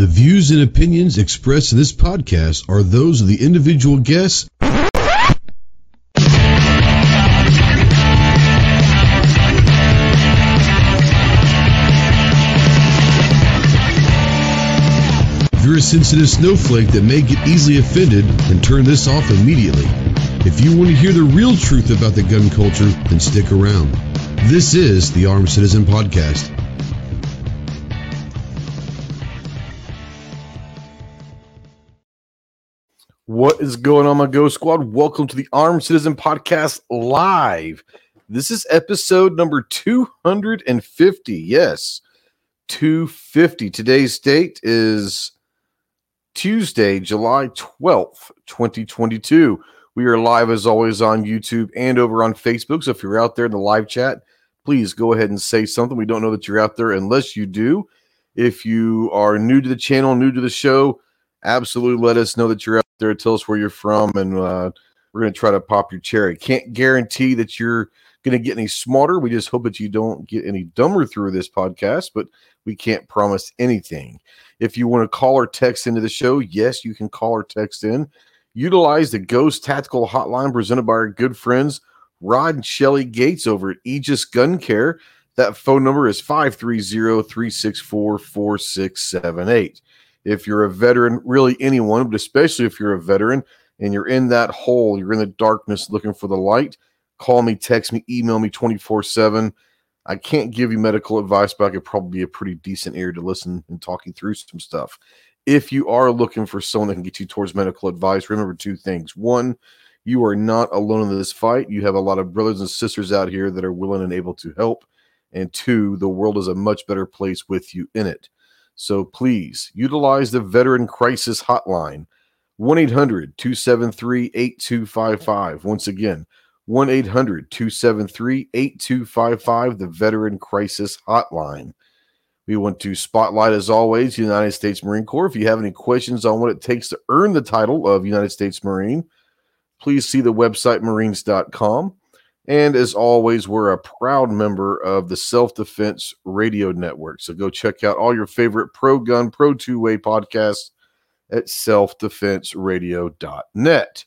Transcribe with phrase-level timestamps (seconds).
[0.00, 4.48] The views and opinions expressed in this podcast are those of the individual guests.
[15.52, 19.84] If you're a sensitive snowflake that may get easily offended, then turn this off immediately.
[20.46, 23.92] If you want to hear the real truth about the gun culture, then stick around.
[24.48, 26.56] This is the Armed Citizen Podcast.
[33.30, 34.92] What is going on, my Ghost Squad?
[34.92, 37.84] Welcome to the Armed Citizen Podcast Live.
[38.28, 41.34] This is episode number 250.
[41.34, 42.00] Yes,
[42.66, 43.70] 250.
[43.70, 45.30] Today's date is
[46.34, 49.62] Tuesday, July 12th, 2022.
[49.94, 52.82] We are live as always on YouTube and over on Facebook.
[52.82, 54.22] So if you're out there in the live chat,
[54.64, 55.96] please go ahead and say something.
[55.96, 57.88] We don't know that you're out there unless you do.
[58.34, 61.00] If you are new to the channel, new to the show,
[61.44, 63.14] absolutely let us know that you're out there.
[63.14, 64.70] Tell us where you're from, and uh,
[65.12, 66.36] we're going to try to pop your cherry.
[66.36, 67.90] Can't guarantee that you're
[68.22, 69.18] going to get any smarter.
[69.18, 72.26] We just hope that you don't get any dumber through this podcast, but
[72.64, 74.20] we can't promise anything.
[74.58, 77.44] If you want to call or text into the show, yes, you can call or
[77.44, 78.08] text in.
[78.54, 81.80] Utilize the Ghost Tactical Hotline presented by our good friends
[82.20, 85.00] Rod and Shelly Gates over at Aegis Gun Care.
[85.36, 89.80] That phone number is 530 364 4678
[90.24, 93.42] if you're a veteran, really anyone, but especially if you're a veteran
[93.78, 96.76] and you're in that hole, you're in the darkness looking for the light,
[97.18, 99.52] call me, text me, email me 24 7.
[100.06, 103.12] I can't give you medical advice, but I could probably be a pretty decent ear
[103.12, 104.98] to listen and talking through some stuff.
[105.46, 108.76] If you are looking for someone that can get you towards medical advice, remember two
[108.76, 109.16] things.
[109.16, 109.56] One,
[110.04, 111.70] you are not alone in this fight.
[111.70, 114.34] You have a lot of brothers and sisters out here that are willing and able
[114.34, 114.84] to help.
[115.32, 118.28] And two, the world is a much better place with you in it.
[118.80, 122.06] So please utilize the Veteran Crisis Hotline,
[122.56, 125.64] 1 800 273 8255.
[125.66, 126.26] Once again,
[126.64, 131.74] 1 800 273 8255, the Veteran Crisis Hotline.
[132.46, 135.26] We want to spotlight, as always, United States Marine Corps.
[135.26, 138.30] If you have any questions on what it takes to earn the title of United
[138.30, 139.04] States Marine,
[139.78, 141.96] please see the website marines.com.
[142.48, 147.20] And as always, we're a proud member of the Self Defense Radio Network.
[147.20, 150.70] So go check out all your favorite pro gun, pro 2A podcasts
[151.30, 154.04] at selfdefenseradio.net.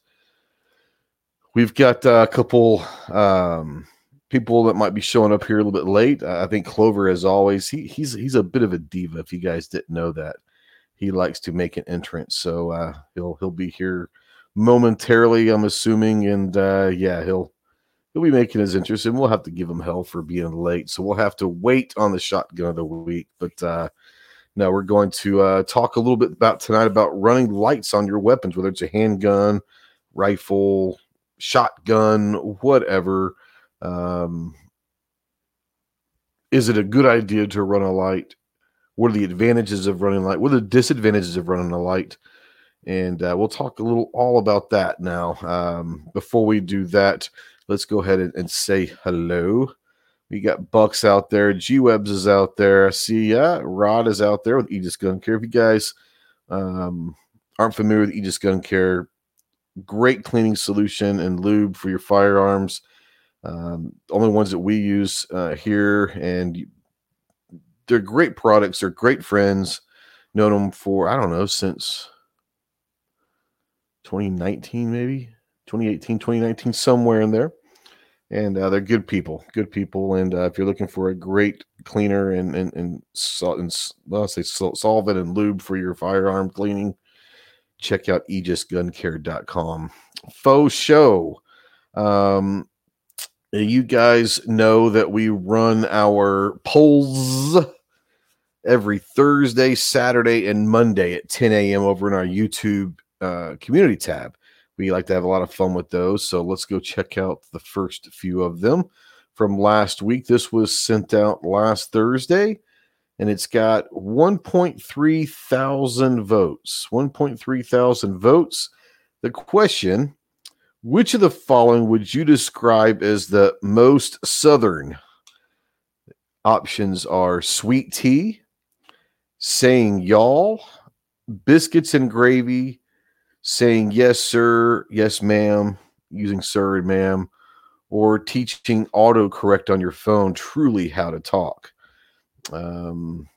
[1.56, 3.86] We've got a couple um,
[4.30, 6.24] people that might be showing up here a little bit late.
[6.24, 9.20] I think Clover, as always, he, he's he's a bit of a diva.
[9.20, 10.38] If you guys didn't know that,
[10.96, 14.10] he likes to make an entrance, so uh, he'll he'll be here
[14.56, 15.50] momentarily.
[15.50, 17.54] I'm assuming, and uh, yeah, he'll
[18.14, 20.90] he'll be making his interest, and we'll have to give him hell for being late.
[20.90, 23.28] So we'll have to wait on the shotgun of the week.
[23.40, 23.90] But uh,
[24.56, 28.20] we're going to uh, talk a little bit about tonight about running lights on your
[28.20, 29.62] weapons, whether it's a handgun,
[30.14, 31.00] rifle,
[31.40, 33.36] shotgun, whatever.
[33.82, 34.56] Um,
[36.52, 38.36] is it a good idea to run a light?
[38.96, 40.40] What are the advantages of running light?
[40.40, 42.18] What are the disadvantages of running a light?
[42.86, 45.36] And uh, we'll talk a little all about that now.
[45.42, 47.28] Um, before we do that,
[47.68, 49.72] let's go ahead and, and say hello.
[50.30, 52.88] We got Bucks out there, G Webs is out there.
[52.88, 53.60] I see ya.
[53.64, 55.36] Rod is out there with Aegis Gun Care.
[55.36, 55.94] If you guys
[56.50, 57.16] um,
[57.60, 59.10] aren't familiar with Aegis Gun Care,
[59.86, 62.82] great cleaning solution and lube for your firearms.
[63.44, 66.66] Um, only ones that we use uh, here, and
[67.88, 68.80] they're great products.
[68.80, 69.82] They're great friends.
[70.34, 72.10] Known them for I don't know since
[74.06, 75.30] 2019, maybe
[75.74, 77.52] 2018, 2019, somewhere in there.
[78.30, 80.16] And uh, they're good people, good people.
[80.16, 83.76] And uh, if you're looking for a great cleaner and and and, sol- and
[84.08, 86.96] well, say sol- solvent and lube for your firearm cleaning,
[87.80, 89.92] check out aegisguncare.com.
[90.32, 91.42] Faux show.
[91.96, 92.70] Um,
[93.52, 97.64] you guys know that we run our polls
[98.66, 101.82] every Thursday, Saturday, and Monday at 10 a.m.
[101.82, 104.36] over in our YouTube uh, community tab.
[104.78, 106.28] We like to have a lot of fun with those.
[106.28, 108.86] So let's go check out the first few of them
[109.36, 110.26] from last week.
[110.26, 112.60] This was sent out last Thursday
[113.20, 116.88] and it's got 1.3 thousand votes.
[116.92, 118.70] 1.3 thousand votes.
[119.22, 120.16] The question
[120.82, 124.98] which of the following would you describe as the most southern?
[126.44, 128.42] Options are sweet tea,
[129.38, 130.62] saying y'all,
[131.46, 132.82] biscuits and gravy,
[133.44, 135.78] saying yes, sir, yes, ma'am,
[136.10, 137.30] using sir and ma'am,
[137.90, 141.72] or teaching autocorrect on your phone truly how to talk.
[142.52, 143.28] Um,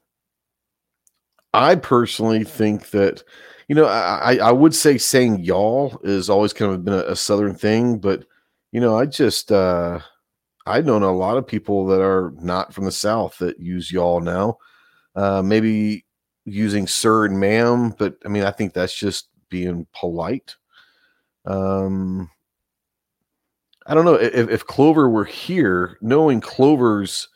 [1.52, 3.22] I personally think that,
[3.68, 7.16] you know, I, I would say saying y'all is always kind of been a, a
[7.16, 8.24] southern thing, but
[8.72, 10.00] you know, I just uh,
[10.66, 14.20] I've known a lot of people that are not from the South that use y'all
[14.20, 14.58] now.
[15.14, 16.04] Uh maybe
[16.44, 20.56] using sir and ma'am, but I mean I think that's just being polite.
[21.44, 22.30] Um
[23.86, 27.28] I don't know if, if Clover were here, knowing Clover's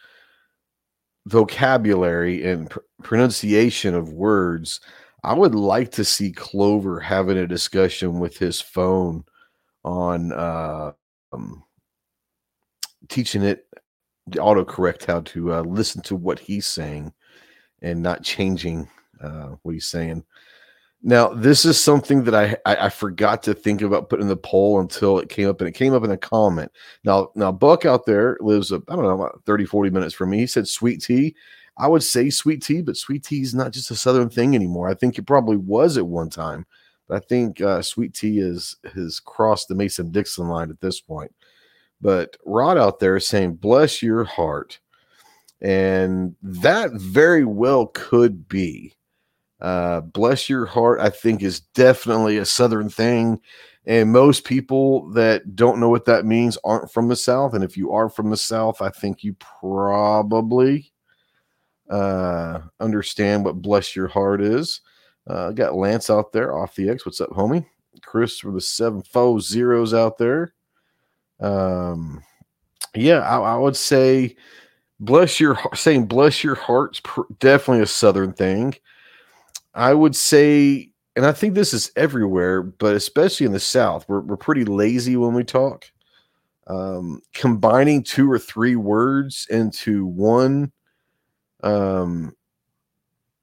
[1.27, 4.81] vocabulary and pr- pronunciation of words,
[5.23, 9.25] I would like to see Clover having a discussion with his phone
[9.85, 10.93] on uh,
[11.33, 11.63] um,
[13.09, 13.67] teaching it
[14.27, 17.13] the autocorrect how to uh, listen to what he's saying
[17.83, 18.89] and not changing
[19.21, 20.25] uh, what he's saying.
[21.03, 24.37] Now, this is something that I, I, I forgot to think about putting in the
[24.37, 26.71] poll until it came up, and it came up in a comment.
[27.05, 30.39] Now, now Buck out there lives, I don't know, about 30, 40 minutes from me.
[30.39, 31.35] He said sweet tea.
[31.79, 34.91] I would say sweet tea, but sweet tea is not just a southern thing anymore.
[34.91, 36.67] I think it probably was at one time,
[37.09, 41.01] but I think uh, sweet tea is has crossed the Mason Dixon line at this
[41.01, 41.35] point.
[42.03, 44.81] But Rod out there is saying, "Bless your heart,"
[45.63, 48.95] and that very well could be
[49.61, 53.41] uh, bless your heart, I think, is definitely a Southern thing.
[53.87, 57.55] And most people that don't know what that means aren't from the South.
[57.55, 60.93] And if you are from the South, I think you probably
[61.89, 64.81] uh, understand what bless your heart is.
[65.27, 67.05] Uh, got Lance out there off the X.
[67.05, 67.67] What's up, homie?
[68.03, 70.55] Chris for the seven four zeros out there.
[71.41, 72.23] Um,
[72.95, 74.37] yeah, I, I would say
[74.99, 78.75] bless your saying bless your heart's pr- definitely a Southern thing.
[79.75, 84.21] I would say, and I think this is everywhere, but especially in the South, we're,
[84.21, 85.91] we're pretty lazy when we talk.
[86.67, 90.71] Um, combining two or three words into one
[91.63, 92.37] um,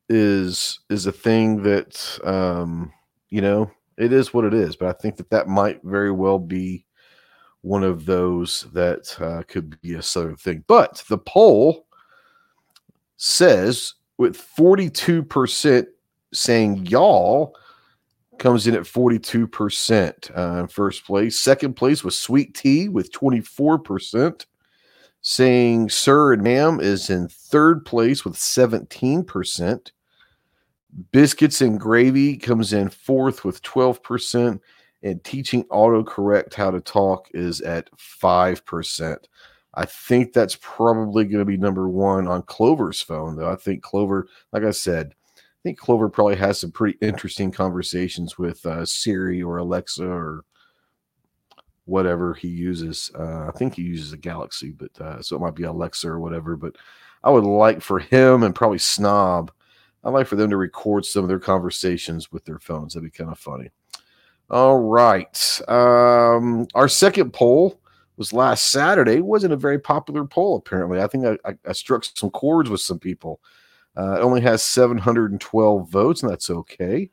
[0.10, 2.94] is is a thing that um,
[3.30, 4.76] you know it is what it is.
[4.76, 6.86] But I think that that might very well be
[7.62, 10.64] one of those that uh, could be a southern thing.
[10.68, 11.86] But the poll
[13.18, 15.90] says with forty two percent
[16.34, 17.56] saying y'all
[18.38, 21.40] comes in at 42% uh, in first place.
[21.40, 24.46] Second place was Sweet Tea with 24%.
[25.22, 29.92] Saying Sir and Ma'am is in third place with 17%.
[31.12, 34.60] Biscuits and Gravy comes in fourth with 12%.
[35.04, 39.18] And teaching autocorrect how to talk is at 5%.
[39.76, 43.50] I think that's probably going to be number one on Clover's phone, though.
[43.50, 45.14] I think Clover, like I said,
[45.68, 50.46] think Clover probably has some pretty interesting conversations with uh, Siri or Alexa or
[51.84, 53.12] whatever he uses.
[53.14, 56.22] Uh, I think he uses a Galaxy, but uh, so it might be Alexa or
[56.22, 56.56] whatever.
[56.56, 56.78] But
[57.22, 59.52] I would like for him and probably Snob,
[60.06, 62.94] I'd like for them to record some of their conversations with their phones.
[62.94, 63.70] That'd be kind of funny.
[64.50, 65.62] All right.
[65.68, 67.82] Um, our second poll
[68.16, 69.16] was last Saturday.
[69.16, 71.02] It wasn't a very popular poll, apparently.
[71.02, 73.42] I think I, I, I struck some chords with some people.
[73.98, 77.10] Uh, it only has 712 votes, and that's okay.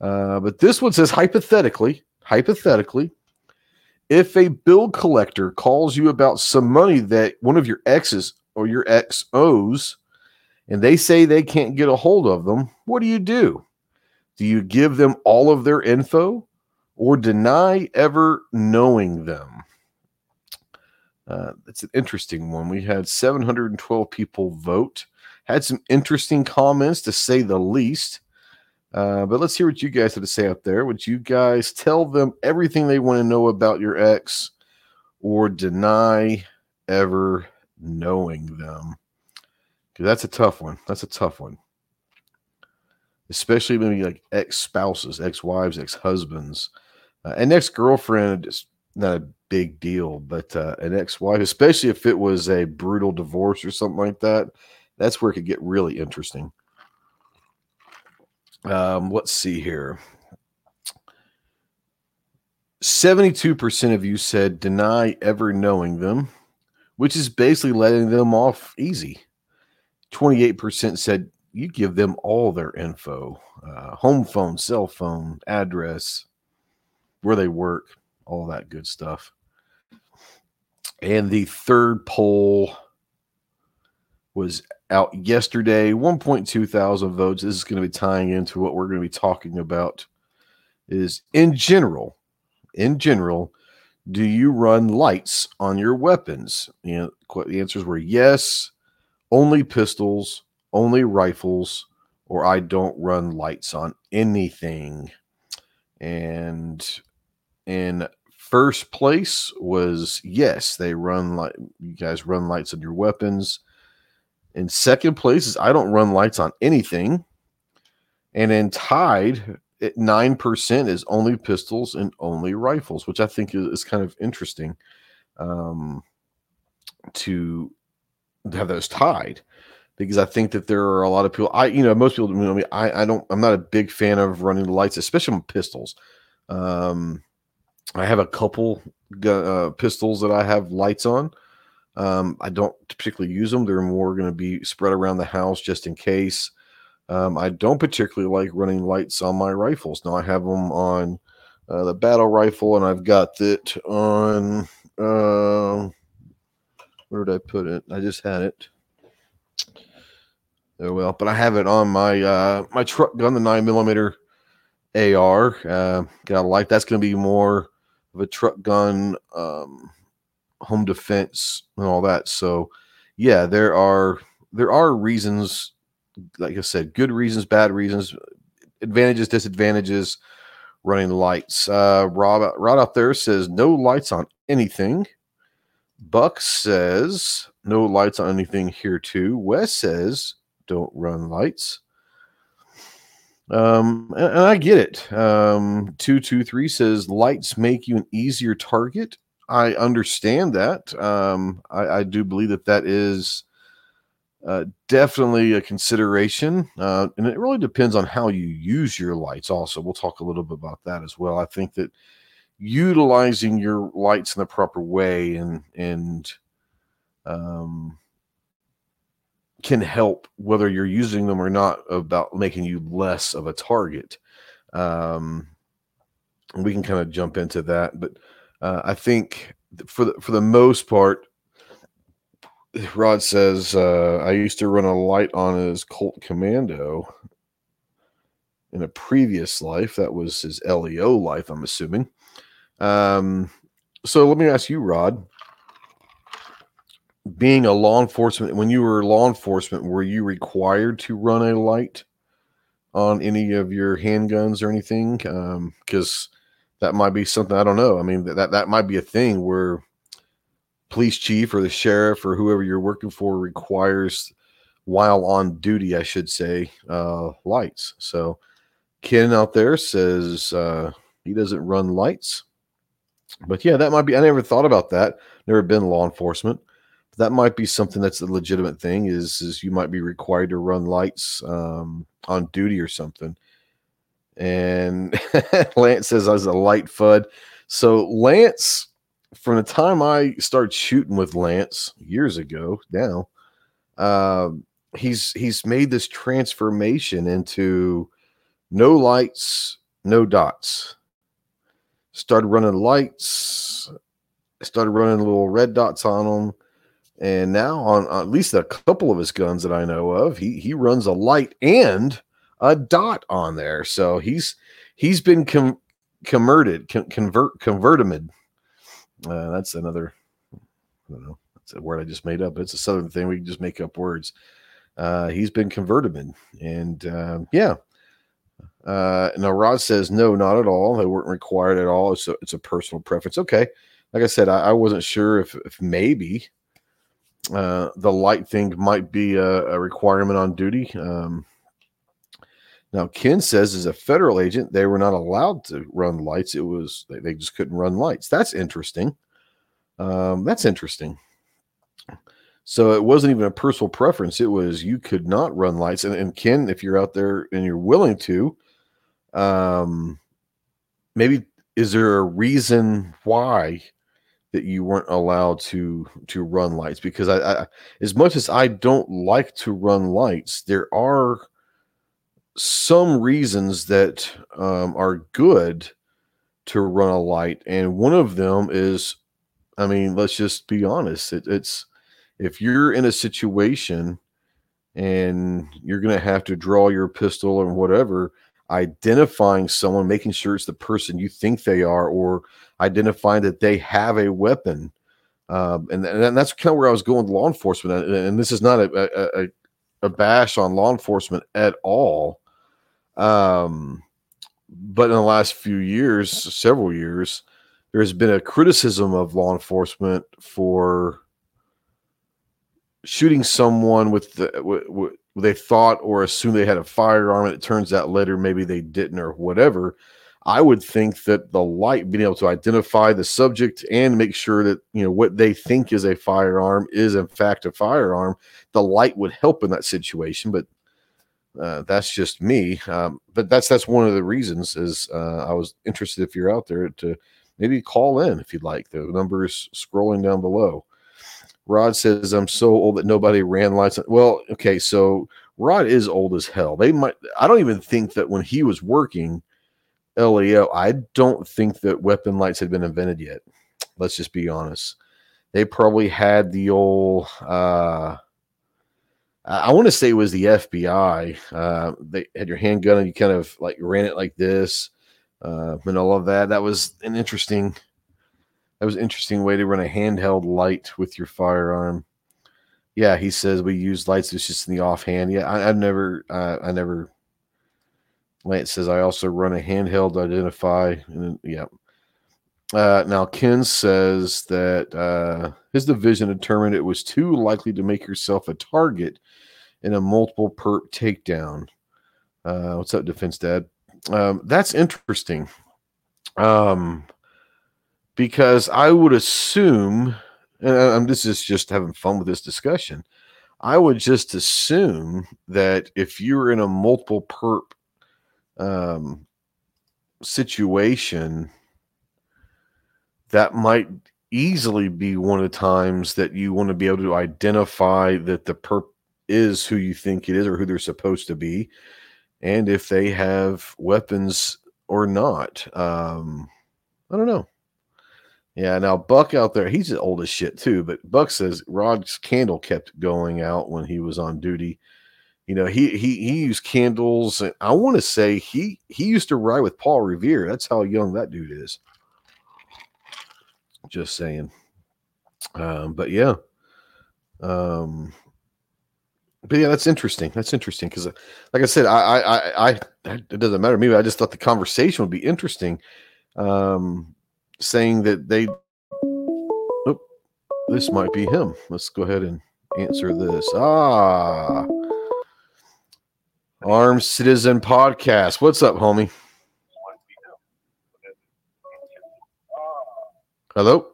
[0.00, 3.12] Uh, but this one says hypothetically, hypothetically,
[4.08, 8.66] if a bill collector calls you about some money that one of your exes or
[8.66, 9.96] your ex owes,
[10.68, 13.64] and they say they can't get a hold of them, what do you do?
[14.36, 16.46] Do you give them all of their info
[16.96, 19.62] or deny ever knowing them?
[21.28, 22.68] Uh, an interesting one.
[22.68, 25.06] We had 712 people vote
[25.48, 28.20] had some interesting comments to say the least.
[28.92, 30.84] Uh, but let's hear what you guys have to say out there.
[30.84, 34.50] Would you guys tell them everything they want to know about your ex
[35.20, 36.44] or deny
[36.86, 37.46] ever
[37.80, 38.96] knowing them?
[39.92, 40.78] Because that's a tough one.
[40.86, 41.58] That's a tough one.
[43.30, 46.70] Especially maybe like ex spouses, ex wives, ex husbands.
[47.24, 52.06] Uh, ex girlfriend is not a big deal, but uh, an ex wife, especially if
[52.06, 54.48] it was a brutal divorce or something like that,
[54.98, 56.52] that's where it could get really interesting.
[58.64, 59.98] Um, let's see here.
[62.82, 66.28] 72% of you said deny ever knowing them,
[66.96, 69.18] which is basically letting them off easy.
[70.12, 76.26] 28% said you give them all their info uh, home phone, cell phone, address,
[77.22, 77.86] where they work,
[78.26, 79.32] all that good stuff.
[81.02, 82.76] And the third poll
[84.34, 85.92] was out yesterday.
[85.92, 87.42] 1.2 thousand votes.
[87.42, 90.06] This is going to be tying into what we're going to be talking about.
[90.88, 92.16] Is in general,
[92.74, 93.52] in general,
[94.10, 96.70] do you run lights on your weapons?
[96.82, 98.70] You know, the answers were yes,
[99.30, 101.86] only pistols, only rifles,
[102.26, 105.10] or I don't run lights on anything.
[106.00, 107.00] And
[107.66, 113.60] in first place was yes, they run like you guys run lights on your weapons.
[114.54, 117.24] In second place is I don't run lights on anything.
[118.34, 123.84] And in tied at 9% is only pistols and only rifles, which I think is,
[123.84, 124.76] kind of interesting
[125.38, 126.02] um,
[127.14, 127.72] to
[128.52, 129.40] have those tied
[129.96, 131.50] because I think that there are a lot of people.
[131.52, 133.90] I, you know, most people, you know, me, I, I don't, I'm not a big
[133.90, 135.96] fan of running the lights, especially on pistols.
[136.48, 137.22] Um,
[137.94, 138.82] I have a couple
[139.26, 141.32] uh, pistols that I have lights on.
[141.98, 143.64] Um, I don't particularly use them.
[143.64, 146.50] They're more going to be spread around the house just in case.
[147.08, 150.04] Um, I don't particularly like running lights on my rifles.
[150.04, 151.18] Now I have them on
[151.68, 154.68] uh, the battle rifle, and I've got it on.
[154.98, 155.88] Uh,
[157.08, 157.84] where did I put it?
[157.90, 158.68] I just had it.
[160.80, 164.16] Oh well, but I have it on my uh, my truck gun, the nine millimeter
[164.94, 165.56] AR.
[165.66, 166.68] Uh, got a light.
[166.68, 167.70] That's going to be more
[168.14, 169.90] of a truck gun, um,
[170.60, 172.28] home defense, and all that.
[172.28, 172.70] So,
[173.16, 174.20] yeah, there are
[174.52, 175.72] there are reasons
[176.38, 178.14] like I said, good reasons, bad reasons,
[178.80, 180.18] advantages, disadvantages,
[180.84, 181.68] running lights.
[181.68, 185.06] Uh, Rob, Rod out there says no lights on anything.
[185.98, 189.36] Buck says no lights on anything here too.
[189.36, 190.34] Wes says
[190.66, 191.80] don't run lights.
[193.50, 195.12] Um, and, and I get it.
[195.12, 199.16] Um, two two three says lights make you an easier target.
[199.48, 200.94] I understand that.
[201.02, 203.44] Um, I, I do believe that that is
[204.46, 206.70] uh, definitely a consideration.
[206.78, 209.80] Uh, and it really depends on how you use your lights, also.
[209.80, 211.38] We'll talk a little bit about that as well.
[211.38, 211.90] I think that
[212.58, 216.30] utilizing your lights in the proper way and, and,
[217.24, 217.98] um,
[219.62, 224.18] can help whether you're using them or not about making you less of a target.
[224.72, 225.48] Um,
[226.54, 228.12] we can kind of jump into that, but
[228.60, 229.54] uh, I think
[229.86, 231.26] for the, for the most part,
[232.94, 237.14] Rod says, uh, I used to run a light on his Colt Commando
[238.72, 239.96] in a previous life.
[239.96, 242.08] That was his LEO life, I'm assuming.
[242.78, 243.50] Um,
[244.04, 245.26] so let me ask you, Rod.
[247.36, 251.58] Being a law enforcement, when you were law enforcement, were you required to run a
[251.58, 252.04] light
[252.94, 255.18] on any of your handguns or anything?
[255.18, 256.37] Because um,
[256.80, 257.98] that might be something I don't know.
[257.98, 259.82] I mean, that that might be a thing where
[260.90, 264.32] police chief or the sheriff or whoever you're working for requires
[264.84, 267.94] while on duty i should say uh, lights.
[267.98, 268.38] So
[269.02, 270.92] ken out there says uh,
[271.24, 272.44] he doesn't run lights.
[273.46, 275.16] But yeah that might be i never thought about that.
[275.46, 276.60] Never been law enforcement.
[277.18, 280.56] That might be something that's a legitimate thing is is you might be required to
[280.56, 283.36] run lights um, on duty or something
[284.38, 285.20] and
[285.76, 287.24] lance says i was a light Fudd
[287.66, 288.88] so lance
[289.34, 293.28] from the time I started shooting with Lance years ago now,
[293.96, 294.50] uh,
[294.96, 298.08] he's he's made this transformation into
[298.70, 300.96] no lights, no dots.
[302.12, 303.90] Started running lights,
[304.62, 306.54] started running little red dots on them,
[307.20, 310.38] and now on, on at least a couple of his guns that I know of,
[310.38, 312.20] he he runs a light and
[312.60, 313.84] a dot on there.
[313.84, 314.56] So he's
[314.94, 315.78] he's been com-
[316.24, 318.30] converted, con- convert converted
[319.26, 320.14] uh, that's another,
[320.54, 320.58] I
[321.10, 322.58] don't know, that's a word I just made up.
[322.58, 323.26] It's a southern thing.
[323.26, 324.32] We can just make up words.
[324.96, 326.16] Uh, he's been converted,
[326.60, 327.76] and uh, yeah.
[328.84, 330.96] Uh, now Rod says no, not at all.
[330.96, 332.12] They weren't required at all.
[332.12, 333.38] It's a, it's a personal preference.
[333.38, 333.66] Okay,
[334.12, 336.48] like I said, I, I wasn't sure if if maybe
[337.52, 340.90] uh, the light thing might be a, a requirement on duty.
[340.94, 341.44] Um,
[342.92, 346.54] now, Ken says as a federal agent, they were not allowed to run lights.
[346.54, 348.28] It was they, they just couldn't run lights.
[348.28, 349.14] That's interesting.
[349.98, 351.18] Um, that's interesting.
[352.64, 354.40] So it wasn't even a personal preference.
[354.40, 356.04] It was you could not run lights.
[356.04, 358.56] And, and Ken, if you're out there and you're willing to,
[359.34, 360.18] um,
[361.14, 361.44] maybe
[361.76, 363.82] is there a reason why
[364.52, 367.00] that you weren't allowed to to run lights?
[367.00, 367.66] Because I, I
[368.00, 371.48] as much as I don't like to run lights, there are
[372.58, 375.88] some reasons that um, are good
[376.66, 379.16] to run a light, and one of them is,
[379.78, 381.32] I mean, let's just be honest.
[381.32, 381.86] It, it's
[382.38, 384.18] if you're in a situation
[384.94, 388.32] and you're going to have to draw your pistol or whatever,
[388.70, 392.42] identifying someone, making sure it's the person you think they are, or
[392.80, 394.92] identifying that they have a weapon.
[395.48, 398.04] Um, and, and that's kind of where I was going with law enforcement.
[398.06, 399.48] And this is not a, a
[400.02, 402.40] a bash on law enforcement at all.
[403.18, 404.02] Um,
[404.68, 407.42] but in the last few years, several years,
[407.92, 411.20] there's been a criticism of law enforcement for
[413.04, 417.62] shooting someone with the what they thought or assumed they had a firearm and it
[417.62, 419.96] turns out later maybe they didn't or whatever.
[420.46, 424.62] I would think that the light being able to identify the subject and make sure
[424.64, 428.36] that you know what they think is a firearm is in fact a firearm
[428.72, 430.50] the light would help in that situation.
[430.50, 430.66] But
[431.60, 435.52] uh, that's just me um, but that's that's one of the reasons is uh, i
[435.52, 437.16] was interested if you're out there to
[437.58, 440.84] maybe call in if you'd like the number is scrolling down below
[441.68, 443.98] Rod says, I'm so old that nobody ran lights.
[444.08, 446.76] Well, okay, so Rod is old as hell.
[446.76, 449.42] They might, I don't even think that when he was working
[450.16, 453.40] LEO, I don't think that weapon lights had been invented yet.
[453.98, 454.96] Let's just be honest.
[455.52, 458.16] They probably had the old, uh,
[459.48, 461.38] I want to say it was the FBI.
[461.52, 464.90] Uh, they had your handgun and you kind of like ran it like this
[465.42, 466.50] uh, and all of that.
[466.50, 467.74] That was an interesting
[468.78, 472.04] that was an interesting way to run a handheld light with your firearm.
[472.94, 474.32] Yeah, he says we use lights.
[474.32, 475.32] It's just in the offhand.
[475.32, 477.10] Yeah, I, have never, uh, I never.
[478.44, 480.94] Lance says I also run a handheld identify.
[481.08, 481.66] And yeah.
[482.74, 488.06] Uh, now Ken says that uh, his division determined it was too likely to make
[488.06, 489.18] yourself a target
[489.82, 491.68] in a multiple perp takedown.
[492.44, 493.64] Uh, what's up, Defense Dad?
[494.10, 495.48] Um, that's interesting.
[496.36, 497.04] Um,
[498.16, 500.14] because I would assume,
[500.60, 503.04] and I'm, this is just having fun with this discussion.
[503.60, 507.72] I would just assume that if you're in a multiple perp
[508.58, 509.26] um,
[510.22, 511.50] situation,
[513.30, 513.88] that might
[514.30, 518.44] easily be one of the times that you want to be able to identify that
[518.44, 518.84] the perp
[519.28, 521.68] is who you think it is or who they're supposed to be,
[522.40, 525.66] and if they have weapons or not.
[525.76, 526.48] Um,
[527.10, 527.46] I don't know.
[528.54, 530.82] Yeah, now Buck out there, he's old as shit too.
[530.82, 534.80] But Buck says Rod's candle kept going out when he was on duty.
[535.46, 539.28] You know, he he he used candles, and I want to say he he used
[539.28, 540.48] to ride with Paul Revere.
[540.48, 541.78] That's how young that dude is.
[543.88, 544.50] Just saying.
[545.54, 546.34] Um, but yeah,
[547.40, 548.12] um,
[549.46, 550.30] but yeah, that's interesting.
[550.34, 553.94] That's interesting because, like I said, I, I, I, I, it doesn't matter to me.
[553.94, 555.80] I just thought the conversation would be interesting.
[556.36, 557.14] Um,
[557.60, 558.46] saying that they
[559.02, 560.00] oh,
[560.68, 561.54] this might be him.
[561.70, 562.40] Let's go ahead and
[562.78, 563.48] answer this.
[563.54, 564.66] Ah,
[566.62, 568.40] Armed Citizen Podcast.
[568.40, 569.10] What's up, homie?
[573.58, 573.88] Hello.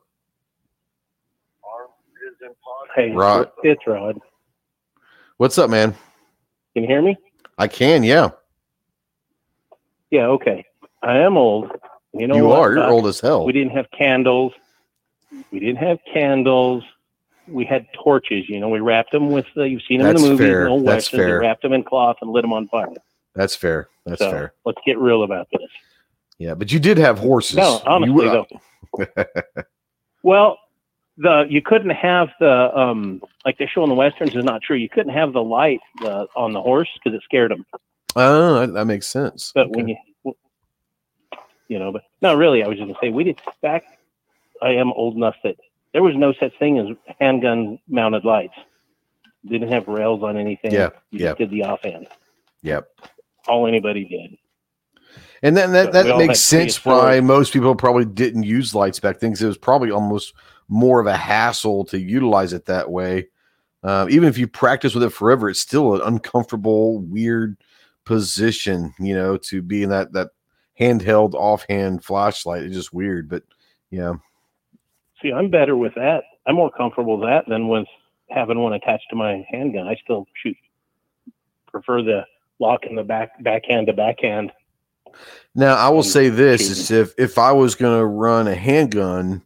[2.94, 3.50] Hey, Rod.
[3.62, 4.20] It's Rod.
[5.38, 5.94] What's up, man?
[6.74, 7.16] Can you hear me?
[7.57, 8.33] I can, yeah.
[10.11, 10.66] Yeah, okay.
[11.03, 11.70] I am old,
[12.12, 12.72] you know you what, are.
[12.74, 12.90] You're Doc?
[12.90, 13.46] old as hell.
[13.46, 14.53] We didn't have candles.
[15.50, 16.85] We didn't have candles.
[17.48, 18.46] We had torches.
[18.50, 19.46] You know, we wrapped them with.
[19.57, 20.68] Uh, you've seen them That's in the movies, fair.
[20.68, 21.20] old That's westerns.
[21.20, 21.40] We fair.
[21.40, 22.92] wrapped them in cloth and lit them on fire.
[23.35, 23.88] That's fair.
[24.05, 24.53] That's so fair.
[24.66, 25.70] let's get real about this.
[26.38, 27.57] Yeah, but you did have horses.
[27.57, 28.47] No, honestly, You-
[28.97, 29.25] though.
[30.23, 30.59] Well,
[31.18, 34.77] the you couldn't have the um like they show in the westerns is not true.
[34.77, 37.66] You couldn't have the light uh, on the horse because it scared them.
[38.16, 39.53] Oh, that, that makes sense.
[39.55, 39.73] But Okay.
[39.77, 39.97] when you,
[41.68, 43.85] you know, but no, really, I was just gonna say we did back.
[44.62, 45.57] I am old enough that
[45.92, 48.55] there was no such thing as handgun mounted lights.
[49.47, 50.73] Didn't have rails on anything.
[50.73, 51.27] Yeah, you yeah.
[51.29, 52.07] just did the offhand.
[52.62, 52.88] Yep.
[53.47, 54.38] All anybody did.
[55.44, 58.74] And then that, So that makes had sense prehistoric- why most people probably didn't use
[58.74, 60.35] lights back then because it was probably almost
[60.68, 63.28] more of a hassle to utilize it that way.
[63.83, 67.59] Uh, even if you practice with it forever, it's still an uncomfortable, weird
[68.07, 70.30] position, you know, to be in that that
[70.80, 72.62] handheld offhand flashlight.
[72.62, 73.42] It's just weird, but
[73.90, 74.14] yeah,
[75.20, 76.24] See, I'm better with that.
[76.46, 77.87] I'm more comfortable with that than with
[78.30, 79.87] having one attached to my handgun.
[79.87, 80.57] I still shoot.
[81.66, 82.24] Prefer the
[82.59, 84.52] lock in the back backhand to backhand.
[85.55, 89.42] Now I will say this: is if if I was going to run a handgun,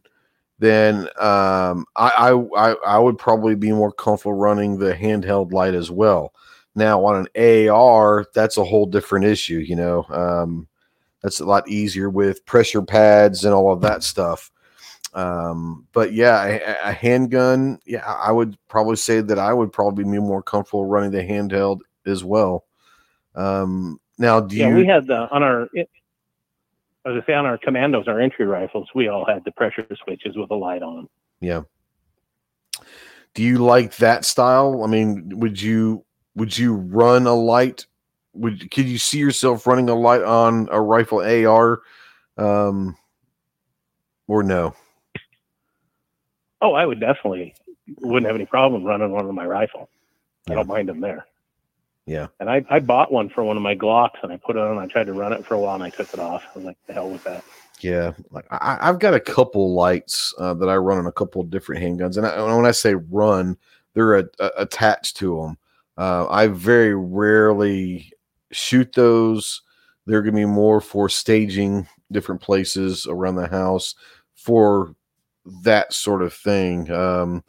[0.59, 5.73] then um, I, I I I would probably be more comfortable running the handheld light
[5.73, 6.33] as well.
[6.75, 9.59] Now on an AR, that's a whole different issue.
[9.59, 10.67] You know, um,
[11.21, 14.51] that's a lot easier with pressure pads and all of that stuff.
[15.13, 20.03] Um, but yeah, a, a handgun, yeah, I would probably say that I would probably
[20.03, 22.65] be more comfortable running the handheld as well.
[23.35, 24.75] Um, now, do yeah, you?
[24.75, 25.69] we had the on our.
[25.73, 25.89] It,
[27.05, 29.87] I was gonna say on our commandos, our entry rifles, we all had the pressure
[30.03, 31.09] switches with a light on them.
[31.39, 31.61] Yeah.
[33.33, 34.83] Do you like that style?
[34.83, 36.03] I mean, would you
[36.35, 37.85] would you run a light?
[38.33, 41.81] Would could you see yourself running a light on a rifle AR,
[42.37, 42.97] um,
[44.27, 44.75] or no?
[46.61, 47.55] Oh, I would definitely
[48.01, 49.89] wouldn't have any problem running one on my rifle.
[50.49, 51.25] I don't mind them there.
[52.09, 52.25] Yeah.
[52.39, 54.79] And I, I bought one for one of my Glocks and I put it on.
[54.79, 56.43] I tried to run it for a while and I took it off.
[56.43, 57.43] I was like, the hell with that.
[57.81, 61.39] Yeah, like I, I've got a couple lights uh, that I run on a couple
[61.39, 63.55] of different handguns, and, I, and when I say run,
[63.93, 65.57] they're a, a- attached to them.
[65.97, 68.11] Uh, I very rarely
[68.51, 69.61] shoot those.
[70.07, 73.95] They're going to be more for staging different places around the house
[74.35, 74.93] for
[75.63, 76.91] that sort of thing.
[76.91, 77.45] Um,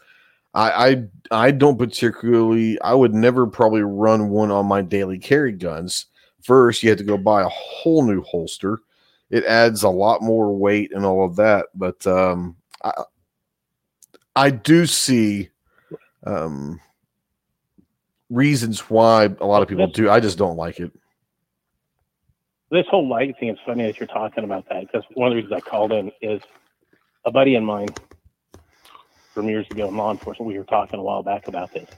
[0.55, 2.81] I, I I don't particularly.
[2.81, 6.07] I would never probably run one on my daily carry guns.
[6.43, 8.81] First, you have to go buy a whole new holster
[9.31, 11.67] it adds a lot more weight and all of that.
[11.75, 13.05] But um, I,
[14.37, 15.49] I do see
[16.25, 16.81] um,
[18.29, 20.11] reasons why a lot of people That's- do.
[20.11, 20.93] I just don't like it.
[22.73, 25.43] This whole light thing, it's funny that you're talking about that because one of the
[25.43, 26.41] reasons I called in is
[27.25, 27.89] a buddy of mine
[29.41, 30.47] from years ago in law enforcement.
[30.47, 31.89] We were talking a while back about this.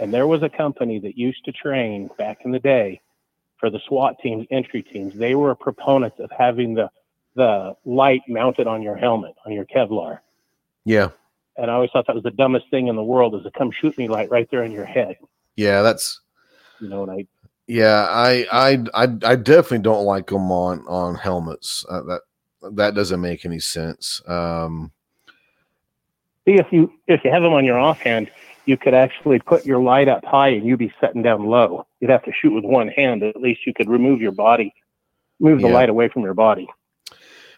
[0.00, 3.00] And there was a company that used to train back in the day
[3.58, 5.14] for the SWAT teams, entry teams.
[5.14, 6.90] They were proponents of having the
[7.36, 10.20] the light mounted on your helmet, on your Kevlar.
[10.84, 11.10] Yeah,
[11.56, 13.72] And I always thought that was the dumbest thing in the world is to come
[13.72, 15.16] shoot me light right there in your head.
[15.56, 16.20] yeah, that's
[16.80, 17.26] You know, and I
[17.68, 18.06] yeah.
[18.10, 21.84] I I I, I definitely don't like them on on helmets.
[21.88, 22.22] Uh, that
[22.72, 24.20] that doesn't make any sense.
[24.26, 24.90] Um,
[26.44, 28.30] see if you if you have them on your offhand,
[28.66, 31.86] you could actually put your light up high and you'd be setting down low.
[32.00, 33.22] You'd have to shoot with one hand.
[33.22, 34.74] At least you could remove your body,
[35.40, 35.74] move the Yeah.
[35.74, 36.68] light away from your body.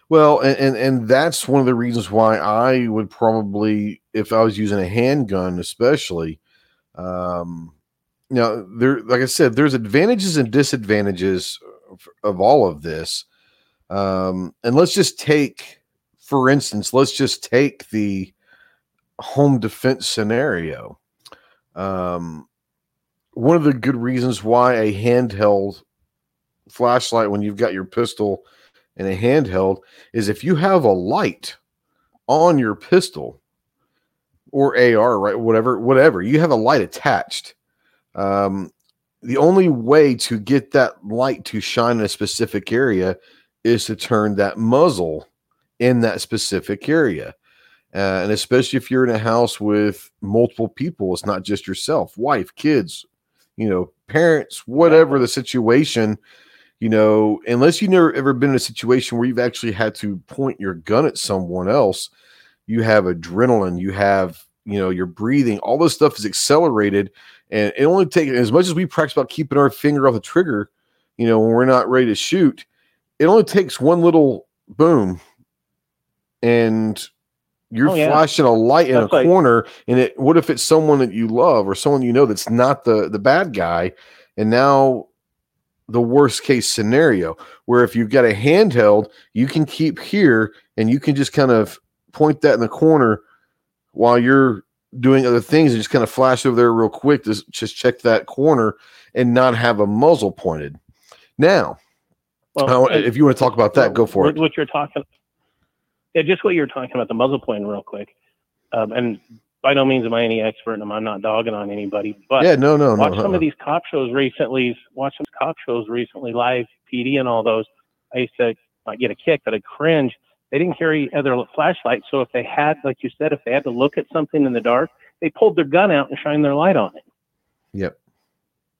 [0.08, 4.42] Well, and, and and that's one of the reasons why I would probably, if I
[4.42, 6.38] was using a handgun, especially,
[6.94, 7.72] um,
[8.30, 11.58] you know, there, like I said, there's advantages and disadvantages
[11.90, 13.24] of, of all of this.
[13.90, 15.80] Um, and let's just take,
[16.18, 18.32] for instance, let's just take the
[19.20, 20.98] home defense scenario.
[21.74, 22.48] Um,
[23.32, 25.82] one of the good reasons why a handheld
[26.70, 28.42] flashlight, when you've got your pistol
[28.96, 29.80] and a handheld,
[30.12, 31.56] is if you have a light
[32.26, 33.40] on your pistol
[34.52, 35.38] or AR, right?
[35.38, 37.54] Whatever, whatever, you have a light attached.
[38.14, 38.70] Um,
[39.22, 43.16] the only way to get that light to shine in a specific area
[43.64, 45.28] is to turn that muzzle
[45.78, 47.34] in that specific area.
[47.96, 52.18] Uh, and especially if you're in a house with multiple people, it's not just yourself,
[52.18, 53.06] wife, kids,
[53.56, 56.18] you know, parents, whatever the situation,
[56.78, 60.18] you know, unless you've never ever been in a situation where you've actually had to
[60.26, 62.10] point your gun at someone else,
[62.66, 67.10] you have adrenaline, you have, you know, your breathing, all this stuff is accelerated.
[67.50, 70.20] And it only takes as much as we practice about keeping our finger off the
[70.20, 70.70] trigger,
[71.16, 72.66] you know, when we're not ready to shoot,
[73.18, 75.18] it only takes one little boom
[76.42, 77.08] and
[77.70, 78.08] you're Oh, yeah.
[78.10, 81.12] flashing a light in That's a like- corner and it what if it's someone that
[81.12, 83.92] you love or someone you know that's not the the bad guy?
[84.36, 85.06] And now
[85.88, 90.90] the worst case scenario where if you've got a handheld you can keep here and
[90.90, 91.78] you can just kind of
[92.12, 93.22] point that in the corner
[93.92, 94.62] while you're
[95.00, 98.00] doing other things and just kind of flash over there real quick to just check
[98.00, 98.76] that corner
[99.14, 100.76] and not have a muzzle pointed.
[101.38, 101.78] Now
[102.54, 104.40] Well, if you want to talk about that go for what, it.
[104.40, 105.04] What you're talking,
[106.16, 108.16] yeah, just what you're talking about the muzzle point, real quick.
[108.72, 109.20] Um, and
[109.62, 112.56] by no means am I any expert, and I'm not dogging on anybody, but yeah
[112.56, 113.34] no no no watch some uh-uh.
[113.34, 114.76] of these cop shows recently.
[114.94, 117.66] Watch some cop shows recently, live PD and all those.
[118.14, 118.54] I used to
[118.86, 120.16] not get a kick, but I cringe.
[120.50, 123.64] They didn't carry other flashlights, so if they had, like you said, if they had
[123.64, 126.54] to look at something in the dark, they pulled their gun out and shined their
[126.54, 127.02] light on it
[127.72, 127.98] yep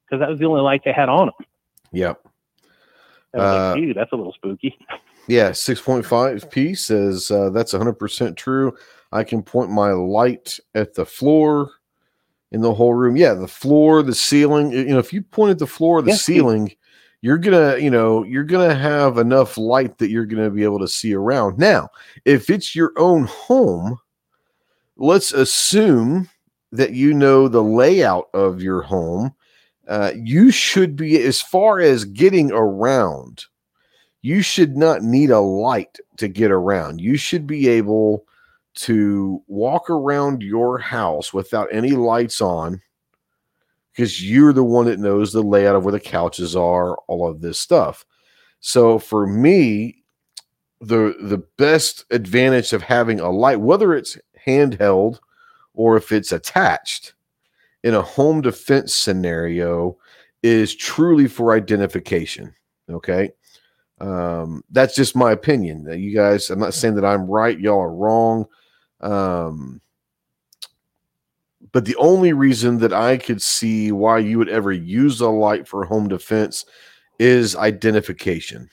[0.05, 1.35] because that was the only light they had on them.
[1.91, 2.19] yep
[3.33, 4.77] I was Uh, like, dude, that's a little spooky.
[5.27, 8.75] Yeah, 6.5 P says uh, that's 100% true.
[9.11, 11.71] I can point my light at the floor
[12.51, 13.17] in the whole room.
[13.17, 14.71] Yeah, the floor, the ceiling.
[14.71, 16.71] You know, if you point at the floor or the ceiling,
[17.21, 20.49] you're going to, you know, you're going to have enough light that you're going to
[20.49, 21.57] be able to see around.
[21.57, 21.89] Now,
[22.25, 23.97] if it's your own home,
[24.95, 26.29] let's assume
[26.71, 29.33] that you know the layout of your home.
[29.87, 33.45] Uh, you should be, as far as getting around,
[34.27, 36.99] you should not need a light to get around.
[36.99, 38.25] You should be able
[38.75, 42.81] to walk around your house without any lights on
[43.93, 47.39] because you're the one that knows the layout of where the couches are, all of
[47.39, 48.05] this stuff.
[48.59, 50.03] So for me,
[50.81, 55.19] the the best advantage of having a light, whether it's handheld
[55.73, 57.13] or if it's attached,
[57.81, 59.97] in a home defense scenario
[60.43, 62.53] is truly for identification.
[62.89, 63.31] Okay.
[63.99, 65.87] Um, that's just my opinion.
[65.99, 68.45] You guys, I'm not saying that I'm right, y'all are wrong.
[69.01, 69.81] Um,
[71.71, 75.67] but the only reason that I could see why you would ever use a light
[75.67, 76.65] for home defense
[77.19, 78.69] is identification.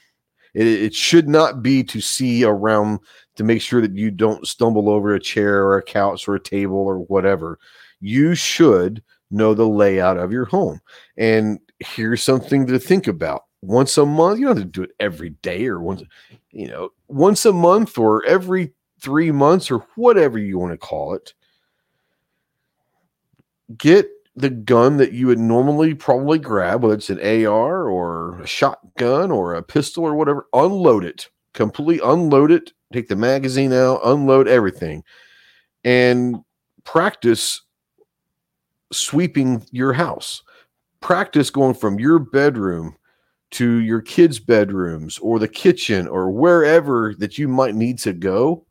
[0.54, 3.00] It, it, should not be to see around
[3.36, 6.40] to make sure that you don't stumble over a chair or a couch or a
[6.40, 7.58] table or whatever.
[8.00, 10.80] You should know the layout of your home.
[11.16, 13.42] And here's something to think about.
[13.64, 16.02] Once a month, you don't have to do it every day or once,
[16.50, 21.14] you know, once a month or every three months or whatever you want to call
[21.14, 21.32] it.
[23.76, 28.46] Get the gun that you would normally probably grab, whether it's an AR or a
[28.46, 34.00] shotgun or a pistol or whatever, unload it, completely unload it, take the magazine out,
[34.04, 35.02] unload everything,
[35.84, 36.36] and
[36.84, 37.62] practice
[38.92, 40.42] sweeping your house.
[41.00, 42.96] Practice going from your bedroom
[43.54, 48.66] to your kids' bedrooms or the kitchen or wherever that you might need to go.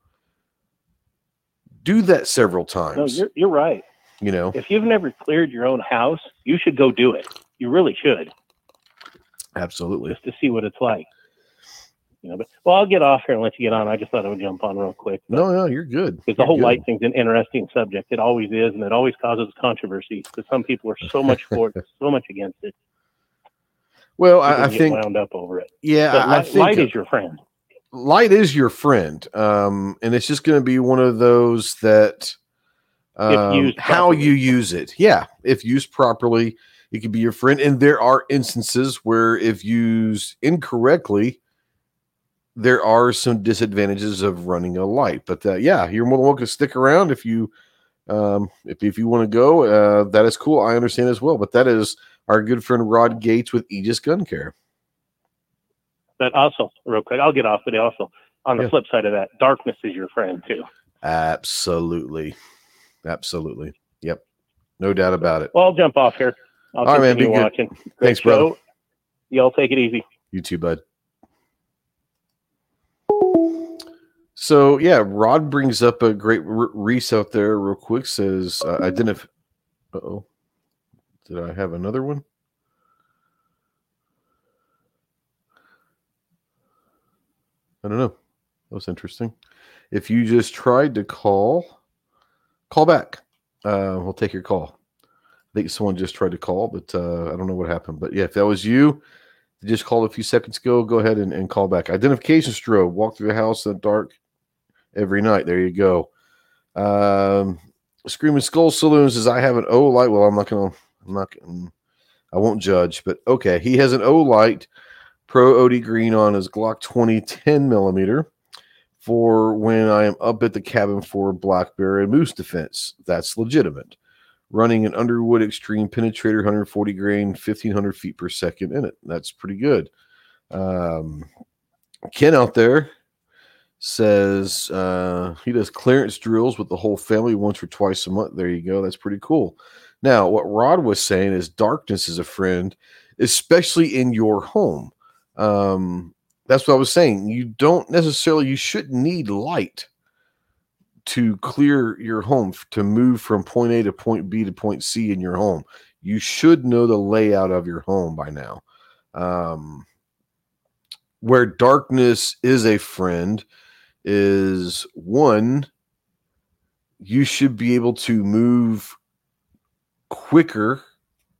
[1.83, 2.97] Do that several times.
[2.97, 3.83] No, you're, you're right.
[4.21, 7.27] You know, if you've never cleared your own house, you should go do it.
[7.59, 8.31] You really should.
[9.55, 10.11] Absolutely.
[10.11, 11.05] Just to see what it's like.
[12.21, 13.87] You know, but well, I'll get off here and let you get on.
[13.87, 15.21] I just thought I would jump on real quick.
[15.27, 16.17] No, no, you're good.
[16.17, 16.63] Because the whole good.
[16.63, 18.11] light thing's an interesting subject.
[18.11, 21.69] It always is, and it always causes controversy because some people are so much for
[21.69, 22.73] it, so much against it.
[24.17, 25.71] Well, I, I think wound up over it.
[25.81, 27.39] Yeah, but I think light is your friend.
[27.91, 32.35] Light is your friend, um, and it's just going to be one of those that
[33.17, 34.93] um, how you use it.
[34.97, 36.55] Yeah, if used properly,
[36.91, 37.59] it could be your friend.
[37.59, 41.39] And there are instances where, if used incorrectly,
[42.55, 45.23] there are some disadvantages of running a light.
[45.25, 47.51] But uh, yeah, you're more than welcome to stick around if you
[48.09, 49.63] um, if if you want to go.
[49.63, 50.59] Uh, that is cool.
[50.59, 51.37] I understand as well.
[51.37, 54.55] But that is our good friend Rod Gates with Aegis Gun Care.
[56.19, 57.61] But also, real quick, I'll get off.
[57.65, 58.11] But also,
[58.45, 58.69] on the yeah.
[58.69, 60.63] flip side of that, darkness is your friend too.
[61.01, 62.35] Absolutely,
[63.05, 63.73] absolutely.
[64.01, 64.23] Yep,
[64.79, 65.51] no doubt about it.
[65.53, 66.35] Well, I'll jump off here.
[66.75, 67.17] I'll All right, man.
[67.17, 67.69] Be watching.
[67.99, 68.29] Thanks, show.
[68.29, 68.55] brother.
[69.29, 70.05] Y'all take it easy.
[70.31, 70.79] You too, bud.
[74.35, 78.05] So yeah, Rod brings up a great Reese out there real quick.
[78.05, 79.27] Says uh, identify.
[79.93, 80.25] Oh,
[81.25, 82.23] did I have another one?
[87.83, 88.15] I don't know.
[88.69, 89.33] That was interesting.
[89.91, 91.81] If you just tried to call,
[92.69, 93.19] call back.
[93.63, 94.79] Uh, we'll take your call.
[95.03, 97.99] I think someone just tried to call, but uh, I don't know what happened.
[97.99, 99.01] But yeah, if that was you,
[99.63, 101.89] just called a few seconds ago, go ahead and, and call back.
[101.89, 102.91] Identification strobe.
[102.91, 104.13] Walk through the house in the dark
[104.95, 105.45] every night.
[105.45, 106.09] There you go.
[106.75, 107.59] Um,
[108.07, 110.11] Screaming Skull Saloon says, I have an Olight.
[110.11, 111.71] Well, I'm not going to, I'm not going
[112.33, 113.59] I won't judge, but okay.
[113.59, 114.65] He has an Olight
[115.27, 118.31] Pro OD green on his Glock 20 10 millimeter
[118.99, 122.95] for when I am up at the cabin for black bear and moose defense.
[123.05, 123.97] That's legitimate.
[124.49, 128.95] Running an Underwood Extreme Penetrator 140 grain, 1500 feet per second in it.
[129.03, 129.89] That's pretty good.
[130.51, 131.29] Um,
[132.13, 132.89] Ken out there
[133.85, 138.33] says uh, he does clearance drills with the whole family once or twice a month.
[138.33, 138.81] There you go.
[138.81, 139.57] That's pretty cool.
[140.01, 142.73] Now, what Rod was saying is darkness is a friend,
[143.19, 144.91] especially in your home.
[145.35, 146.15] Um,
[146.47, 147.27] that's what I was saying.
[147.27, 149.89] You don't necessarily, you shouldn't need light
[151.07, 155.11] to clear your home to move from point A to point B to point C
[155.11, 155.65] in your home.
[156.01, 158.63] You should know the layout of your home by now.
[159.13, 159.85] Um,
[161.19, 163.43] where darkness is a friend
[164.05, 165.65] is one,
[166.99, 168.95] you should be able to move
[170.09, 170.81] quicker,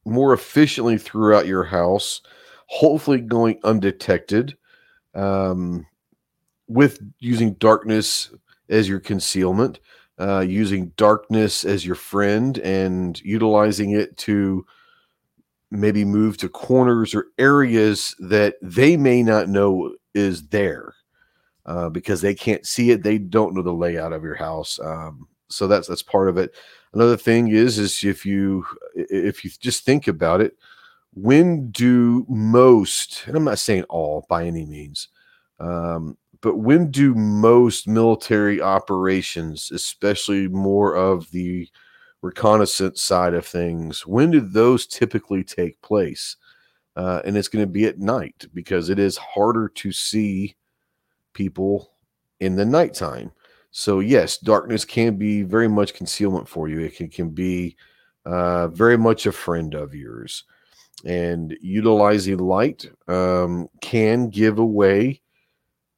[0.06, 2.22] more efficiently throughout your house,
[2.68, 4.58] hopefully going undetected,
[5.16, 5.86] um,
[6.68, 8.32] with using darkness
[8.70, 9.80] as your concealment,
[10.20, 14.66] uh, using darkness as your friend, and utilizing it to
[15.72, 20.94] maybe move to corners or areas that they may not know is there
[21.66, 23.04] uh, because they can't see it.
[23.04, 24.80] They don't know the layout of your house.
[24.80, 26.56] Um, so that's that's part of it.
[26.94, 30.58] Another thing is is if you if you just think about it,
[31.14, 35.10] when do most and I'm not saying all by any means,
[35.60, 41.70] um, but when do most military operations, especially more of the
[42.22, 46.36] reconnaissance side of things, when do those typically take place?
[46.96, 50.56] Uh, and it's going to be at night because it is harder to see
[51.34, 51.92] people
[52.40, 53.32] in the nighttime.
[53.72, 56.80] So yes, darkness can be very much concealment for you.
[56.80, 57.76] It can, can be
[58.26, 60.44] uh, very much a friend of yours.
[61.06, 65.22] And utilizing light um, can give away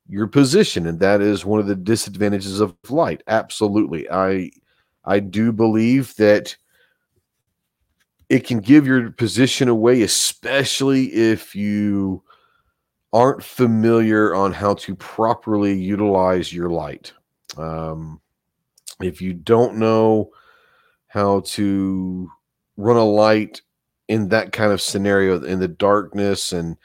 [0.07, 3.21] your position, and that is one of the disadvantages of light.
[3.27, 4.51] Absolutely, I
[5.03, 6.55] I do believe that
[8.29, 12.23] it can give your position away, especially if you
[13.15, 17.13] aren't familiar on how to properly utilize your light.
[17.55, 18.19] Um,
[19.01, 20.31] if you don't know
[21.07, 22.29] how to
[22.75, 23.61] run a light
[24.09, 26.75] in that kind of scenario in the darkness and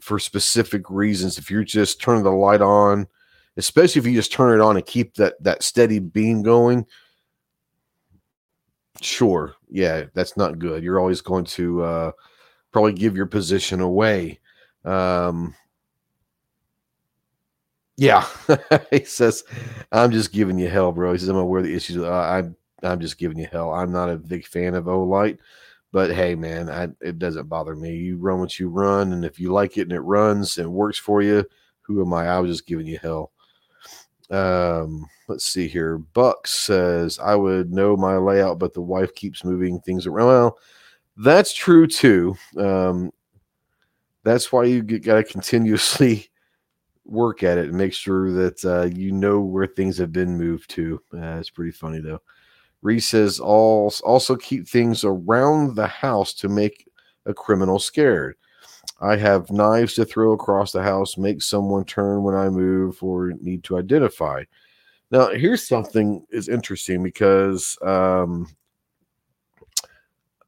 [0.00, 3.06] for specific reasons, if you're just turning the light on,
[3.58, 6.86] especially if you just turn it on and keep that that steady beam going,
[9.02, 10.82] sure, yeah, that's not good.
[10.82, 12.12] You're always going to uh,
[12.72, 14.40] probably give your position away.
[14.88, 15.54] Um,
[17.96, 18.26] yeah,
[18.90, 19.44] he says,
[19.92, 21.96] "I'm just giving you hell, bro." He says, "I'm aware of the issues.
[21.98, 23.72] Uh, I'm I'm just giving you hell.
[23.72, 25.38] I'm not a big fan of Olight,
[25.92, 27.96] but hey, man, I, it doesn't bother me.
[27.96, 30.98] You run what you run, and if you like it and it runs and works
[30.98, 31.44] for you,
[31.82, 32.28] who am I?
[32.28, 33.32] I was just giving you hell."
[34.30, 35.98] Um, let's see here.
[35.98, 40.58] Buck says, "I would know my layout, but the wife keeps moving things around." Well,
[41.18, 42.36] that's true too.
[42.56, 43.10] Um,
[44.28, 46.28] that's why you got to continuously
[47.04, 50.70] work at it and make sure that uh, you know where things have been moved
[50.70, 51.00] to.
[51.14, 52.20] Uh, it's pretty funny though.
[52.82, 56.88] Reese says also keep things around the house to make
[57.26, 58.36] a criminal scared.
[59.00, 63.32] I have knives to throw across the house, make someone turn when I move or
[63.40, 64.44] need to identify.
[65.10, 68.48] Now, here's something is interesting because um,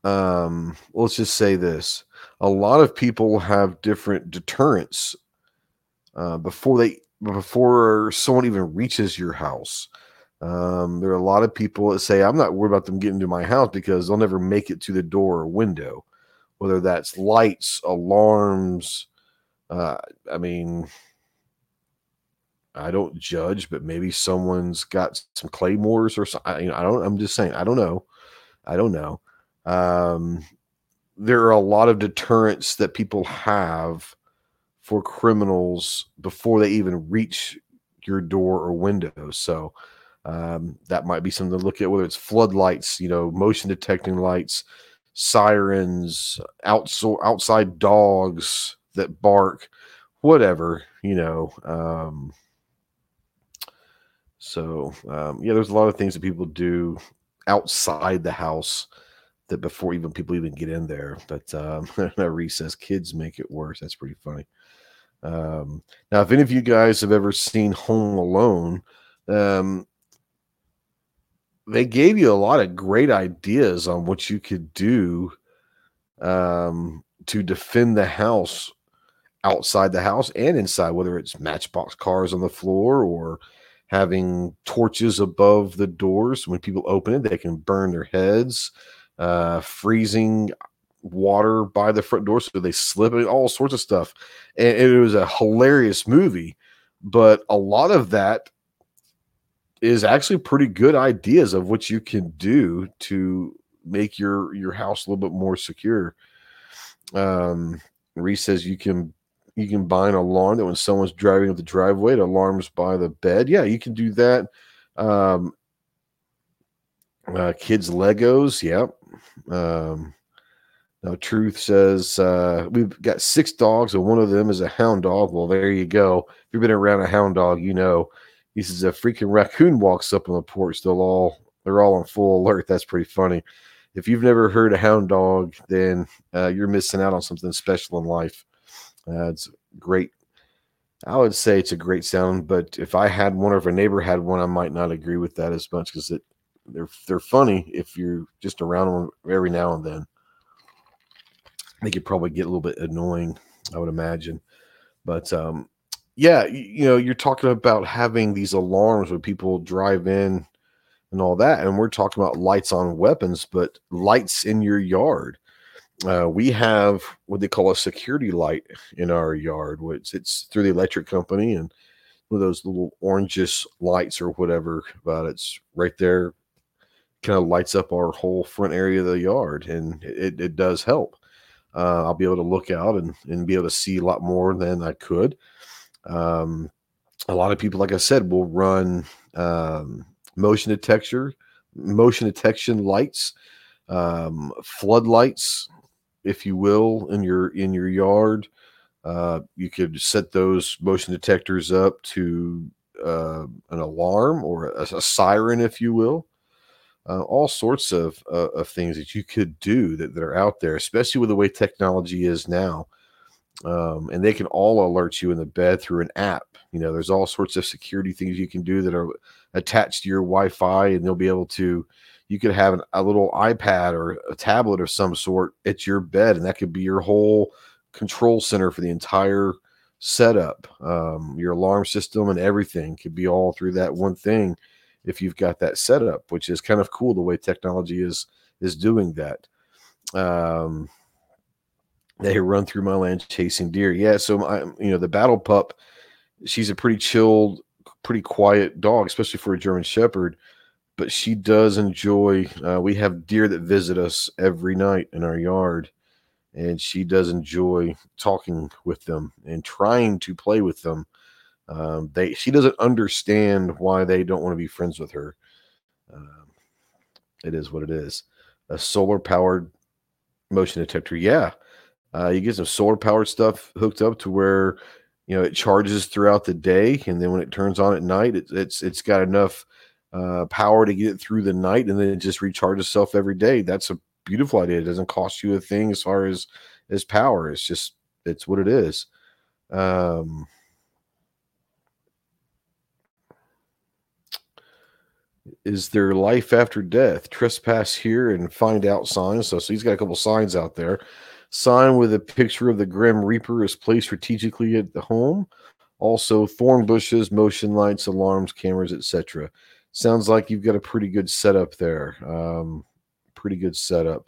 [0.04, 2.04] um, let's just say this:
[2.40, 5.14] a lot of people have different deterrents
[6.16, 9.88] uh, before they before someone even reaches your house.
[10.40, 13.20] Um, there are a lot of people that say, I'm not worried about them getting
[13.20, 16.04] to my house because they'll never make it to the door or window,
[16.58, 19.08] whether that's lights, alarms.
[19.68, 19.98] Uh,
[20.32, 20.88] I mean,
[22.74, 26.70] I don't judge, but maybe someone's got some claymores or something.
[26.70, 28.06] I don't, I'm just saying, I don't know.
[28.64, 29.20] I don't know.
[29.66, 30.42] Um,
[31.22, 34.14] there are a lot of deterrents that people have
[34.80, 37.58] for criminals before they even reach
[38.06, 39.30] your door or window.
[39.30, 39.74] So
[40.24, 44.16] um, that might be something to look at, whether it's floodlights, you know, motion detecting
[44.16, 44.64] lights,
[45.12, 49.68] sirens, outside outside dogs that bark,
[50.22, 51.52] whatever, you know.
[51.64, 52.32] Um,
[54.38, 56.96] so um, yeah, there's a lot of things that people do
[57.46, 58.86] outside the house
[59.50, 61.18] that before even people even get in there.
[61.28, 63.80] But um, Reese says kids make it worse.
[63.80, 64.46] That's pretty funny.
[65.22, 68.82] Um, now, if any of you guys have ever seen Home Alone,
[69.28, 69.86] um,
[71.66, 75.30] they gave you a lot of great ideas on what you could do
[76.20, 78.70] um, to defend the house
[79.44, 83.38] outside the house and inside, whether it's matchbox cars on the floor or
[83.86, 86.46] having torches above the doors.
[86.46, 88.72] When people open it, they can burn their heads,
[89.20, 90.50] uh, freezing
[91.02, 94.12] water by the front door so they slip it, all sorts of stuff.
[94.56, 96.56] And it was a hilarious movie,
[97.02, 98.50] but a lot of that
[99.80, 103.54] is actually pretty good ideas of what you can do to
[103.84, 106.14] make your your house a little bit more secure.
[107.14, 107.80] Um,
[108.14, 109.12] Reese says you can
[109.56, 112.96] you can buy an alarm that when someone's driving up the driveway, it alarms by
[112.96, 113.48] the bed.
[113.48, 114.48] Yeah, you can do that.
[114.96, 115.52] Um,
[117.26, 118.99] uh, kids Legos, yep.
[119.50, 120.14] Um,
[121.02, 125.04] now, Truth says uh, we've got six dogs, and one of them is a hound
[125.04, 125.32] dog.
[125.32, 126.26] Well, there you go.
[126.28, 128.08] If you've been around a hound dog, you know.
[128.54, 130.82] He says a freaking raccoon walks up on the porch.
[130.82, 132.66] They'll all they're all on full alert.
[132.66, 133.42] That's pretty funny.
[133.94, 137.98] If you've never heard a hound dog, then uh, you're missing out on something special
[137.98, 138.44] in life.
[139.06, 140.10] Uh, it's great.
[141.06, 143.72] I would say it's a great sound, but if I had one or if a
[143.72, 146.22] neighbor had one, I might not agree with that as much because it
[146.72, 150.06] they're they're funny if you're just around them every now and then
[151.82, 153.38] they could probably get a little bit annoying,
[153.74, 154.40] I would imagine.
[155.04, 155.68] But um,
[156.16, 160.46] yeah, you, you know, you're talking about having these alarms when people drive in
[161.12, 165.38] and all that, and we're talking about lights on weapons, but lights in your yard.
[166.06, 168.64] Uh, we have what they call a security light
[168.96, 171.74] in our yard, which it's through the electric company and
[172.28, 174.82] one of those little orangish lights or whatever.
[175.04, 176.32] But it's right there,
[177.22, 180.82] kind of lights up our whole front area of the yard, and it, it does
[180.82, 181.16] help
[181.74, 184.22] uh, I'll be able to look out and, and be able to see a lot
[184.22, 185.36] more than I could.
[186.06, 186.70] Um,
[187.28, 189.04] a lot of people, like I said, will run
[189.34, 190.04] um,
[190.36, 191.32] motion detection,
[191.74, 193.34] motion detection lights
[193.88, 195.68] um, floodlights,
[196.24, 198.48] if you will, in your in your yard.
[199.04, 202.70] Uh, you could set those motion detectors up to
[203.04, 206.26] uh, an alarm or a, a, siren, if you will.
[207.08, 210.60] Uh, all sorts of, uh, of things that you could do that, that are out
[210.60, 212.86] there, especially with the way technology is now.
[213.64, 216.44] Um, and they can all alert you in the bed through an app.
[216.72, 219.08] You know, there's all sorts of security things you can do that are
[219.54, 221.86] attached to your Wi-Fi, and they'll be able to.
[222.28, 226.00] You could have an, a little iPad or a tablet of some sort at your
[226.00, 227.52] bed, and that could be your whole
[227.92, 229.54] control center for the entire
[229.98, 230.68] setup.
[230.80, 234.56] Um, your alarm system and everything could be all through that one thing
[235.04, 238.26] if you've got that setup, which is kind of cool the way technology is
[238.60, 239.46] is doing that.
[240.14, 240.88] Um,
[242.18, 243.92] they run through my land chasing deer.
[243.92, 245.74] Yeah, so my, you know the battle pup,
[246.44, 247.60] she's a pretty chilled,
[248.02, 250.36] pretty quiet dog, especially for a German Shepherd.
[250.96, 252.46] But she does enjoy.
[252.66, 255.90] Uh, we have deer that visit us every night in our yard,
[256.52, 261.06] and she does enjoy talking with them and trying to play with them.
[261.70, 265.36] Um, they she doesn't understand why they don't want to be friends with her.
[266.12, 266.48] Um,
[267.44, 268.24] it is what it is.
[268.68, 269.70] A solar powered
[270.50, 271.52] motion detector, yeah.
[272.12, 274.78] Uh, you get some solar powered stuff hooked up to where
[275.28, 278.34] you know it charges throughout the day, and then when it turns on at night,
[278.34, 279.64] it, it's it's got enough
[280.12, 283.36] uh, power to get it through the night, and then it just recharges itself every
[283.36, 283.62] day.
[283.62, 284.78] That's a beautiful idea.
[284.78, 286.48] It doesn't cost you a thing as far as
[286.90, 287.48] as power.
[287.48, 287.94] It's just
[288.26, 289.06] it's what it is.
[289.70, 290.48] Um,
[295.64, 297.30] is there life after death?
[297.30, 299.48] Trespass here and find out signs.
[299.48, 301.00] So, so he's got a couple signs out there.
[301.50, 305.46] Sign with a picture of the Grim Reaper is placed strategically at the home.
[305.98, 309.50] Also, thorn bushes, motion lights, alarms, cameras, etc.
[309.92, 312.16] Sounds like you've got a pretty good setup there.
[312.24, 312.84] Um,
[313.34, 314.26] pretty good setup.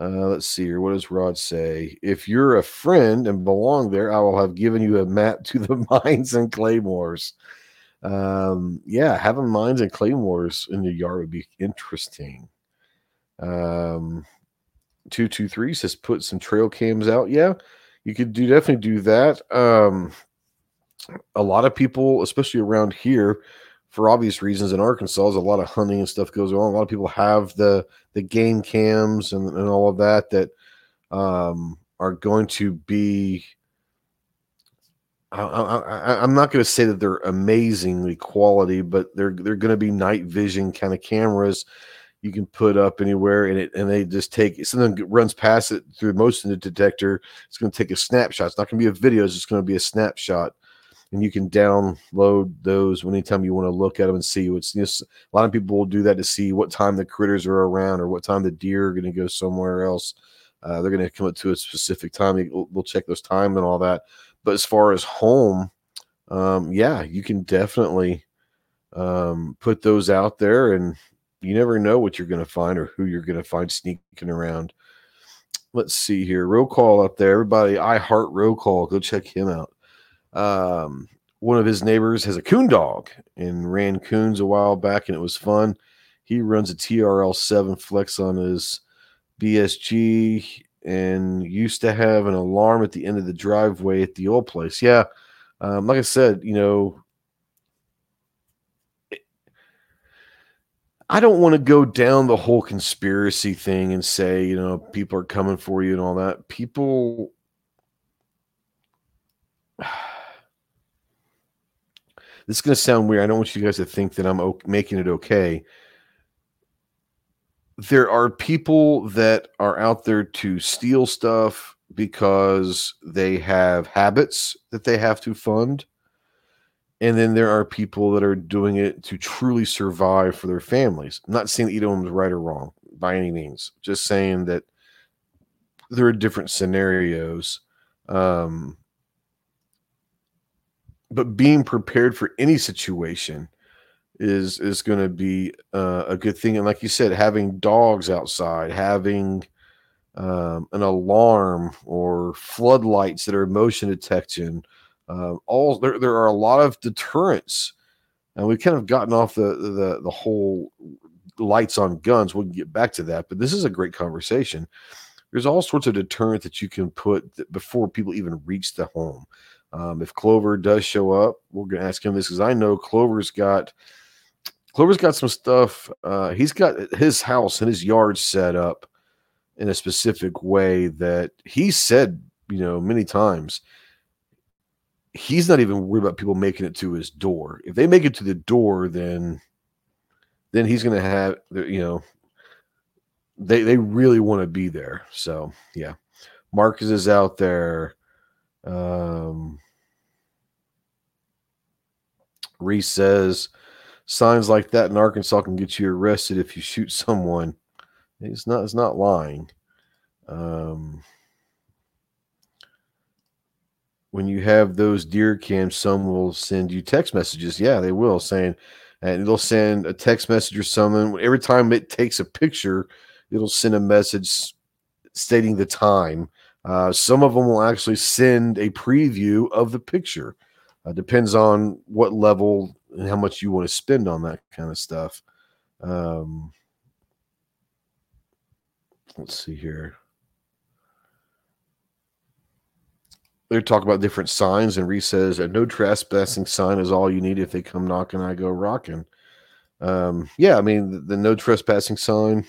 [0.00, 0.80] Uh, let's see here.
[0.80, 1.96] What does Rod say?
[2.02, 5.58] If you're a friend and belong there, I will have given you a map to
[5.58, 7.34] the mines and claymores.
[8.02, 12.48] Um, yeah, having mines and claymores in your yard would be interesting.
[13.40, 14.24] Um,
[15.10, 17.30] two two three says put some trail cams out.
[17.30, 17.54] Yeah,
[18.04, 19.40] you could do definitely do that.
[19.50, 20.12] Um,
[21.34, 23.40] a lot of people, especially around here,
[23.90, 26.58] for obvious reasons in Arkansas, a lot of hunting and stuff goes on.
[26.58, 30.50] A lot of people have the the game cams and, and all of that that
[31.10, 33.44] um, are going to be.
[35.30, 39.76] I, am not going to say that they're amazingly quality, but they're they're going to
[39.76, 41.64] be night vision kind of cameras
[42.22, 45.84] you can put up anywhere, and it and they just take something runs past it
[45.96, 47.20] through motion detector.
[47.46, 48.48] It's going to take a snapshot.
[48.48, 49.24] It's not going to be a video.
[49.24, 50.54] It's just going to be a snapshot
[51.12, 54.74] and you can download those anytime you want to look at them and see what's
[54.74, 57.46] you know, a lot of people will do that to see what time the critters
[57.46, 60.14] are around or what time the deer are going to go somewhere else
[60.62, 63.64] uh, they're going to come up to a specific time we'll check those time and
[63.64, 64.02] all that
[64.48, 65.70] but as far as home
[66.28, 68.24] um, yeah you can definitely
[68.94, 70.96] um, put those out there and
[71.42, 74.30] you never know what you're going to find or who you're going to find sneaking
[74.30, 74.72] around.
[75.74, 79.48] Let's see here roll call up there everybody i heart roll call go check him
[79.48, 79.70] out.
[80.32, 81.08] Um,
[81.40, 85.14] one of his neighbors has a coon dog and ran coons a while back, and
[85.14, 85.76] it was fun.
[86.24, 88.80] He runs a TLR 7 Flex on his
[89.40, 94.26] BSG and used to have an alarm at the end of the driveway at the
[94.26, 94.80] old place.
[94.80, 95.04] Yeah.
[95.60, 97.04] Um, like I said, you know,
[101.10, 105.18] I don't want to go down the whole conspiracy thing and say, you know, people
[105.18, 106.48] are coming for you and all that.
[106.48, 107.32] People
[112.46, 113.24] this is going to sound weird.
[113.24, 115.64] I don't want you guys to think that I'm making it okay.
[117.78, 124.84] There are people that are out there to steal stuff because they have habits that
[124.84, 125.86] they have to fund.
[127.00, 131.20] And then there are people that are doing it to truly survive for their families.
[131.26, 133.70] I'm not saying either one is right or wrong by any means.
[133.80, 134.64] Just saying that
[135.90, 137.60] there are different scenarios.
[138.08, 138.76] Um,
[141.10, 143.48] but being prepared for any situation
[144.18, 146.56] is is going to be uh, a good thing.
[146.56, 149.44] And like you said, having dogs outside, having
[150.16, 154.62] um, an alarm or floodlights that are motion detection,
[155.08, 157.72] uh, all there there are a lot of deterrents,
[158.36, 160.72] and we've kind of gotten off the the the whole
[161.38, 162.34] lights on guns.
[162.34, 164.66] We'll get back to that, but this is a great conversation.
[165.30, 169.26] There's all sorts of deterrent that you can put before people even reach the home.
[169.72, 172.76] Um, if Clover does show up, we're going to ask him this because I know
[172.76, 173.72] Clover's got
[174.78, 175.90] Clover's got some stuff.
[176.04, 178.88] Uh, he's got his house and his yard set up
[179.56, 183.60] in a specific way that he said, you know, many times.
[185.14, 187.60] He's not even worried about people making it to his door.
[187.64, 189.40] If they make it to the door, then
[190.52, 192.04] then he's going to have, you know,
[193.36, 195.02] they they really want to be there.
[195.10, 195.94] So yeah,
[196.52, 197.96] Marcus is out there.
[198.64, 199.58] Um,
[202.60, 203.48] Reese says
[204.08, 207.54] signs like that in Arkansas can get you arrested if you shoot someone.
[208.20, 208.64] It's not.
[208.64, 209.48] It's not lying.
[210.26, 211.02] Um,
[214.10, 217.60] when you have those deer cams, some will send you text messages.
[217.60, 218.56] Yeah, they will saying,
[219.02, 221.20] and they'll send a text message or something.
[221.20, 222.88] Every time it takes a picture,
[223.30, 224.54] it'll send a message
[225.12, 226.28] stating the time.
[226.64, 230.34] Uh, some of them will actually send a preview of the picture.
[230.84, 234.70] Uh, depends on what level and how much you want to spend on that kind
[234.70, 235.22] of stuff.
[235.80, 236.52] Um,
[239.16, 239.96] let's see here.
[243.50, 247.20] They talk about different signs, and Reese says a no trespassing sign is all you
[247.20, 248.20] need if they come knocking.
[248.20, 249.06] I go rocking.
[249.80, 252.44] Um, yeah, I mean the, the, no trespassing sign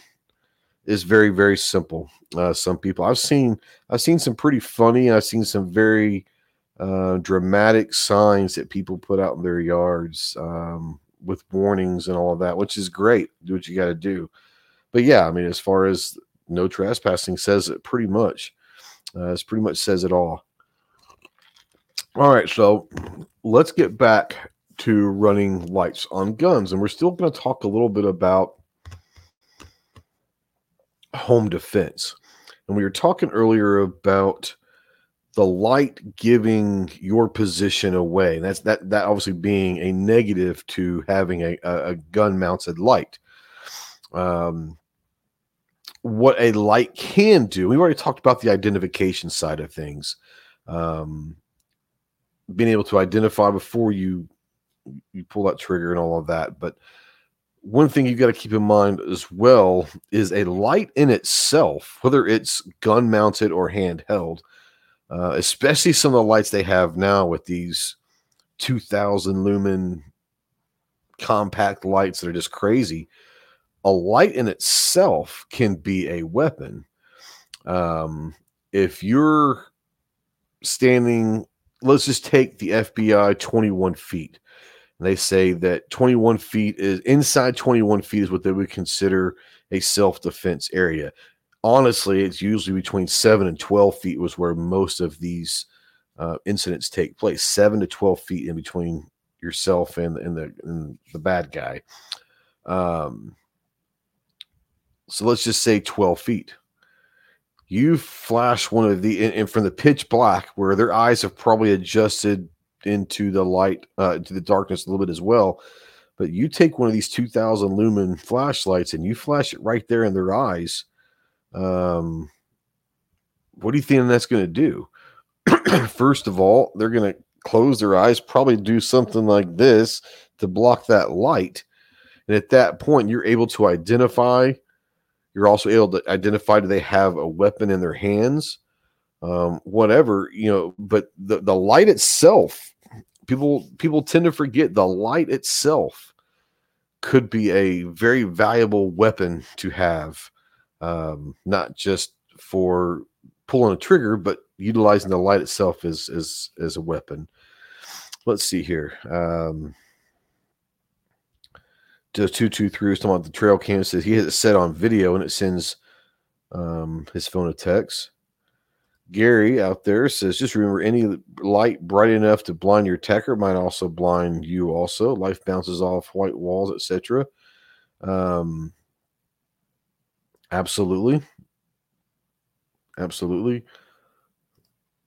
[0.85, 2.09] is very very simple.
[2.35, 3.57] Uh, some people I've seen
[3.89, 5.09] I've seen some pretty funny.
[5.09, 6.25] I've seen some very
[6.79, 12.31] uh, dramatic signs that people put out in their yards um, with warnings and all
[12.31, 13.29] of that, which is great.
[13.43, 14.29] Do what you got to do.
[14.91, 16.17] But yeah, I mean, as far as
[16.47, 18.53] no trespassing says it pretty much.
[19.15, 20.45] Uh, pretty much says it all.
[22.15, 22.89] All right, so
[23.43, 24.35] let's get back
[24.77, 28.55] to running lights on guns, and we're still going to talk a little bit about
[31.15, 32.15] home defense.
[32.67, 34.55] And we were talking earlier about
[35.39, 38.35] the light giving your position away.
[38.35, 43.19] And that's that that obviously being a negative to having a, a gun mounted light.
[44.11, 44.77] Um,
[46.01, 47.69] what a light can do.
[47.69, 50.17] We've already talked about the identification side of things.
[50.67, 51.37] Um,
[52.53, 54.27] being able to identify before you
[55.13, 56.59] you pull that trigger and all of that.
[56.59, 56.75] But
[57.61, 61.97] one thing you've got to keep in mind as well is a light in itself,
[62.01, 64.41] whether it's gun mounted or handheld,
[65.11, 67.95] uh, especially some of the lights they have now with these
[68.59, 70.03] 2000 lumen
[71.19, 73.07] compact lights that are just crazy.
[73.85, 76.85] A light in itself can be a weapon.
[77.65, 78.35] Um,
[78.71, 79.65] if you're
[80.63, 81.45] standing,
[81.81, 84.39] let's just take the FBI 21 feet.
[84.99, 89.35] And they say that 21 feet is inside 21 feet is what they would consider
[89.71, 91.11] a self defense area
[91.63, 95.65] honestly, it's usually between seven and 12 feet was where most of these
[96.17, 97.43] uh, incidents take place.
[97.43, 99.07] Seven to 12 feet in between
[99.41, 101.81] yourself and, and the and the bad guy.
[102.65, 103.35] Um,
[105.07, 106.55] so let's just say 12 feet.
[107.67, 111.73] You flash one of the, and, from the pitch black, where their eyes have probably
[111.73, 112.49] adjusted
[112.83, 115.61] into the light, uh, into the darkness a little bit as well.
[116.17, 120.03] But you take one of these 2000 lumen flashlights and you flash it right there
[120.03, 120.85] in their eyes
[121.53, 122.29] um,
[123.53, 124.87] what do you think that's going to do?
[125.87, 130.01] First of all, they're going to close their eyes, probably do something like this
[130.37, 131.63] to block that light.
[132.27, 134.53] And at that point, you're able to identify.
[135.33, 138.59] You're also able to identify do they have a weapon in their hands,
[139.21, 140.75] um, whatever you know.
[140.77, 142.73] But the the light itself,
[143.27, 146.13] people people tend to forget the light itself
[147.01, 150.29] could be a very valuable weapon to have
[150.81, 153.03] um, not just for
[153.47, 157.27] pulling a trigger, but utilizing the light itself as as as a weapon.
[158.25, 158.93] Let's see here.
[159.09, 159.73] Um,
[162.13, 163.83] two two three was talking about the trail cam.
[163.83, 165.77] Says he has it set on video and it sends
[166.51, 168.11] um, his phone a text.
[169.11, 173.55] Gary out there says, just remember any light bright enough to blind your attacker might
[173.55, 174.69] also blind you.
[174.69, 177.25] Also, life bounces off white walls, etc.
[178.01, 178.71] Um,
[180.51, 181.21] Absolutely.
[182.97, 183.63] Absolutely.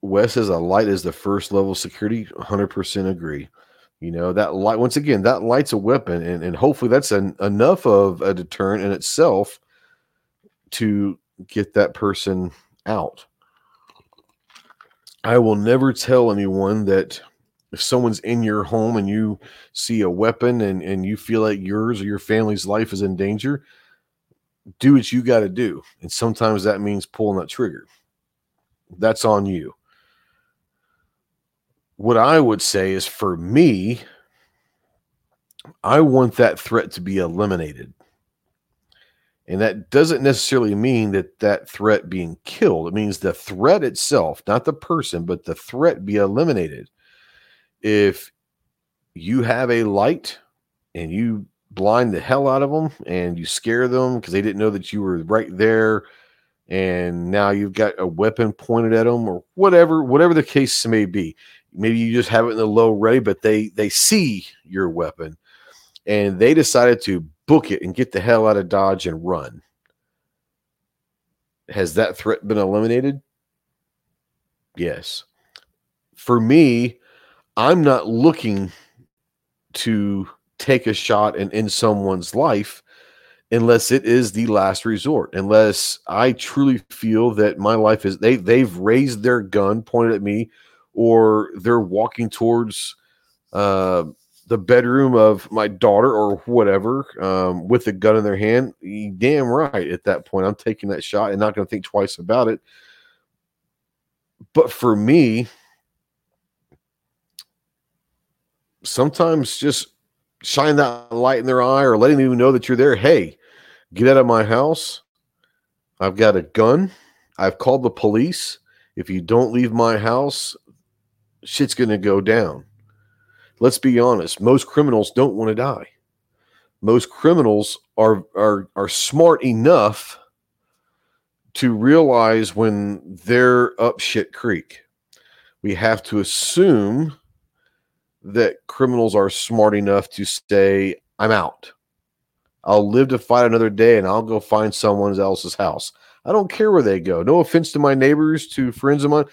[0.01, 2.25] Wes says a light is the first level security.
[2.25, 3.47] 100% agree.
[3.99, 7.35] You know, that light, once again, that light's a weapon, and, and hopefully that's an,
[7.39, 9.59] enough of a deterrent in itself
[10.71, 11.17] to
[11.47, 12.51] get that person
[12.85, 13.25] out.
[15.23, 17.21] I will never tell anyone that
[17.71, 19.39] if someone's in your home and you
[19.71, 23.15] see a weapon and, and you feel like yours or your family's life is in
[23.15, 23.63] danger,
[24.79, 25.81] do what you got to do.
[26.01, 27.85] And sometimes that means pulling that trigger.
[28.97, 29.73] That's on you.
[31.97, 34.01] What I would say is for me,
[35.83, 37.93] I want that threat to be eliminated.
[39.47, 42.87] And that doesn't necessarily mean that that threat being killed.
[42.87, 46.89] It means the threat itself, not the person, but the threat be eliminated.
[47.81, 48.31] If
[49.13, 50.39] you have a light
[50.95, 54.59] and you blind the hell out of them and you scare them because they didn't
[54.59, 56.03] know that you were right there
[56.67, 61.05] and now you've got a weapon pointed at them or whatever whatever the case may
[61.05, 61.35] be.
[61.73, 65.37] Maybe you just have it in the low ready but they they see your weapon
[66.05, 69.61] and they decided to book it and get the hell out of dodge and run.
[71.69, 73.21] Has that threat been eliminated?
[74.75, 75.23] Yes.
[76.15, 76.99] For me
[77.55, 78.71] i'm not looking
[79.73, 80.27] to
[80.63, 82.81] take a shot and end someone's life
[83.51, 88.37] unless it is the last resort unless i truly feel that my life is they
[88.37, 90.49] they've raised their gun pointed at me
[90.93, 92.95] or they're walking towards
[93.51, 94.03] uh,
[94.47, 98.73] the bedroom of my daughter or whatever um, with a gun in their hand
[99.17, 102.17] damn right at that point i'm taking that shot and not going to think twice
[102.17, 102.61] about it.
[104.53, 105.47] But for me
[108.83, 109.92] sometimes just
[110.43, 112.95] shine that light in their eye or letting them know that you're there.
[112.95, 113.37] Hey,
[113.93, 115.01] get out of my house.
[115.99, 116.91] I've got a gun.
[117.37, 118.59] I've called the police.
[118.95, 120.55] If you don't leave my house,
[121.43, 122.65] shit's going to go down.
[123.59, 124.41] Let's be honest.
[124.41, 125.87] Most criminals don't want to die.
[126.81, 130.19] Most criminals are are are smart enough
[131.53, 134.81] to realize when they're up shit creek.
[135.61, 137.17] We have to assume
[138.23, 141.71] that criminals are smart enough to say, I'm out.
[142.63, 145.91] I'll live to fight another day and I'll go find someone else's house.
[146.25, 147.21] I don't care where they go.
[147.21, 149.25] No offense to my neighbors, to friends of mine.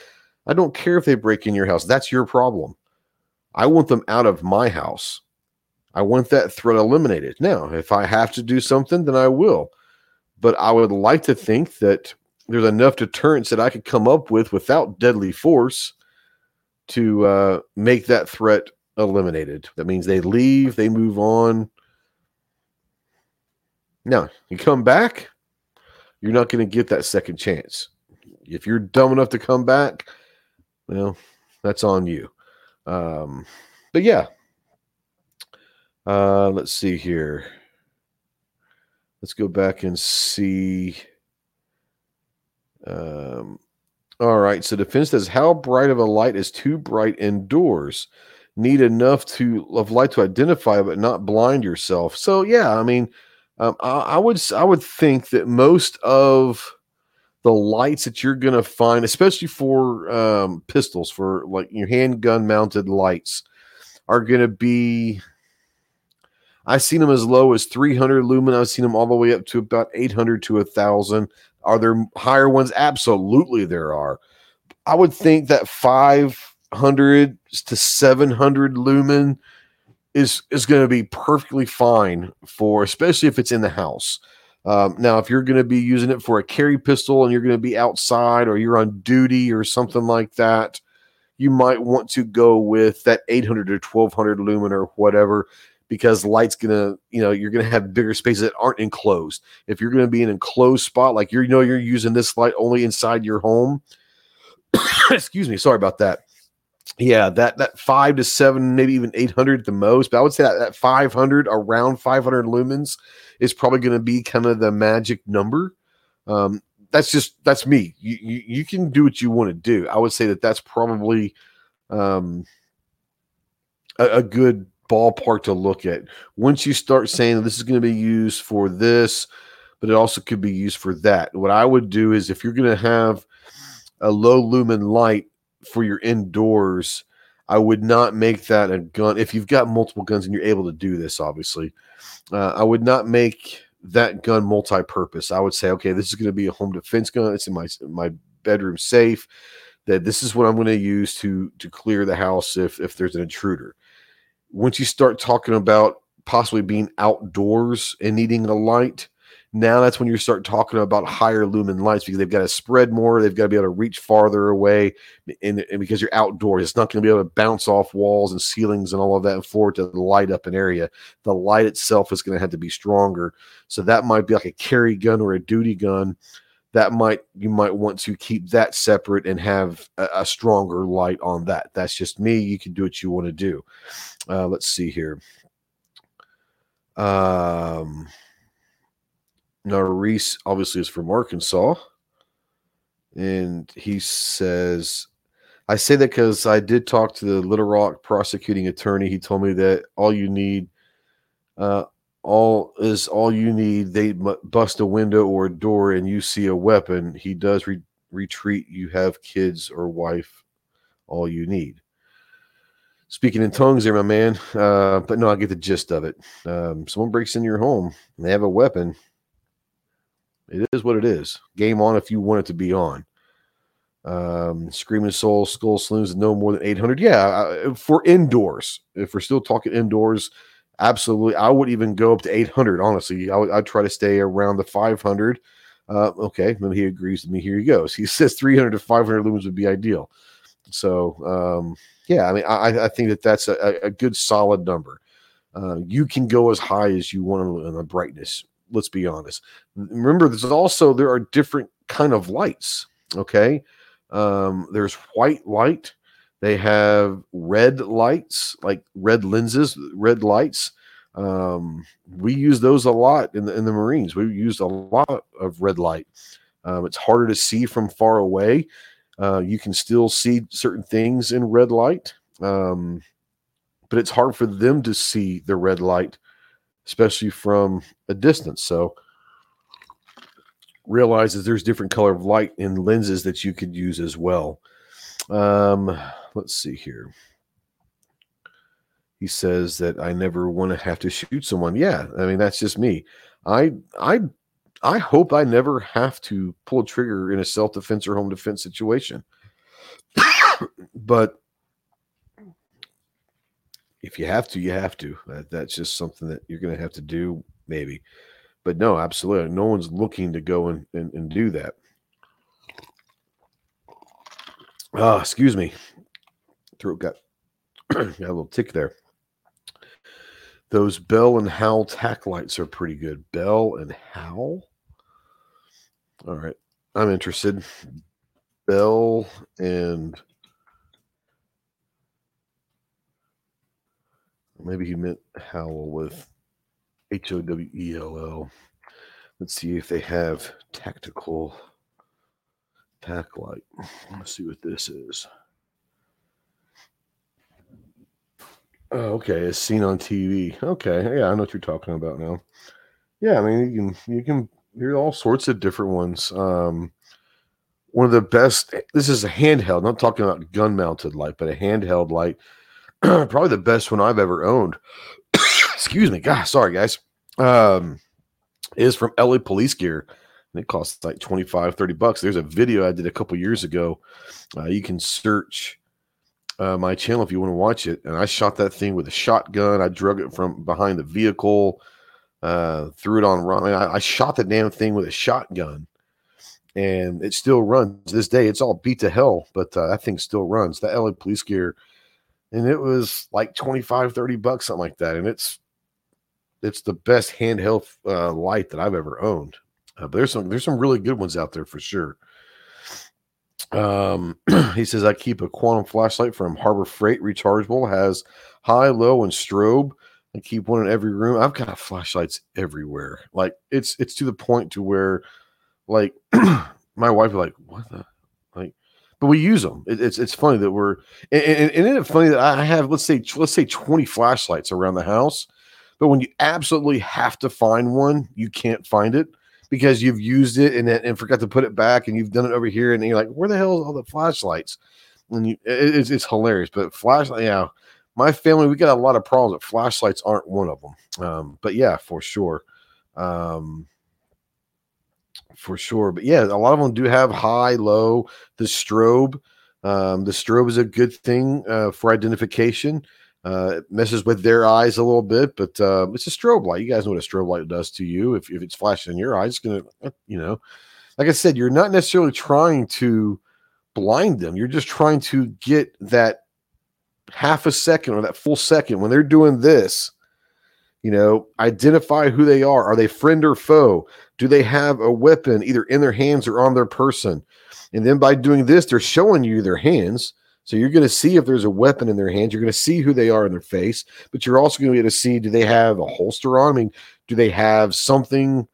[0.47, 1.85] I don't care if they break in your house.
[1.85, 2.75] That's your problem.
[3.55, 5.21] I want them out of my house.
[5.95, 7.37] I want that threat eliminated.
[7.41, 9.71] Now, if I have to do something, then I will.
[10.41, 12.15] But I would like to think that
[12.49, 15.93] there's enough deterrence that I could come up with without deadly force
[16.89, 18.71] to uh, make that threat
[19.01, 19.69] eliminated.
[19.77, 21.71] That means they leave, they move on.
[24.05, 25.29] Now, you come back,
[26.21, 27.89] you're not going to get that second chance.
[28.45, 30.09] If you're dumb enough to come back,
[30.89, 31.17] well,
[31.63, 32.31] that's on you.
[32.87, 33.47] Um,
[33.93, 34.27] but yeah,
[36.07, 37.47] uh, let's see here.
[39.23, 40.97] Let's go back and see.
[42.87, 43.59] Um,
[44.19, 44.65] all right.
[44.65, 48.09] So defense says, how bright of a light is too bright indoors?
[48.61, 52.17] Need enough to of light to identify but not blind yourself.
[52.17, 53.09] So yeah i mean
[53.59, 56.75] um, I, I, would i would think that most of
[57.43, 62.47] the lights that you're going to find especially for um, pistols for like your handgun
[62.47, 63.43] mounted lights
[64.09, 65.21] are going to be
[66.67, 68.55] i've seen them as low as 300 lumen.
[68.55, 71.31] I've seen them all the way up to about 800 to a 1000
[71.63, 72.73] are there higher ones?
[72.75, 74.19] Absolutely there are.
[74.87, 79.39] I would think that five hundred to seven hundred lumen
[80.15, 84.21] is is going to be perfectly fine for, especially if it's in the house.
[84.67, 87.41] Um, now, if you're going to be using it for a carry pistol and you're
[87.41, 90.81] going to be outside or you're on duty or something like that,
[91.39, 95.47] you might want to go with that 800 or 1200 lumen or whatever
[95.89, 99.43] because light's going to, you know, you're going to have bigger spaces that aren't enclosed.
[99.67, 102.37] If you're going to be in an enclosed spot, like you know, you're using this
[102.37, 103.81] light only inside your home.
[105.11, 106.25] excuse me, sorry about that
[106.99, 110.11] yeah, that that five to seven, maybe even eight hundred at the most.
[110.11, 112.99] But I would say that that five hundred, around five hundred lumens,
[113.39, 115.75] is probably going to be kind of the magic number.
[116.27, 117.95] Um, that's just that's me.
[118.01, 119.89] You, you you can do what you want to do.
[119.89, 121.35] I would say that that's probably
[121.89, 122.45] um,
[123.99, 126.03] a, a good ballpark to look at.
[126.37, 129.27] Once you start saying this is going to be used for this,
[129.79, 131.35] but it also could be used for that.
[131.35, 133.25] What I would do is if you're going to have
[134.01, 135.27] a low lumen light
[135.65, 137.05] for your indoors,
[137.49, 139.19] I would not make that a gun.
[139.19, 141.73] If you've got multiple guns and you're able to do this, obviously,
[142.33, 145.31] uh, I would not make that gun multi-purpose.
[145.31, 147.35] I would say, okay, this is going to be a home defense gun.
[147.35, 148.11] It's in my my
[148.43, 149.27] bedroom safe.
[149.87, 152.97] That this is what I'm going to use to to clear the house if if
[152.97, 153.75] there's an intruder.
[154.53, 155.97] Once you start talking about
[156.27, 159.09] possibly being outdoors and needing a light,
[159.53, 162.93] now that's when you start talking about higher lumen lights because they've got to spread
[162.93, 163.21] more.
[163.21, 164.95] They've got to be able to reach farther away.
[165.43, 168.31] And, and because you're outdoors, it's not going to be able to bounce off walls
[168.31, 170.89] and ceilings and all of that and it to light up an area.
[171.25, 173.35] The light itself is going to have to be stronger.
[173.67, 176.17] So that might be like a carry gun or a duty gun.
[176.73, 181.19] That might you might want to keep that separate and have a, a stronger light
[181.21, 181.71] on that.
[181.75, 182.39] That's just me.
[182.39, 183.65] You can do what you want to do.
[184.29, 185.21] Uh, let's see here.
[186.97, 188.07] Um,
[189.65, 191.75] now Reese obviously is from Arkansas,
[193.17, 195.07] and he says,
[195.69, 199.09] "I say that because I did talk to the Little Rock prosecuting attorney.
[199.09, 200.69] He told me that all you need,
[201.59, 201.85] uh,
[202.23, 203.93] all is all you need.
[203.93, 207.15] They bust a window or a door, and you see a weapon.
[207.15, 208.67] He does re- retreat.
[208.69, 210.45] You have kids or wife,
[211.07, 211.81] all you need."
[213.11, 214.39] speaking in tongues there, my man.
[214.55, 216.17] Uh, but no, I get the gist of it.
[216.47, 218.95] Um, someone breaks into your home and they have a weapon.
[220.51, 221.39] It is what it is.
[221.57, 223.05] Game on if you want it to be on.
[224.05, 226.99] Um, Screaming Soul, Skull Saloons, no more than 800.
[226.99, 228.81] Yeah, for indoors.
[228.95, 230.31] If we're still talking indoors,
[230.79, 231.37] absolutely.
[231.37, 233.31] I would even go up to 800, honestly.
[233.31, 235.41] I would, I'd try to stay around the 500.
[235.89, 237.41] Uh, okay, then he agrees with me.
[237.41, 237.95] Here he goes.
[238.01, 240.11] He says 300 to 500 lumens would be ideal.
[240.71, 241.77] So, um,
[242.09, 245.01] yeah, I mean, I, I think that that's a, a good solid number.
[245.55, 248.45] Uh, you can go as high as you want in the brightness.
[248.71, 249.43] Let's be honest.
[249.77, 252.87] Remember, there's also there are different kind of lights.
[253.17, 253.63] Okay,
[254.11, 255.95] um, there's white light.
[256.41, 260.73] They have red lights, like red lenses, red lights.
[261.15, 261.85] Um,
[262.17, 264.15] we use those a lot in the in the Marines.
[264.15, 266.07] We use a lot of red light.
[266.65, 268.67] Um, it's harder to see from far away.
[269.19, 273.03] Uh, you can still see certain things in red light, um,
[273.89, 276.17] but it's hard for them to see the red light,
[276.91, 278.65] especially from a distance.
[278.65, 278.97] So
[280.89, 284.61] realize that there's different color of light in lenses that you could use as well.
[285.31, 285.97] Um,
[286.35, 287.15] let's see here.
[289.21, 291.77] He says that I never want to have to shoot someone.
[291.77, 293.05] Yeah, I mean that's just me.
[293.47, 294.23] I I
[294.83, 298.31] I hope I never have to pull a trigger in a self defense or home
[298.31, 299.23] defense situation.
[300.95, 301.41] but
[304.03, 305.17] if you have to, you have to.
[305.27, 308.03] That, that's just something that you're going to have to do, maybe.
[308.65, 309.55] But no, absolutely.
[309.55, 311.75] No one's looking to go and, and, and do that.
[314.95, 315.73] Ah, uh, excuse me.
[316.79, 317.15] Throat got,
[317.93, 318.95] got a little tick there.
[320.71, 323.25] Those Bell and Howell tack lights are pretty good.
[323.33, 324.69] Bell and Howell?
[326.27, 326.57] All right.
[326.95, 327.65] I'm interested.
[328.67, 329.27] Bell
[329.59, 330.21] and
[334.65, 336.29] maybe he meant Howell with
[337.13, 338.51] H O W E L L.
[339.39, 341.57] Let's see if they have tactical
[343.01, 343.63] pack light.
[344.13, 345.27] Let's see what this is.
[348.93, 350.61] Oh, okay, it's seen on TV.
[350.63, 352.43] Okay, yeah, I know what you're talking about now.
[353.21, 356.33] Yeah, I mean you can you can there are all sorts of different ones.
[356.33, 356.93] Um,
[357.93, 358.75] one of the best.
[358.95, 359.83] This is a handheld.
[359.83, 362.37] Not talking about gun mounted light, but a handheld light.
[363.29, 364.77] Probably the best one I've ever owned.
[365.35, 366.21] Excuse me.
[366.21, 366.99] God, sorry guys.
[367.39, 368.01] Um,
[368.77, 370.07] is from LA Police Gear.
[370.53, 372.21] And it costs like 25, 30 bucks.
[372.21, 374.01] There's a video I did a couple years ago.
[374.57, 375.79] Uh, you can search
[376.59, 378.03] uh, my channel if you want to watch it.
[378.05, 379.81] And I shot that thing with a shotgun.
[379.81, 381.81] I drug it from behind the vehicle
[382.43, 383.65] uh, threw it on run.
[383.65, 385.87] I, I, shot the damn thing with a shotgun,
[386.75, 388.47] and it still runs to this day.
[388.47, 390.81] It's all beat to hell, but uh, that thing still runs.
[390.81, 391.77] The LA police gear,
[392.53, 395.17] and it was like 25, 30 bucks, something like that.
[395.17, 395.59] And it's
[396.63, 399.57] it's the best handheld uh, light that I've ever owned.
[399.97, 402.17] Uh, but there's some there's some really good ones out there for sure.
[403.73, 404.39] Um,
[404.75, 408.25] he says I keep a quantum flashlight from Harbor Freight, rechargeable, has
[408.63, 409.93] high, low, and strobe.
[410.35, 411.43] I keep one in every room.
[411.43, 413.21] I've got flashlights everywhere.
[413.33, 415.23] Like it's it's to the point to where,
[415.89, 418.05] like, my wife like, what the
[419.21, 419.85] but we use them.
[419.87, 420.97] It, it's it's funny that we're
[421.31, 424.95] and, and, isn't it funny that I have let's say let's say twenty flashlights around
[424.95, 425.47] the house,
[425.99, 429.29] but when you absolutely have to find one, you can't find it
[429.71, 432.53] because you've used it and and forgot to put it back, and you've done it
[432.53, 434.79] over here, and you're like, where the hell is all the flashlights?
[435.31, 436.71] And you, it, it's it's hilarious.
[436.73, 437.69] But flashlight, yeah
[438.17, 441.27] my family, we got a lot of problems, but flashlights aren't one of them.
[441.27, 442.63] Um, but yeah, for sure.
[443.17, 443.87] Um,
[445.61, 446.11] for sure.
[446.11, 449.41] But yeah, a lot of them do have high, low, the strobe.
[449.85, 453.05] Um, the strobe is a good thing uh, for identification.
[453.45, 456.83] Uh, it messes with their eyes a little bit, but uh, it's a strobe light.
[456.83, 458.35] You guys know what a strobe light does to you.
[458.35, 460.61] If, if it's flashing in your eyes, it's going to, uh, you know,
[461.19, 463.39] like I said, you're not necessarily trying to
[463.95, 464.57] blind them.
[464.57, 466.41] You're just trying to get that
[467.33, 470.11] half a second or that full second when they're doing this
[471.03, 474.07] you know identify who they are are they friend or foe
[474.39, 477.43] do they have a weapon either in their hands or on their person
[477.93, 480.35] and then by doing this they're showing you their hands
[480.65, 482.53] So you're going to see if there's a weapon in their hands.
[482.53, 484.99] You're going to see who they are in their face, but you're also going to
[484.99, 486.75] able to see do they have a holster on?
[486.75, 486.93] I mean,
[487.27, 488.69] do they have something,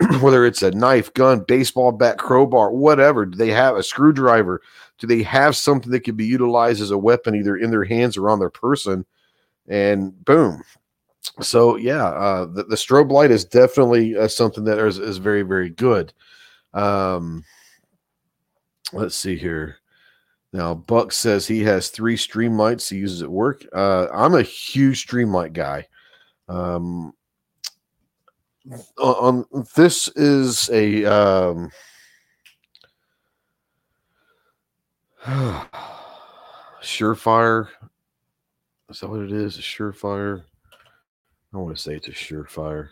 [0.20, 3.26] whether it's a knife, gun, baseball bat, crowbar, whatever?
[3.26, 4.62] Do they have a screwdriver?
[4.98, 8.16] Do they have something that can be utilized as a weapon either in their hands
[8.16, 9.04] or on their person?
[9.68, 10.62] And boom.
[11.40, 15.42] So yeah, uh, the, the strobe light is definitely uh, something that is, is very
[15.42, 16.12] very good.
[16.74, 17.44] Um,
[18.92, 19.76] let's see here.
[20.52, 23.66] Now, Buck says he has three Streamlights he uses at work.
[23.74, 25.86] Uh, I'm a huge Streamlight guy.
[26.48, 27.12] Um,
[28.98, 29.44] on,
[29.76, 31.70] this is a um,
[36.82, 37.68] SureFire.
[38.88, 39.58] Is that what it is?
[39.58, 40.44] A SureFire.
[41.56, 42.90] I want to say it's a SureFire.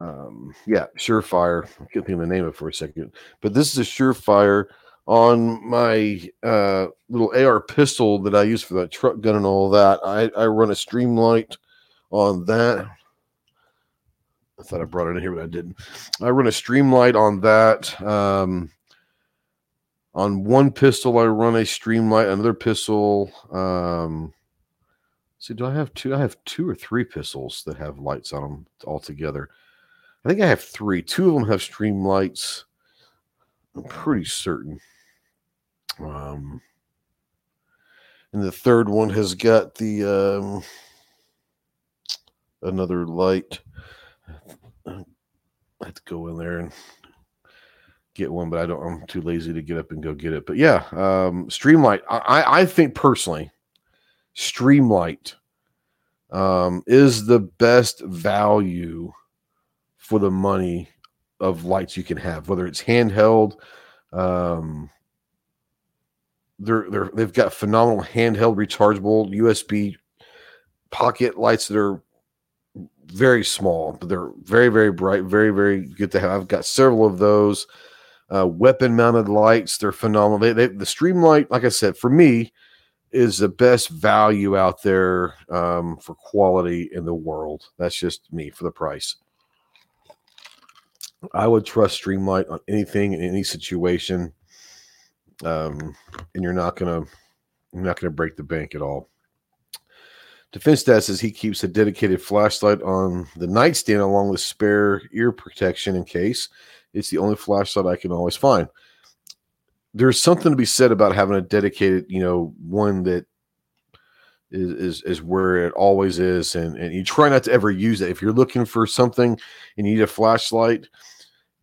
[0.00, 1.64] Um, yeah, SureFire.
[1.64, 3.82] I can't think of the name of it for a second, but this is a
[3.82, 4.66] SureFire
[5.06, 9.70] on my uh, little AR pistol that I use for the truck gun and all
[9.70, 10.00] that.
[10.04, 11.56] I, I run a Streamlight
[12.10, 12.88] on that.
[14.58, 15.76] I thought I brought it in here, but I didn't.
[16.20, 18.00] I run a Streamlight on that.
[18.02, 18.70] Um,
[20.12, 22.32] on one pistol, I run a Streamlight.
[22.32, 23.30] Another pistol.
[23.52, 24.34] Um,
[25.40, 26.14] see, do I have two?
[26.14, 29.48] I have two or three pistols that have lights on them altogether.
[30.24, 31.02] I think I have three.
[31.02, 32.64] Two of them have Streamlights.
[33.74, 34.78] I'm pretty certain.
[35.98, 36.60] Um,
[38.32, 40.62] and the third one has got the um,
[42.62, 43.60] another light.
[44.86, 45.04] I
[45.82, 46.72] have to go in there and
[48.14, 48.82] get one, but I don't.
[48.82, 50.44] I'm too lazy to get up and go get it.
[50.44, 52.02] But yeah, um, Streamlight.
[52.10, 53.50] I I think personally,
[54.40, 55.34] Streamlight
[56.30, 59.12] um, is the best value
[59.98, 60.88] for the money
[61.40, 63.56] of lights you can have, whether it's handheld.
[64.14, 64.88] Um,
[66.58, 69.96] they're they're they've got phenomenal handheld rechargeable USB
[70.90, 72.02] pocket lights that are
[73.04, 76.30] very small, but they're very very bright, very very good to have.
[76.30, 77.66] I've got several of those.
[78.34, 80.38] Uh, weapon mounted lights, they're phenomenal.
[80.38, 82.52] They, they, the Streamlight, like I said, for me,
[83.12, 87.64] is the best value out there um, for quality in the world.
[87.78, 89.16] That's just me for the price.
[91.34, 94.32] I would trust Streamlight on anything in any situation
[95.44, 95.94] um,
[96.34, 97.04] and you're not gonna
[97.72, 99.08] you're not gonna break the bank at all.
[100.52, 105.30] Defense Dad says he keeps a dedicated flashlight on the nightstand along with spare ear
[105.30, 106.48] protection in case.
[106.92, 108.68] It's the only flashlight I can always find.
[109.92, 113.26] There's something to be said about having a dedicated, you know, one that
[114.50, 118.00] is is, is where it always is, and, and you try not to ever use
[118.00, 118.10] it.
[118.10, 119.38] If you're looking for something
[119.76, 120.86] and you need a flashlight,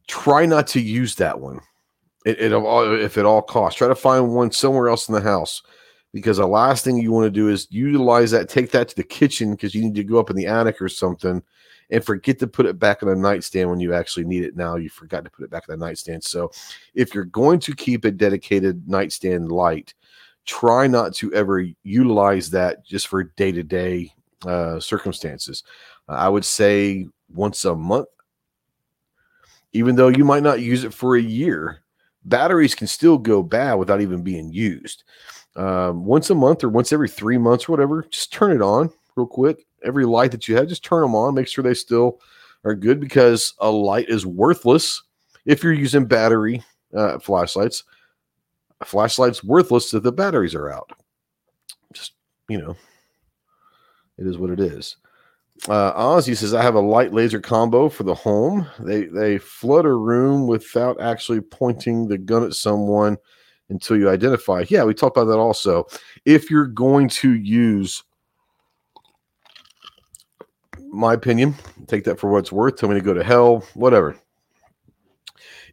[0.08, 1.60] try not to use that one
[2.28, 3.78] it, it if at all costs.
[3.78, 5.62] Try to find one somewhere else in the house
[6.14, 9.04] because the last thing you want to do is utilize that, take that to the
[9.04, 11.42] kitchen because you need to go up in the attic or something,
[11.90, 14.56] and forget to put it back on a nightstand when you actually need it.
[14.56, 16.24] Now you forgot to put it back on the nightstand.
[16.24, 16.52] So
[16.94, 19.94] if you're going to keep a dedicated nightstand light,
[20.46, 24.14] try not to ever utilize that just for day to day
[24.80, 25.64] circumstances.
[26.10, 28.08] Uh, I would say once a month,
[29.74, 31.82] even though you might not use it for a year
[32.28, 35.04] batteries can still go bad without even being used.
[35.56, 38.92] Um, once a month or once every three months or whatever, just turn it on
[39.18, 39.66] real quick.
[39.84, 41.34] Every light that you have, just turn them on.
[41.34, 42.22] Make sure they still
[42.64, 45.04] are good because a light is worthless
[45.46, 46.64] if you're using battery
[46.96, 47.84] uh, flashlights.
[48.82, 50.92] A flashlight's worthless if the batteries are out.
[51.94, 52.14] Just
[52.48, 52.76] you know,
[54.18, 54.98] it is what it is.
[55.68, 58.68] Uh, Ozzy says, I have a light laser combo for the home.
[58.80, 63.18] They they flood a room without actually pointing the gun at someone
[63.70, 64.66] until you identify.
[64.70, 65.88] Yeah, we talked about that also.
[66.26, 68.04] If you're going to use
[70.92, 71.56] my opinion,
[71.88, 72.78] take that for what it's worth.
[72.78, 74.18] Tell me to go to hell, whatever.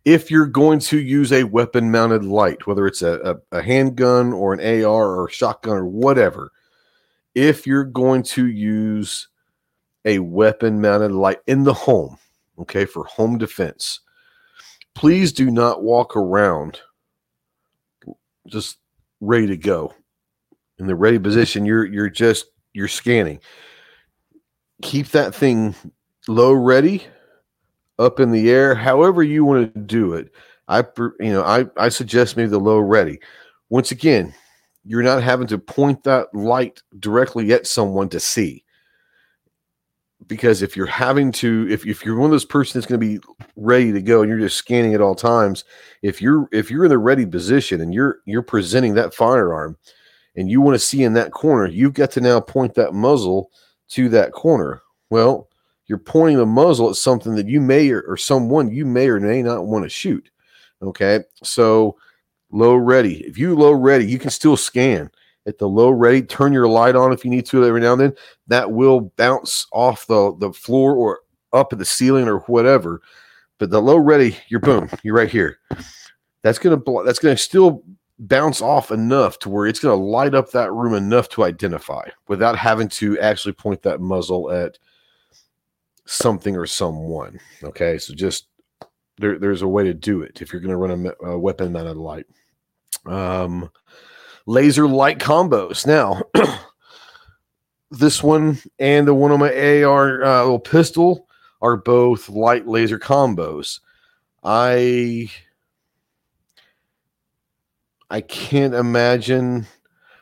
[0.05, 4.33] If you're going to use a weapon mounted light, whether it's a, a, a handgun
[4.33, 6.53] or an AR or shotgun or whatever,
[7.35, 9.29] if you're going to use
[10.05, 12.19] a weapon mounted light in the home,
[12.59, 14.01] okay, for home defense.
[14.95, 16.81] Please do not walk around
[18.47, 18.79] just
[19.21, 19.93] ready to go.
[20.79, 23.41] In the ready position, you're you're just you're scanning.
[24.85, 25.74] Keep that thing
[26.28, 27.05] low ready,
[27.99, 30.30] up in the air, however you want to do it.
[30.68, 30.85] I
[31.20, 33.18] you know, I I suggest maybe the low ready.
[33.70, 34.35] Once again,
[34.85, 38.64] you're not having to point that light directly at someone to see
[40.26, 43.07] because if you're having to if, if you're one of those person that's going to
[43.07, 43.20] be
[43.57, 45.64] ready to go and you're just scanning at all times
[46.03, 49.76] if you're if you're in the ready position and you're you're presenting that firearm
[50.37, 53.51] and you want to see in that corner you've got to now point that muzzle
[53.95, 55.49] to that corner well
[55.87, 59.21] you're pointing the muzzle at something that you may or, or someone you may or
[59.21, 60.31] may not want to shoot
[60.83, 61.97] okay so
[62.51, 65.11] low ready if you low ready you can still scan
[65.47, 66.23] at the low ready.
[66.23, 68.15] Turn your light on if you need to every now and then.
[68.47, 71.21] That will bounce off the, the floor or
[71.53, 73.03] up at the ceiling or whatever.
[73.59, 75.59] But the low ready, you're boom, you're right here.
[76.43, 77.83] That's gonna that's gonna still
[78.19, 82.57] bounce off enough to where it's gonna light up that room enough to identify without
[82.57, 84.79] having to actually point that muzzle at
[86.07, 87.39] something or someone.
[87.62, 88.47] Okay, so just
[89.19, 91.73] there, there's a way to do it if you're going to run a, a weapon
[91.73, 92.27] mounted light.
[93.07, 93.71] Um,
[94.47, 95.87] laser light combos.
[95.87, 96.23] Now,
[97.91, 101.29] this one and the one on my AR uh, little pistol
[101.61, 103.81] are both light laser combos.
[104.43, 105.31] I
[108.15, 109.67] I can't imagine.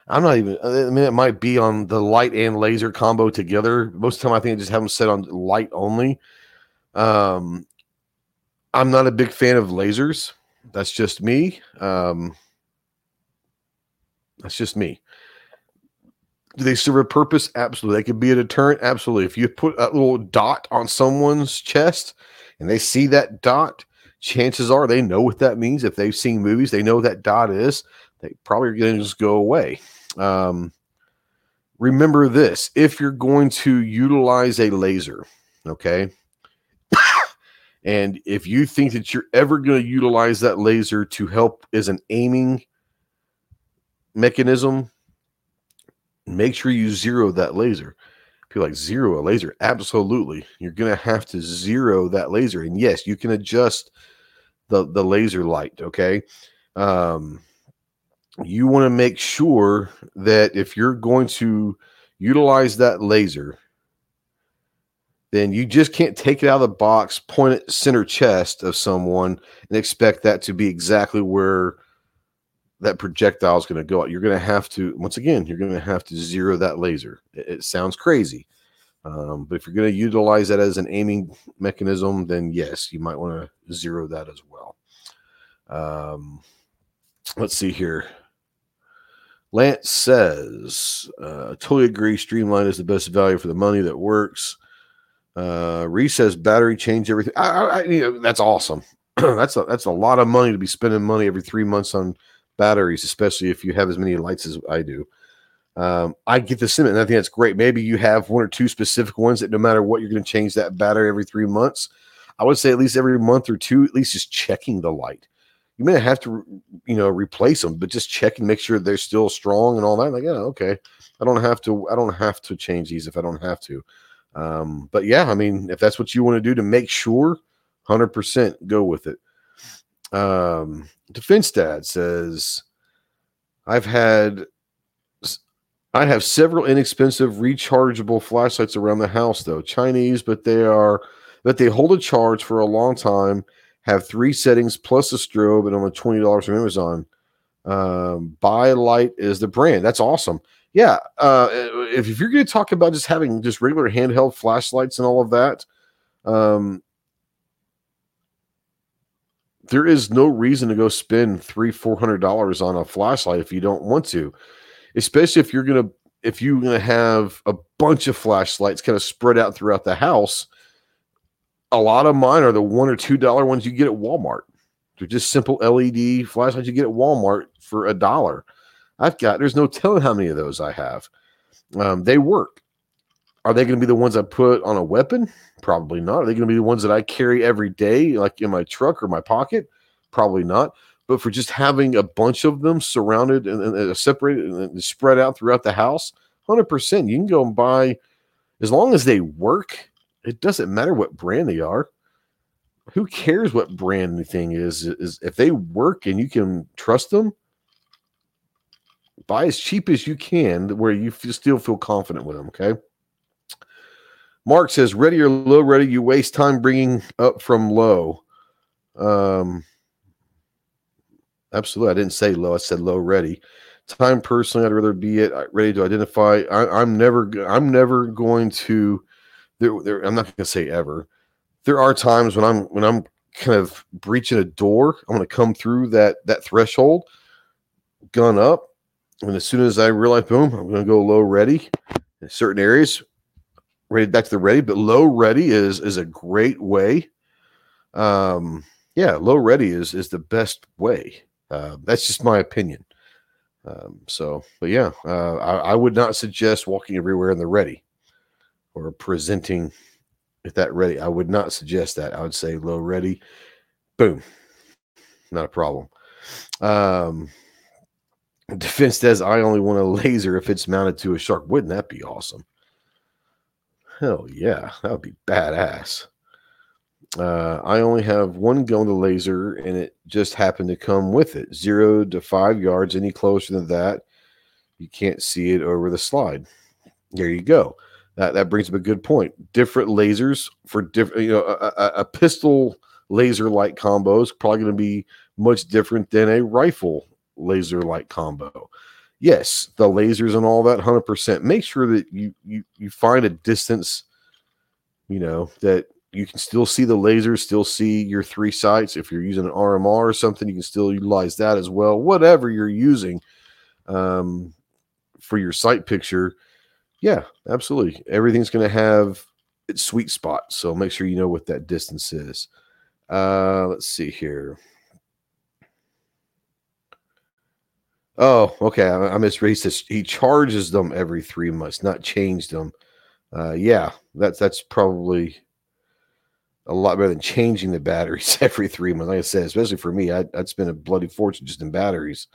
[0.09, 0.57] I'm not even.
[0.65, 3.91] I mean, it might be on the light and laser combo together.
[3.91, 6.19] Most of the time, I think I just have them set on light only.
[6.95, 7.67] Um,
[8.73, 10.33] I'm not a big fan of lasers.
[10.73, 11.61] That's just me.
[11.81, 12.35] Um,
[14.39, 15.03] that's just me.
[16.57, 17.51] Do they serve a purpose?
[17.57, 18.01] Absolutely.
[18.01, 18.81] They could be a deterrent.
[18.81, 19.27] Absolutely.
[19.27, 22.15] If you put a little dot on someone's chest
[22.59, 23.85] and they see that dot,
[24.23, 25.85] chances are they know what that means.
[25.85, 27.85] If they've seen movies, they know that dot is.
[28.21, 29.81] They probably are going to just go away.
[30.17, 30.73] Um,
[31.79, 35.27] remember this if you're going to utilize a laser,
[35.67, 36.09] okay,
[37.85, 41.89] and if you think that you're ever going to utilize that laser to help as
[41.89, 42.63] an aiming
[44.15, 44.89] mechanism,
[46.27, 47.97] make sure you zero that laser.
[48.49, 49.57] People like zero a laser.
[49.63, 50.45] Absolutely.
[50.59, 52.65] You're gonna have to zero that laser.
[52.65, 53.91] And yes, you can adjust
[54.73, 55.81] the, the laser light.
[55.81, 56.23] Okay.
[56.75, 57.41] Um
[58.43, 61.77] you want to make sure that if you're going to
[62.19, 63.59] utilize that laser,
[65.33, 68.75] then you just can't take it out of the box, point it center chest of
[68.75, 71.77] someone, and expect that to be exactly where
[72.81, 74.07] that projectile is going to go.
[74.07, 77.21] You're going to have to, once again, you're going to have to zero that laser.
[77.35, 78.47] It, it sounds crazy,
[79.05, 83.01] um, but if you're going to utilize that as an aiming mechanism, then yes, you
[83.01, 84.77] might want to zero that as well.
[85.69, 86.43] Um,
[87.37, 88.07] let's see here.
[89.51, 92.17] Lance says, uh, totally agree.
[92.17, 94.57] Streamlight is the best value for the money that works.
[95.37, 97.35] Uh, Reese says battery change everything.
[97.37, 98.83] I, I, you know, that's awesome.
[99.17, 102.17] that's a, that's a lot of money to be spending money every three months on
[102.57, 105.07] batteries, especially if you have as many lights as I do.
[105.77, 107.57] Um, I get the sentiment, and I think that's great.
[107.57, 110.31] Maybe you have one or two specific ones that no matter what, you're going to
[110.31, 111.89] change that battery every three months.
[112.39, 115.29] I would say at least every month or two, at least just checking the light.
[115.79, 116.45] You may have to,
[116.87, 119.97] you know, replace them, but just check and make sure they're still strong and all
[119.97, 120.11] that.
[120.11, 120.77] Like, yeah, okay,
[121.21, 121.89] I don't have to.
[121.89, 123.83] I don't have to change these if I don't have to.
[124.35, 127.39] Um, but yeah, I mean, if that's what you want to do to make sure,
[127.85, 129.19] hundred percent, go with it.
[130.17, 132.63] Um, Defense Dad says,
[133.67, 134.47] I've had
[135.95, 139.61] I have several inexpensive rechargeable flashlights around the house though.
[139.61, 141.03] Chinese, but they are
[141.45, 143.45] but they hold a charge for a long time,
[143.83, 147.07] have three settings plus a strobe and only $20 from Amazon.
[147.65, 149.85] Um, Bi-Lite is the brand.
[149.85, 150.41] That's awesome.
[150.73, 150.99] Yeah.
[151.19, 155.07] Uh, if, if you're going to talk about just having just regular handheld flashlights and
[155.07, 155.67] all of that,
[156.25, 156.83] um,
[159.65, 163.53] there is no reason to go spend three, four hundred dollars on a flashlight if
[163.53, 164.33] you don't want to,
[164.97, 165.89] especially if you're gonna
[166.23, 170.47] if you're gonna have a bunch of flashlights kind of spread out throughout the house.
[171.71, 174.43] A lot of mine are the one or two dollar ones you get at Walmart.
[174.99, 178.45] They're just simple LED flashlights you get at Walmart for a dollar.
[178.99, 181.09] I've got there's no telling how many of those I have.
[181.77, 182.63] Um, they work.
[183.45, 185.31] Are they going to be the ones I put on a weapon?
[185.63, 186.23] Probably not.
[186.23, 188.63] Are they going to be the ones that I carry every day, like in my
[188.65, 189.69] truck or my pocket?
[190.13, 190.75] Probably not.
[191.09, 195.37] But for just having a bunch of them surrounded and, and separated and spread out
[195.37, 196.13] throughout the house,
[196.49, 197.09] 100%.
[197.09, 197.99] You can go and buy,
[198.61, 199.91] as long as they work,
[200.25, 201.91] it doesn't matter what brand they are.
[202.95, 204.87] Who cares what brand thing is?
[204.87, 207.33] Is if they work and you can trust them,
[209.27, 212.49] buy as cheap as you can, where you still feel confident with them.
[212.49, 212.75] Okay.
[214.45, 218.25] Mark says, ready or low ready, you waste time bringing up from low.
[218.97, 219.65] Um,
[221.53, 221.91] absolutely.
[221.91, 222.55] I didn't say low.
[222.55, 223.41] I said low ready.
[223.89, 226.43] Time personally, I'd rather be it ready to identify.
[226.51, 229.03] I, I'm never, I'm never going to
[229.63, 231.09] there, there I'm not going to say ever.
[231.65, 234.99] There are times when I'm when I'm kind of breaching a door.
[235.09, 237.05] I'm going to come through that that threshold,
[238.11, 238.69] gun up,
[239.23, 241.71] and as soon as I realize, boom, I'm going to go low ready
[242.21, 243.03] in certain areas.
[243.89, 247.09] Ready back to the ready, but low ready is is a great way.
[247.95, 248.65] Um,
[248.97, 251.23] yeah, low ready is is the best way.
[251.53, 252.83] Uh, that's just my opinion.
[253.67, 257.85] Um, so, but yeah, uh, I, I, would not suggest walking everywhere in the ready
[258.75, 259.71] or presenting
[260.47, 260.99] at that ready.
[260.99, 262.15] I would not suggest that.
[262.15, 263.21] I would say low ready,
[263.99, 264.23] boom,
[265.31, 265.89] not a problem.
[266.61, 267.29] Um,
[268.57, 271.45] defense says I only want a laser if it's mounted to a shark.
[271.47, 272.45] Wouldn't that be awesome?
[274.01, 276.07] Hell yeah, that would be badass.
[277.19, 281.37] Uh, I only have one gun to laser, and it just happened to come with
[281.37, 281.55] it.
[281.55, 282.97] Zero to five yards.
[282.97, 284.03] Any closer than that,
[284.79, 286.47] you can't see it over the slide.
[287.11, 287.77] There you go.
[288.17, 289.53] That that brings up a good point.
[289.53, 291.23] Different lasers for different.
[291.23, 292.77] You know, a, a, a pistol
[293.09, 295.07] laser light combo is probably going to be
[295.37, 298.71] much different than a rifle laser light combo.
[299.21, 301.45] Yes, the lasers and all that, hundred percent.
[301.45, 304.05] Make sure that you you you find a distance.
[305.09, 308.97] You know that you can still see the laser, still see your three sights.
[308.97, 312.01] If you're using an RMR or something, you can still utilize that as well.
[312.01, 313.21] Whatever you're using
[313.87, 314.53] um,
[315.21, 316.35] for your sight picture,
[317.01, 318.03] yeah, absolutely.
[318.09, 319.25] Everything's going to have
[319.69, 320.43] its sweet spot.
[320.51, 322.49] So make sure you know what that distance is.
[323.09, 324.59] Uh, let's see here.
[328.19, 328.89] Oh, okay.
[328.89, 329.57] I, I misread.
[329.57, 332.73] He He charges them every three months, not changed them.
[333.35, 335.39] Uh, yeah, that's that's probably
[336.67, 339.09] a lot better than changing the batteries every three months.
[339.09, 342.29] Like I said, especially for me, I'd, I'd spend a bloody fortune just in batteries.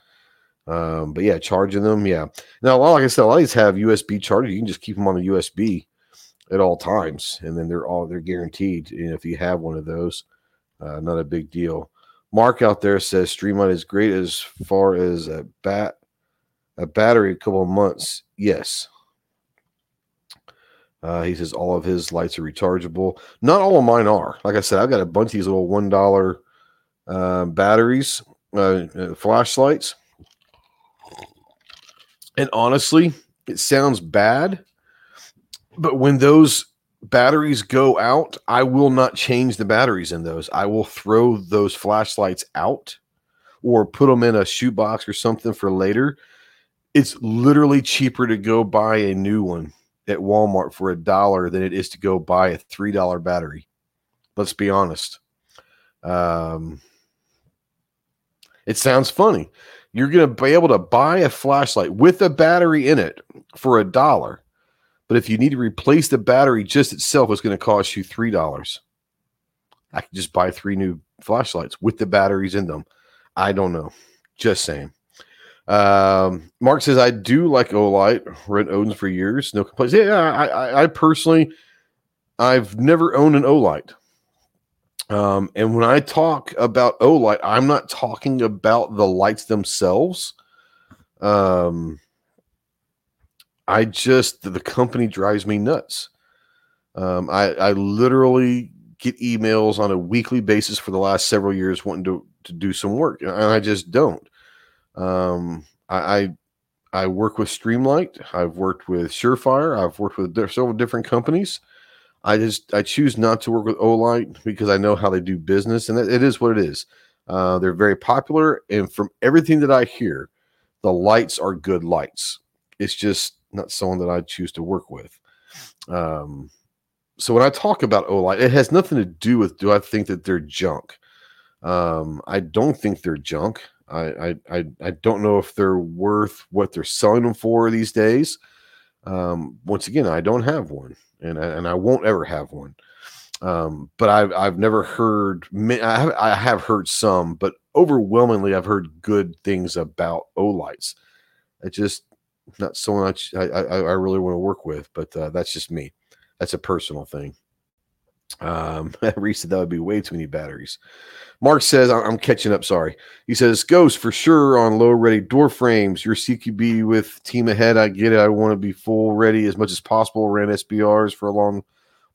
[0.67, 2.27] Um, but yeah, charging them, yeah.
[2.61, 4.53] Now, like I said, a lot of these have USB chargers.
[4.53, 5.87] You can just keep them on the USB
[6.51, 8.91] at all times, and then they're all they're guaranteed.
[8.91, 10.25] And if you have one of those,
[10.81, 11.89] uh, not a big deal.
[12.33, 15.95] Mark out there says Streamlight is great as far as a bat
[16.77, 18.23] a battery a couple months.
[18.37, 18.87] Yes,
[21.03, 23.17] uh, he says all of his lights are rechargeable.
[23.41, 24.39] Not all of mine are.
[24.43, 26.39] Like I said, I've got a bunch of these little one dollar
[27.07, 28.21] uh, batteries,
[28.55, 29.95] uh, uh, flashlights,
[32.37, 33.13] and honestly,
[33.47, 34.63] it sounds bad,
[35.77, 36.65] but when those
[37.01, 40.49] batteries go out, I will not change the batteries in those.
[40.51, 42.97] I will throw those flashlights out
[43.63, 46.17] or put them in a shoebox or something for later.
[46.93, 49.73] It's literally cheaper to go buy a new one
[50.07, 53.67] at Walmart for a dollar than it is to go buy a three dollar battery.
[54.35, 55.19] Let's be honest.
[56.03, 56.81] Um,
[58.65, 59.49] it sounds funny.
[59.93, 63.21] You're going to be able to buy a flashlight with a battery in it
[63.55, 64.43] for a dollar,
[65.07, 68.03] but if you need to replace the battery just itself, it's going to cost you
[68.03, 68.81] three dollars.
[69.93, 72.85] I can just buy three new flashlights with the batteries in them.
[73.35, 73.91] I don't know.
[74.37, 74.91] Just saying.
[75.67, 79.93] Um, Mark says, I do like Olight, rent Odins for years, no complaints.
[79.93, 81.51] Yeah, I, I, I personally,
[82.39, 83.91] I've never owned an Olight.
[85.09, 90.33] Um, and when I talk about Olight, I'm not talking about the lights themselves.
[91.21, 91.99] Um,
[93.67, 96.09] I just, the company drives me nuts.
[96.95, 101.85] Um, I, I literally get emails on a weekly basis for the last several years
[101.85, 104.27] wanting to, to do some work, and I just don't.
[104.97, 106.29] Um, I, I,
[106.93, 108.21] I work with Streamlight.
[108.33, 109.77] I've worked with SureFire.
[109.77, 111.59] I've worked with several different companies.
[112.23, 115.37] I just I choose not to work with Olight because I know how they do
[115.37, 116.85] business, and it is what it is.
[117.27, 120.29] Uh, they're very popular, and from everything that I hear,
[120.81, 122.39] the lights are good lights.
[122.79, 125.17] It's just not someone that I choose to work with.
[125.87, 126.49] Um,
[127.17, 130.07] so when I talk about Olight, it has nothing to do with do I think
[130.07, 130.97] that they're junk.
[131.63, 133.61] Um, I don't think they're junk.
[133.89, 138.37] I, I I don't know if they're worth what they're selling them for these days.
[139.05, 142.75] Um, once again, I don't have one, and I, and I won't ever have one.
[143.41, 145.47] Um, but I've I've never heard.
[145.55, 150.95] I have, I have heard some, but overwhelmingly, I've heard good things about Olights.
[151.63, 152.03] It's just
[152.59, 155.71] not so much I, I, I really want to work with, but uh, that's just
[155.71, 155.93] me.
[156.39, 157.35] That's a personal thing.
[158.39, 160.79] Um, Reese said that would be way too many batteries.
[161.39, 162.65] Mark says, I'm catching up.
[162.65, 162.95] Sorry.
[163.27, 166.03] He says, Ghost for sure on low ready door frames.
[166.03, 167.77] Your CQB with team ahead.
[167.77, 168.19] I get it.
[168.19, 170.29] I want to be full ready as much as possible.
[170.29, 171.63] Ran SBRs for a long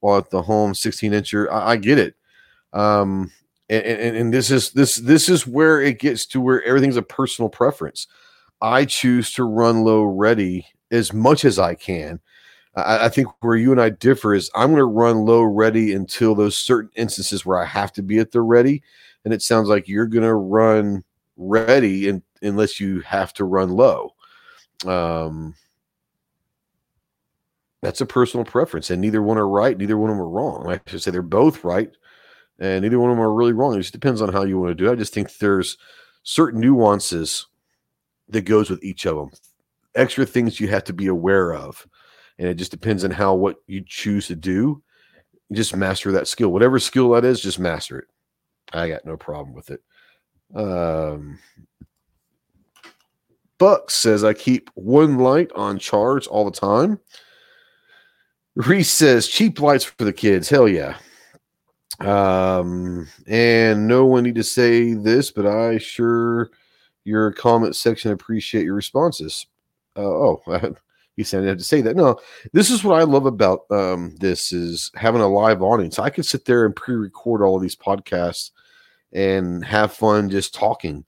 [0.01, 1.51] while at the home 16 incher.
[1.51, 2.17] I, I get it.
[2.73, 3.31] Um,
[3.69, 7.03] and, and, and this is this this is where it gets to where everything's a
[7.03, 8.07] personal preference.
[8.61, 12.21] I choose to run low ready as much as I can
[12.75, 15.93] I, I think where you and I differ is I'm going to run low ready
[15.93, 18.83] until those certain instances where I have to be at the ready,
[19.25, 21.05] and it sounds like you're going to run
[21.37, 24.15] ready in, unless you have to run low.
[24.87, 25.55] Um,
[27.83, 30.71] that's a personal preference, and neither one are right, neither one of them are wrong.
[30.71, 31.91] I should say they're both right,
[32.59, 33.75] and neither one of them are really wrong.
[33.75, 34.93] It just depends on how you want to do it.
[34.93, 35.79] I just think there's
[36.23, 37.47] certain nuances
[38.29, 39.31] that goes with each of them,
[39.95, 41.87] extra things you have to be aware of,
[42.39, 44.83] and it just depends on how what you choose to do.
[45.53, 48.07] Just master that skill, whatever skill that is, just master it.
[48.73, 49.83] I got no problem with it.
[50.55, 51.39] Um,
[53.59, 56.99] Buck says I keep one light on charge all the time.
[58.55, 60.49] Reese says cheap lights for the kids.
[60.49, 60.97] Hell yeah.
[62.01, 66.51] Um, and no one need to say this, but I sure
[67.05, 69.47] your comment section appreciate your responses.
[69.97, 70.43] Uh, oh,
[71.17, 71.97] he said I had to say that.
[71.97, 72.19] No,
[72.53, 75.99] this is what I love about um, this is having a live audience.
[75.99, 78.51] I can sit there and pre-record all of these podcasts
[79.13, 81.05] and have fun just talking.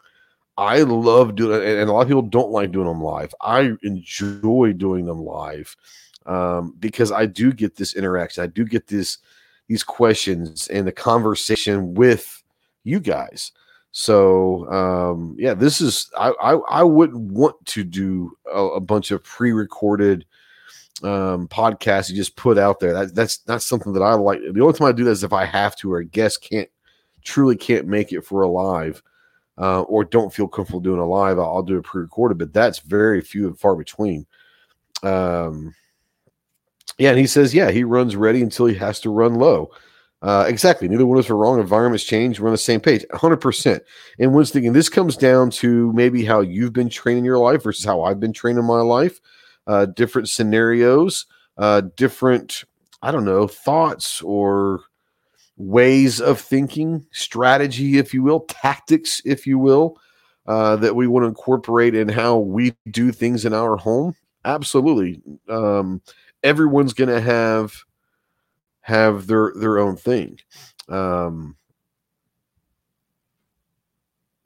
[0.57, 3.35] I love doing it, and a lot of people don't like doing them live.
[3.41, 5.75] I enjoy doing them live
[6.27, 8.45] um, because I do get this interaction.
[8.45, 9.19] I do get this
[9.69, 12.43] these questions and the conversation with
[12.85, 13.53] you guys.
[13.97, 19.13] So um, yeah, this is I, I, I wouldn't want to do a, a bunch
[19.13, 20.27] of pre-recorded
[21.05, 22.93] um, podcasts you just put out there.
[22.93, 24.41] That, that's not something that I like.
[24.41, 26.69] The only time I do that is if I have to or a guest can't
[27.23, 29.01] truly can't make it for a live
[29.59, 31.39] uh, or don't feel comfortable doing a live.
[31.39, 34.27] I'll, I'll do a pre-recorded, but that's very few and far between.
[35.05, 35.73] Um,
[36.99, 39.71] yeah, and he says, yeah, he runs ready until he has to run low.
[40.25, 40.89] Uh, exactly.
[40.89, 41.61] Neither one of us are wrong.
[41.61, 42.41] Environments change.
[42.41, 43.81] We're on the same page, 100%.
[44.19, 47.85] And one's thinking this comes down to maybe how you've been training your life versus
[47.85, 49.21] how I've been training my life,
[49.67, 51.27] uh, different scenarios,
[51.59, 52.65] uh, different,
[53.03, 54.81] I don't know, thoughts or
[55.59, 59.99] ways of thinking, strategy, if you will, tactics, if you will,
[60.47, 64.15] uh, that we want to incorporate in how we do things in our home.
[64.47, 65.21] Absolutely.
[65.51, 66.01] Um,
[66.43, 67.85] everyone's going to have
[68.85, 70.39] have their their own thing.
[70.91, 71.57] Um,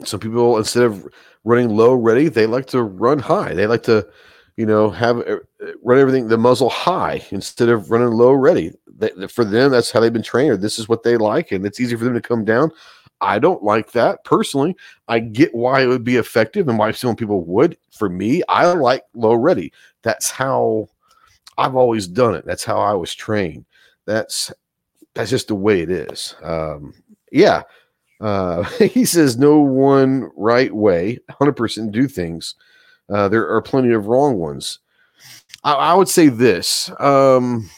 [0.04, 1.08] some people instead of
[1.42, 3.52] running low ready, they like to run high.
[3.52, 4.06] They like to,
[4.56, 5.38] you know, have uh,
[5.82, 8.72] run everything the muzzle high instead of running low ready.
[9.28, 10.52] For them, that's how they've been trained.
[10.52, 12.70] Or This is what they like, and it's easy for them to come down.
[13.20, 14.76] I don't like that personally.
[15.08, 17.76] I get why it would be effective and why some people would.
[17.90, 19.72] For me, I like low ready.
[20.02, 20.90] That's how
[21.56, 22.46] I've always done it.
[22.46, 23.64] That's how I was trained.
[24.08, 24.50] That's
[25.14, 26.34] that's just the way it is.
[26.42, 26.94] Um,
[27.30, 27.62] yeah.
[28.20, 32.54] Uh, he says no one right way, 100% do things.
[33.10, 34.78] Uh, there are plenty of wrong ones.
[35.62, 36.90] I, I would say this.
[36.98, 37.68] Um,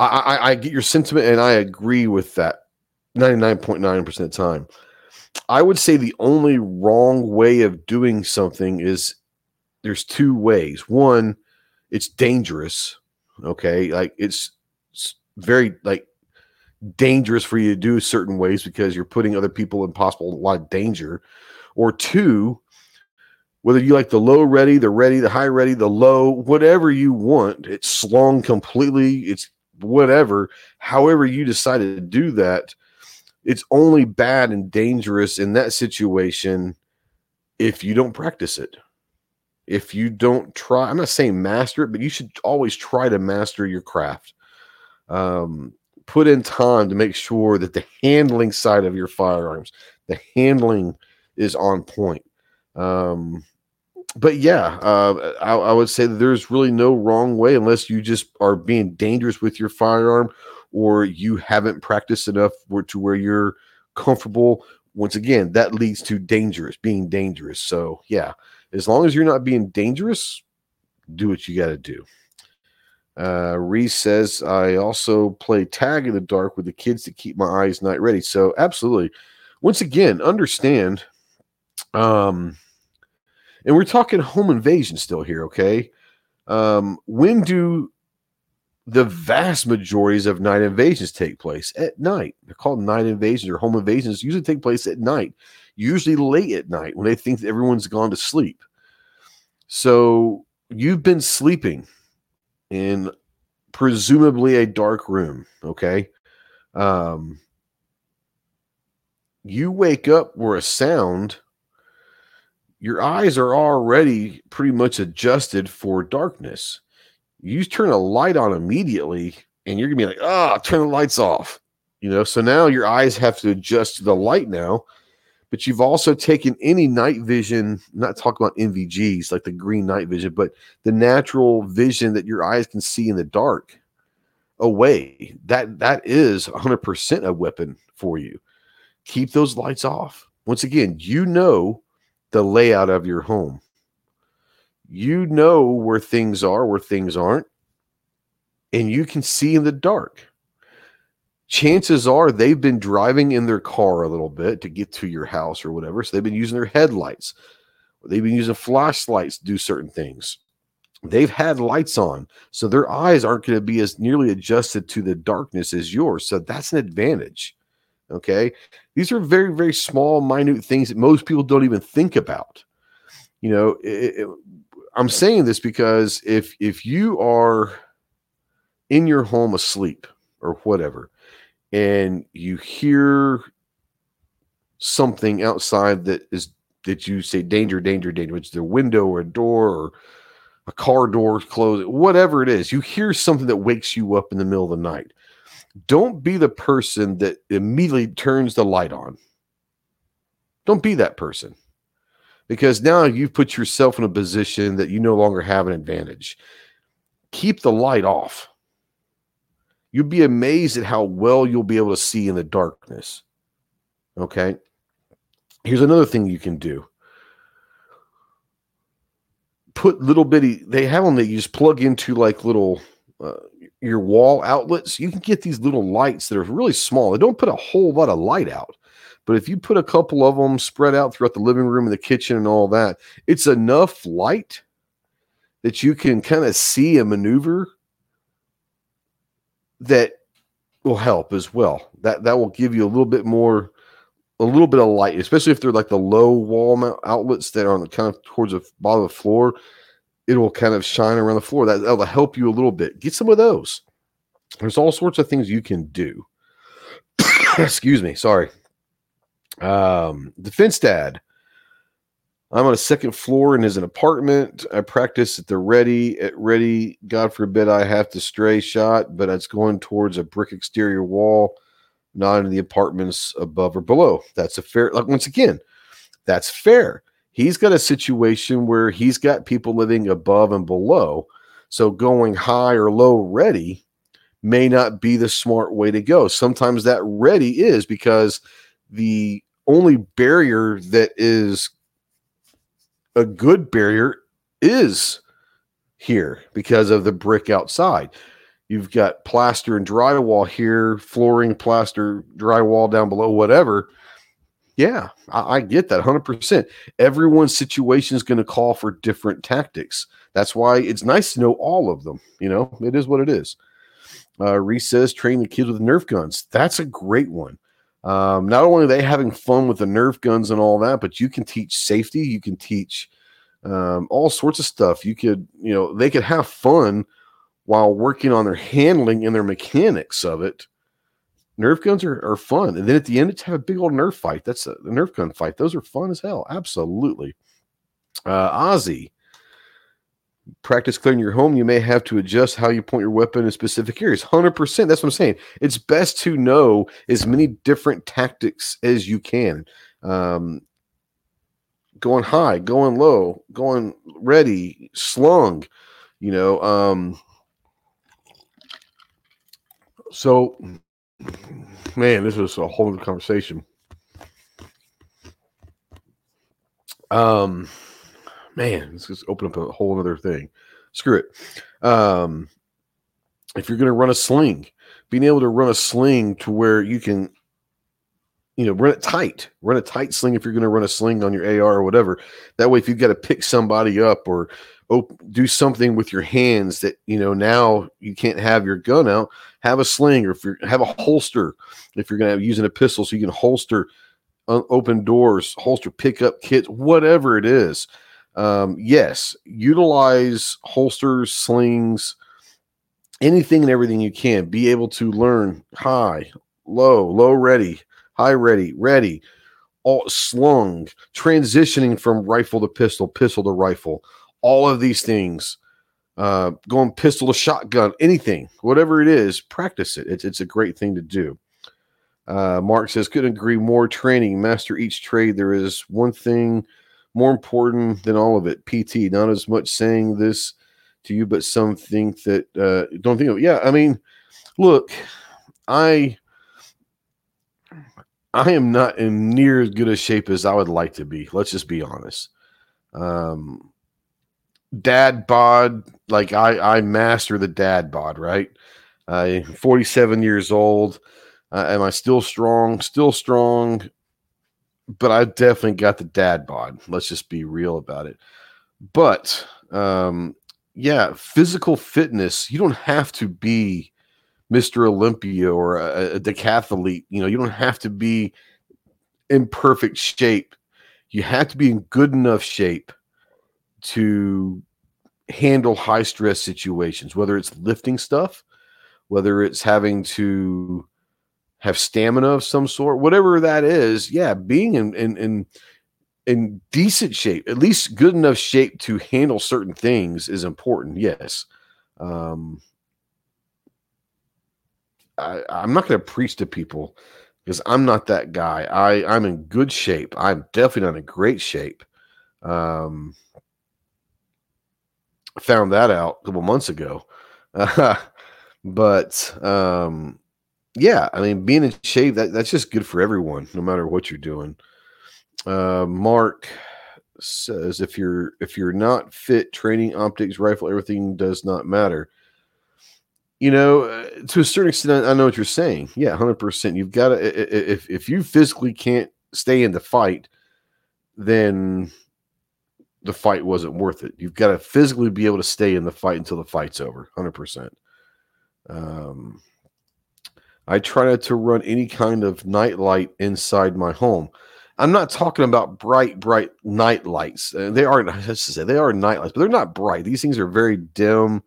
[0.00, 2.56] I, I, I get your sentiment and I agree with that
[3.16, 4.66] 99.9% of the time.
[5.48, 9.14] I would say the only wrong way of doing something is
[9.84, 10.88] there's two ways.
[10.88, 11.36] One,
[11.90, 12.98] it's dangerous.
[13.42, 14.52] Okay, like it's,
[14.92, 16.06] it's very like
[16.96, 20.36] dangerous for you to do certain ways because you're putting other people in possible a
[20.36, 21.22] lot of danger.
[21.74, 22.60] Or two,
[23.62, 27.12] whether you like the low ready, the ready, the high ready, the low, whatever you
[27.12, 29.50] want, it's slung completely, it's
[29.80, 30.50] whatever.
[30.78, 32.74] However, you decide to do that,
[33.42, 36.76] it's only bad and dangerous in that situation
[37.58, 38.76] if you don't practice it
[39.66, 43.18] if you don't try i'm not saying master it but you should always try to
[43.18, 44.34] master your craft.
[45.08, 45.74] Um,
[46.06, 49.72] put in time to make sure that the handling side of your firearms
[50.08, 50.94] the handling
[51.36, 52.24] is on point.
[52.74, 53.44] Um,
[54.16, 58.26] but yeah uh, I, I, would say there's really no wrong way unless you just
[58.40, 60.30] are being dangerous with your firearm
[60.72, 62.52] or you haven't practiced enough
[62.88, 63.54] to where you're
[63.94, 64.64] comfortable.
[64.94, 67.60] Once again that leads to dangerous being dangerous.
[67.60, 68.32] So yeah
[68.74, 70.42] as long as you're not being dangerous,
[71.14, 72.04] do what you got to do.
[73.18, 77.36] Uh, Reese says, I also play tag in the dark with the kids to keep
[77.36, 78.20] my eyes night ready.
[78.20, 79.10] So, absolutely.
[79.60, 81.04] Once again, understand.
[81.94, 82.58] Um,
[83.64, 85.90] and we're talking home invasion still here, okay?
[86.48, 87.92] Um, when do
[88.86, 91.72] the vast majorities of night invasions take place?
[91.78, 92.34] At night.
[92.42, 95.32] They're called night invasions or home invasions, usually take place at night
[95.76, 98.62] usually late at night when they think everyone's gone to sleep.
[99.66, 101.86] So you've been sleeping
[102.70, 103.10] in
[103.72, 106.10] presumably a dark room, okay?
[106.74, 107.40] Um,
[109.44, 111.36] you wake up where a sound
[112.84, 116.80] your eyes are already pretty much adjusted for darkness.
[117.40, 120.86] You turn a light on immediately, and you're gonna be like, "Ah, oh, turn the
[120.86, 121.60] lights off."
[122.02, 124.84] You know, so now your eyes have to adjust to the light now.
[125.54, 130.08] But you've also taken any night vision, not talking about NVGs like the green night
[130.08, 130.50] vision, but
[130.82, 133.78] the natural vision that your eyes can see in the dark
[134.58, 135.36] away.
[135.44, 138.40] That that is 100% a weapon for you.
[139.04, 140.26] Keep those lights off.
[140.44, 141.84] Once again, you know
[142.32, 143.60] the layout of your home.
[144.88, 147.46] You know where things are, where things aren't,
[148.72, 150.33] and you can see in the dark.
[151.54, 155.24] Chances are they've been driving in their car a little bit to get to your
[155.24, 156.02] house or whatever.
[156.02, 157.32] So they've been using their headlights,
[158.04, 160.38] they've been using flashlights to do certain things.
[161.04, 165.02] They've had lights on, so their eyes aren't going to be as nearly adjusted to
[165.02, 166.26] the darkness as yours.
[166.26, 167.54] So that's an advantage.
[168.10, 168.50] Okay.
[168.96, 172.64] These are very, very small, minute things that most people don't even think about.
[173.42, 174.28] You know, it, it,
[174.96, 177.74] I'm saying this because if if you are
[178.90, 180.08] in your home asleep
[180.40, 181.10] or whatever,
[181.74, 183.42] and you hear
[184.78, 186.50] something outside that is
[186.86, 189.92] that you say danger, danger, danger, it's the window or a door or
[190.66, 194.38] a car door closed, whatever it is, you hear something that wakes you up in
[194.38, 195.12] the middle of the night
[195.86, 199.18] don't be the person that immediately turns the light on.
[200.66, 201.54] Don't be that person
[202.48, 206.38] because now you've put yourself in a position that you no longer have an advantage.
[207.32, 208.48] Keep the light off.
[209.94, 213.22] You'll be amazed at how well you'll be able to see in the darkness.
[214.18, 214.56] Okay.
[215.62, 216.84] Here's another thing you can do
[219.74, 222.80] put little bitty, they have them that you just plug into like little
[223.22, 223.34] uh,
[223.80, 227.10] your wall outlets, you can get these little lights that are really small.
[227.10, 228.76] They don't put a whole lot of light out.
[229.26, 231.92] But if you put a couple of them spread out throughout the living room and
[231.92, 234.62] the kitchen and all that, it's enough light
[235.62, 237.68] that you can kind of see a maneuver
[239.80, 240.14] that
[240.82, 241.90] will help as well.
[242.02, 243.70] That that will give you a little bit more
[244.40, 247.72] a little bit of light, especially if they're like the low wall outlets that are
[247.72, 249.54] on the kind of towards the bottom of the floor
[250.26, 251.66] it will kind of shine around the floor.
[251.66, 253.00] That, that'll help you a little bit.
[253.00, 253.82] Get some of those.
[254.58, 256.24] There's all sorts of things you can do.
[257.58, 258.14] Excuse me.
[258.14, 258.50] Sorry.
[259.60, 261.20] Um, defense dad.
[262.54, 264.64] I'm on a second floor in his an apartment.
[264.72, 266.98] I practice at the ready at ready.
[267.08, 271.56] God forbid I have to stray shot, but it's going towards a brick exterior wall,
[272.14, 274.22] not in the apartments above or below.
[274.36, 274.90] That's a fair.
[274.92, 275.58] Like once again,
[276.26, 277.02] that's fair
[277.34, 281.26] he's got a situation where he's got people living above and below.
[281.68, 283.84] So going high or low ready
[284.42, 286.28] may not be the smart way to go.
[286.28, 288.40] Sometimes that ready is because
[288.90, 291.70] the only barrier that is
[293.16, 294.16] a good barrier
[294.60, 295.20] is
[295.96, 298.10] here because of the brick outside.
[298.68, 303.88] You've got plaster and drywall here, flooring, plaster, drywall down below, whatever
[304.76, 306.66] yeah, I, I get that 100%.
[306.98, 310.06] Everyone's situation is going to call for different tactics.
[310.32, 312.20] That's why it's nice to know all of them.
[312.40, 313.56] You know, it is what it is.
[314.40, 316.46] Uh, Reese says train the kids with Nerf guns.
[316.50, 317.58] That's a great one.
[318.04, 321.18] Um, not only are they having fun with the Nerf guns and all that, but
[321.18, 322.20] you can teach safety.
[322.20, 323.10] You can teach
[323.64, 325.04] um, all sorts of stuff.
[325.04, 327.06] You could, you know, they could have fun
[327.64, 330.66] while working on their handling and their mechanics of it
[331.58, 332.76] Nerf guns are, are fun.
[332.76, 334.44] And then at the end, it's have a big old Nerf fight.
[334.44, 335.56] That's a, Nerf gun fight.
[335.56, 336.46] Those are fun as hell.
[336.50, 337.34] Absolutely.
[338.26, 339.10] Uh, Ozzy,
[340.62, 341.56] practice clearing your home.
[341.56, 344.22] You may have to adjust how you point your weapon in specific areas.
[344.22, 344.88] 100%.
[344.88, 345.36] That's what I'm saying.
[345.60, 349.64] It's best to know as many different tactics as you can.
[350.02, 350.60] Um,
[351.98, 355.64] going high, going low, going ready, slung,
[356.20, 356.60] you know.
[356.62, 357.18] Um,
[360.10, 360.58] so
[361.96, 363.64] man, this is a whole other conversation.
[367.10, 367.68] Um,
[368.56, 370.48] man, let's just open up a whole other thing.
[370.92, 371.86] Screw it.
[371.86, 372.48] Um,
[373.56, 374.66] if you're going to run a sling,
[375.10, 377.30] being able to run a sling to where you can,
[378.56, 380.88] you know, run it tight, run a tight sling if you're going to run a
[380.88, 382.18] sling on your AR or whatever.
[382.56, 384.48] That way, if you've got to pick somebody up or
[384.88, 389.08] op- do something with your hands that you know now you can't have your gun
[389.08, 391.54] out have a sling or if you have a holster
[391.96, 393.88] if you're going to using a pistol so you can holster
[394.48, 397.88] uh, open doors holster pickup kits whatever it is
[398.36, 402.16] um, yes utilize holsters slings
[403.20, 406.30] anything and everything you can be able to learn high
[406.66, 407.80] low low ready
[408.14, 409.22] high ready ready
[409.84, 414.02] all slung, transitioning from rifle to pistol, pistol to rifle,
[414.40, 415.58] all of these things,
[416.16, 420.06] uh, going pistol to shotgun, anything, whatever it is, practice it.
[420.06, 421.38] It's, it's a great thing to do.
[422.26, 423.86] Uh, Mark says, couldn't agree more.
[423.86, 425.36] Training, master each trade.
[425.36, 426.66] There is one thing
[427.14, 428.64] more important than all of it.
[428.66, 430.54] PT, not as much saying this
[431.04, 433.40] to you, but some think that uh, don't think of.
[433.40, 434.00] Yeah, I mean,
[434.58, 434.90] look,
[435.68, 436.18] I
[438.32, 441.28] I am not in near as good a shape as I would like to be.
[441.32, 442.30] Let's just be honest.
[442.92, 443.72] Um,
[444.80, 448.50] dad bod, like I I master the dad bod, right?
[449.06, 450.98] I'm 47 years old.
[451.52, 452.80] Uh, am I still strong?
[452.80, 453.88] Still strong,
[454.88, 456.80] but I definitely got the dad bod.
[456.88, 458.18] Let's just be real about it.
[458.92, 460.34] But um,
[460.74, 463.92] yeah, physical fitness, you don't have to be
[464.52, 464.86] Mr.
[464.86, 467.04] Olympia or a, a decathlete.
[467.08, 468.32] You know, you don't have to be
[469.30, 470.54] in perfect shape.
[471.10, 472.92] You have to be in good enough shape
[473.82, 474.62] to
[475.28, 478.44] handle high stress situations, whether it's lifting stuff,
[479.08, 480.86] whether it's having to
[481.64, 484.10] have stamina of some sort, whatever that is.
[484.10, 485.46] Yeah, being in in in,
[486.26, 490.98] in decent shape, at least good enough shape to handle certain things is important.
[490.98, 491.46] Yes.
[491.98, 492.60] Um,
[495.16, 496.98] I, I'm not going to preach to people
[497.46, 498.64] because I'm not that guy.
[498.64, 500.14] I I'm in good shape.
[500.18, 501.82] I'm definitely not in great shape.
[502.42, 503.14] Um,
[505.40, 507.06] found that out a couple months ago,
[508.64, 510.18] but um,
[510.76, 514.10] yeah, I mean, being in shape that that's just good for everyone, no matter what
[514.10, 514.56] you're doing.
[515.46, 516.48] Uh, Mark
[517.20, 522.08] says if you're if you're not fit, training, optics, rifle, everything does not matter.
[523.40, 525.90] You know, uh, to a certain extent, I know what you're saying.
[525.94, 526.76] Yeah, hundred percent.
[526.76, 530.28] You've got to if if you physically can't stay in the fight,
[531.16, 531.92] then
[533.02, 534.14] the fight wasn't worth it.
[534.18, 537.10] You've got to physically be able to stay in the fight until the fight's over.
[537.14, 537.76] Hundred percent.
[538.70, 539.42] Um,
[540.66, 544.28] I try not to run any kind of night light inside my home.
[544.78, 547.54] I'm not talking about bright, bright night lights.
[547.54, 550.04] Uh, they are, just to say, they are night lights, but they're not bright.
[550.04, 551.42] These things are very dim.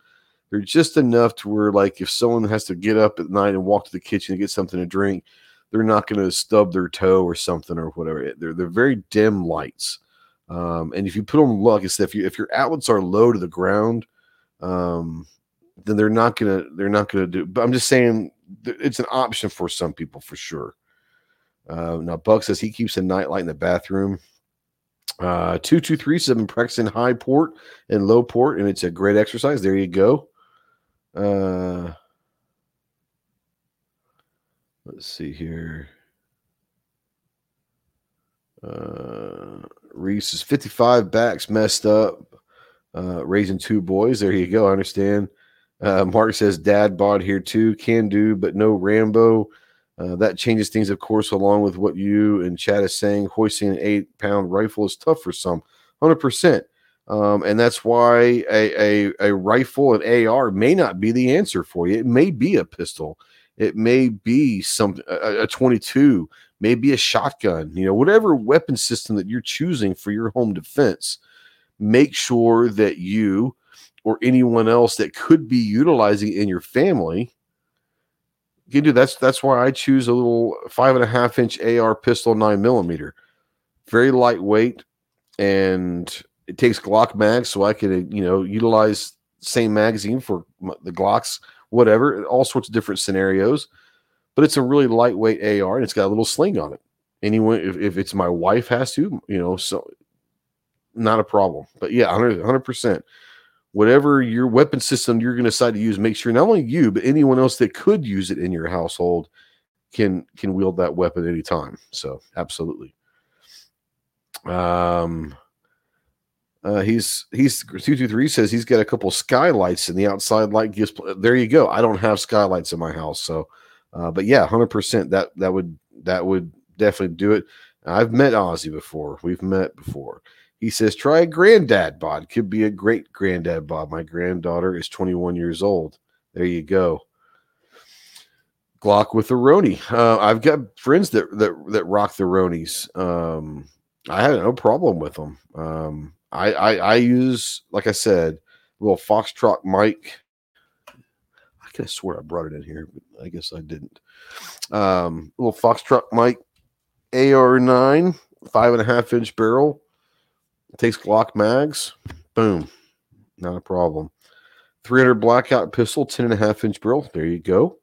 [0.50, 3.66] They're just enough to where, like, if someone has to get up at night and
[3.66, 5.26] walk to the kitchen to get something to drink,
[5.72, 8.32] they're not going to stub their toe or something or whatever.
[8.38, 10.00] They're they're very dim lights.
[10.50, 13.40] Um, and if you put them, look, if you if your outlets are low to
[13.40, 14.06] the ground,
[14.62, 15.28] um,
[15.84, 17.46] then they're not gonna they're not gonna do.
[17.46, 18.32] But I'm just saying
[18.66, 20.76] it's an option for some people for sure.
[21.70, 24.20] Uh, now Buck says he keeps a nightlight in the bathroom.
[25.20, 27.54] Uh, two two three seven practicing high port
[27.90, 29.62] and low port, and it's a great exercise.
[29.62, 30.30] There you go.
[31.16, 31.94] Uh,
[34.86, 35.90] let's see here.
[38.64, 39.60] Uh,
[39.94, 42.20] Reese is 55 backs messed up,
[42.96, 44.20] uh, raising two boys.
[44.20, 44.68] There you go.
[44.68, 45.30] I understand.
[45.82, 47.76] Uh, Mark says dad bod here too.
[47.76, 49.48] Can do, but no Rambo.
[50.00, 53.26] Uh, that changes things, of course, along with what you and Chad is saying.
[53.28, 55.64] Hoisting an eight pound rifle is tough for some,
[56.02, 56.62] 100%.
[57.08, 61.64] Um, and that's why a, a, a rifle, an AR, may not be the answer
[61.64, 61.98] for you.
[61.98, 63.18] It may be a pistol,
[63.58, 66.30] it may be some a, a 22,
[66.60, 71.20] maybe a shotgun, you know, whatever weapon system that you're choosing for your home defense.
[71.80, 73.56] Make sure that you
[74.08, 77.36] or anyone else that could be utilizing in your family
[78.70, 81.96] you do that's that's why I choose a little five and a half inch AR
[81.96, 83.16] pistol nine millimeter,
[83.90, 84.84] very lightweight,
[85.40, 90.46] and it takes Glock mags, so I can you know utilize same magazine for
[90.84, 91.40] the Glocks,
[91.70, 93.68] whatever, all sorts of different scenarios.
[94.36, 96.82] But it's a really lightweight AR, and it's got a little sling on it.
[97.24, 99.90] Anyone, if, if it's my wife has to, you know, so
[100.94, 101.66] not a problem.
[101.80, 103.06] But yeah, 100 percent
[103.78, 106.92] whatever your weapon system you're going to decide to use, make sure not only you
[106.92, 109.30] but anyone else that could use it in your household
[109.94, 111.78] can can wield that weapon anytime.
[111.92, 112.96] So absolutely.
[114.46, 115.36] Um.
[116.64, 120.50] Uh, he's he's two two three says he's got a couple skylights in the outside
[120.50, 120.92] light gives.
[121.20, 121.68] There you go.
[121.70, 123.48] I don't have skylights in my house, so.
[123.94, 125.12] Uh, but yeah, hundred percent.
[125.12, 127.46] That that would that would definitely do it.
[127.86, 129.20] I've met Ozzy before.
[129.22, 130.24] We've met before.
[130.60, 132.30] He says, try a granddad bod.
[132.30, 133.92] Could be a great granddad bod.
[133.92, 136.00] My granddaughter is 21 years old.
[136.34, 137.02] There you go.
[138.80, 139.80] Glock with the Roni.
[139.92, 142.88] Uh, I've got friends that that that rock the Ronis.
[142.96, 143.68] Um,
[144.08, 145.40] I have no problem with them.
[145.56, 148.38] Um, I, I I use, like I said,
[148.80, 150.20] little Foxtrot Mike.
[150.88, 154.00] I could swear I brought it in here, but I guess I didn't.
[154.72, 156.38] Um, little Foxtrot Mike
[157.14, 158.16] AR9
[158.52, 159.82] five and a half inch barrel.
[160.78, 161.94] Takes Glock mags.
[162.34, 162.70] Boom.
[163.38, 164.12] Not a problem.
[164.84, 167.10] 300 blackout pistol, 10 and a half inch barrel.
[167.14, 167.78] There you go.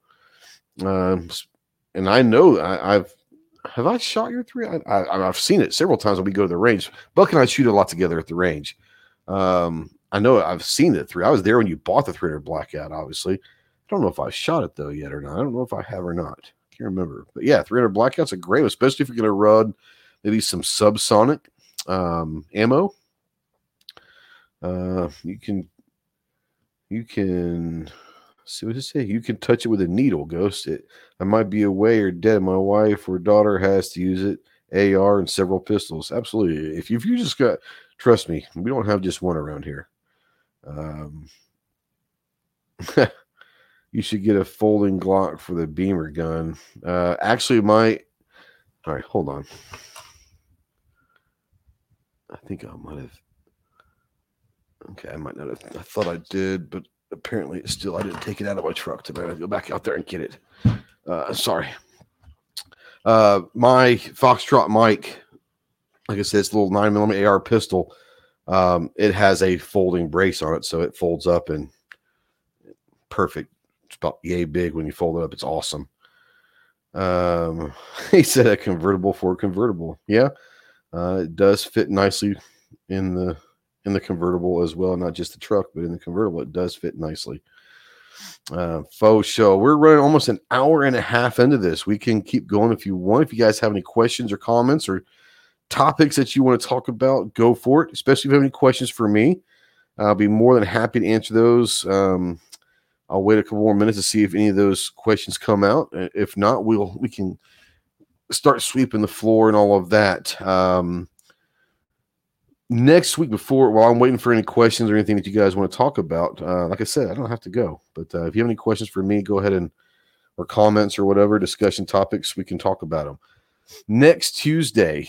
[0.83, 1.29] Um,
[1.93, 3.13] and I know I, have
[3.73, 4.67] have I shot your three?
[4.67, 6.91] I, I, have seen it several times when we go to the range.
[7.13, 8.77] Buck and I shoot a lot together at the range.
[9.27, 11.23] Um, I know I've seen it three.
[11.23, 12.91] I was there when you bought the 300 blackout.
[12.91, 13.39] Obviously, I
[13.89, 15.33] don't know if I shot it though yet or not.
[15.33, 16.51] I don't know if I have or not.
[16.71, 17.25] Can't remember.
[17.33, 19.73] But yeah, 300 blackout's a great, especially if you're to run
[20.23, 21.41] maybe some subsonic
[21.87, 22.93] um, ammo.
[24.61, 25.69] Uh, you can
[26.89, 27.89] you can
[28.45, 29.03] see what it say.
[29.03, 30.67] You can touch it with a needle, ghost.
[30.67, 30.87] It
[31.19, 32.41] I might be away or dead.
[32.41, 34.39] My wife or daughter has to use it.
[34.73, 36.11] AR and several pistols.
[36.11, 36.77] Absolutely.
[36.77, 37.59] If you, if you just got,
[37.97, 39.89] trust me, we don't have just one around here.
[40.65, 41.29] Um,
[43.91, 46.57] you should get a folding Glock for the Beamer gun.
[46.83, 47.99] Uh, actually, my,
[48.85, 49.45] all right, hold on.
[52.31, 53.19] I think I might have.
[54.91, 55.63] Okay, I might not have.
[55.77, 59.03] I thought I did, but apparently still I didn't take it out of my truck
[59.03, 59.23] today.
[59.23, 60.37] I go back out there and get it.
[61.07, 61.67] Uh, sorry.
[63.05, 65.19] Uh, my Foxtrot Mike,
[66.07, 67.93] like I said, it's a little nine millimeter AR pistol.
[68.47, 71.69] Um, it has a folding brace on it, so it folds up and
[73.09, 73.51] perfect.
[73.85, 75.33] It's about yay big when you fold it up.
[75.33, 75.87] It's awesome.
[76.93, 77.73] Um,
[78.11, 79.99] he said a convertible for a convertible.
[80.07, 80.29] Yeah,
[80.95, 82.35] uh, it does fit nicely
[82.89, 83.37] in the
[83.85, 86.75] in the convertible as well, not just the truck, but in the convertible, it does
[86.75, 87.41] fit nicely.
[88.51, 89.57] Uh, faux show.
[89.57, 91.85] We're running almost an hour and a half into this.
[91.85, 93.23] We can keep going if you want.
[93.23, 95.03] If you guys have any questions or comments or
[95.69, 97.91] topics that you want to talk about, go for it.
[97.91, 99.41] Especially if you have any questions for me,
[99.97, 101.85] I'll be more than happy to answer those.
[101.85, 102.39] Um,
[103.09, 105.89] I'll wait a couple more minutes to see if any of those questions come out.
[105.91, 107.37] If not, we'll we can
[108.31, 110.39] start sweeping the floor and all of that.
[110.41, 111.07] Um,
[112.69, 115.71] next week before while i'm waiting for any questions or anything that you guys want
[115.71, 118.35] to talk about uh, like i said i don't have to go but uh, if
[118.35, 119.69] you have any questions for me go ahead and
[120.37, 123.19] or comments or whatever discussion topics we can talk about them
[123.87, 125.07] next tuesday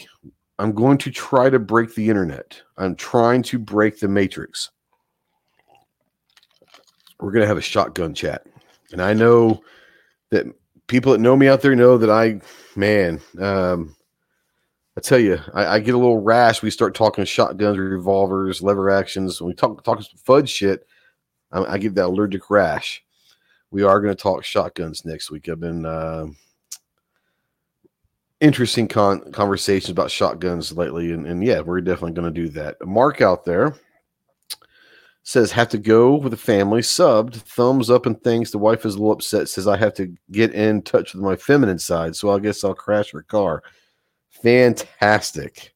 [0.58, 2.60] i'm going to try to break the internet.
[2.76, 4.70] I'm trying to break the matrix.
[7.20, 8.46] We're going to have a shotgun chat
[8.92, 9.62] and i know
[10.30, 10.44] that
[10.86, 12.40] people that know me out there know that i
[12.76, 13.96] man um,
[14.96, 16.62] I tell you, I, I, get a little rash.
[16.62, 19.40] We start talking shotguns, revolvers, lever actions.
[19.40, 20.86] When we talk talk fudge shit,
[21.52, 23.04] I, I get that allergic rash.
[23.70, 25.50] We are going to talk shotguns next week.
[25.50, 26.26] I've been uh,
[28.40, 32.76] interesting con- conversations about shotguns lately, and, and yeah, we're definitely going to do that.
[32.86, 33.74] Mark out there
[35.26, 36.80] says have to go with the family.
[36.80, 38.52] Subbed, thumbs up and things.
[38.52, 39.48] The wife is a little upset.
[39.48, 42.74] Says I have to get in touch with my feminine side, so I guess I'll
[42.74, 43.64] crash her car.
[44.30, 45.74] Fantastic.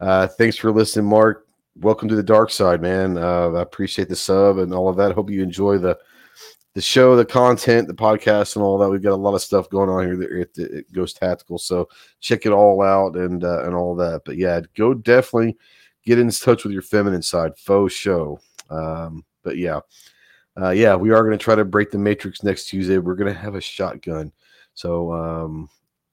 [0.00, 1.48] Uh, thanks for listening, Mark.
[1.80, 3.18] Welcome to the dark side, man.
[3.18, 5.12] Uh, I appreciate the sub and all of that.
[5.12, 5.98] Hope you enjoy the
[6.74, 8.88] the show, the content, the podcast, and all that.
[8.88, 11.88] We've got a lot of stuff going on here at the Ghost Tactical, so
[12.20, 14.22] check it all out and uh, and all that.
[14.24, 15.56] But yeah, go definitely
[16.04, 17.58] get in touch with your feminine side.
[17.58, 18.38] Faux show.
[18.70, 19.80] Um, but yeah,
[20.60, 22.98] uh, yeah, we are going to try to break the matrix next Tuesday.
[22.98, 24.32] We're going to have a shotgun.
[24.74, 25.68] So um,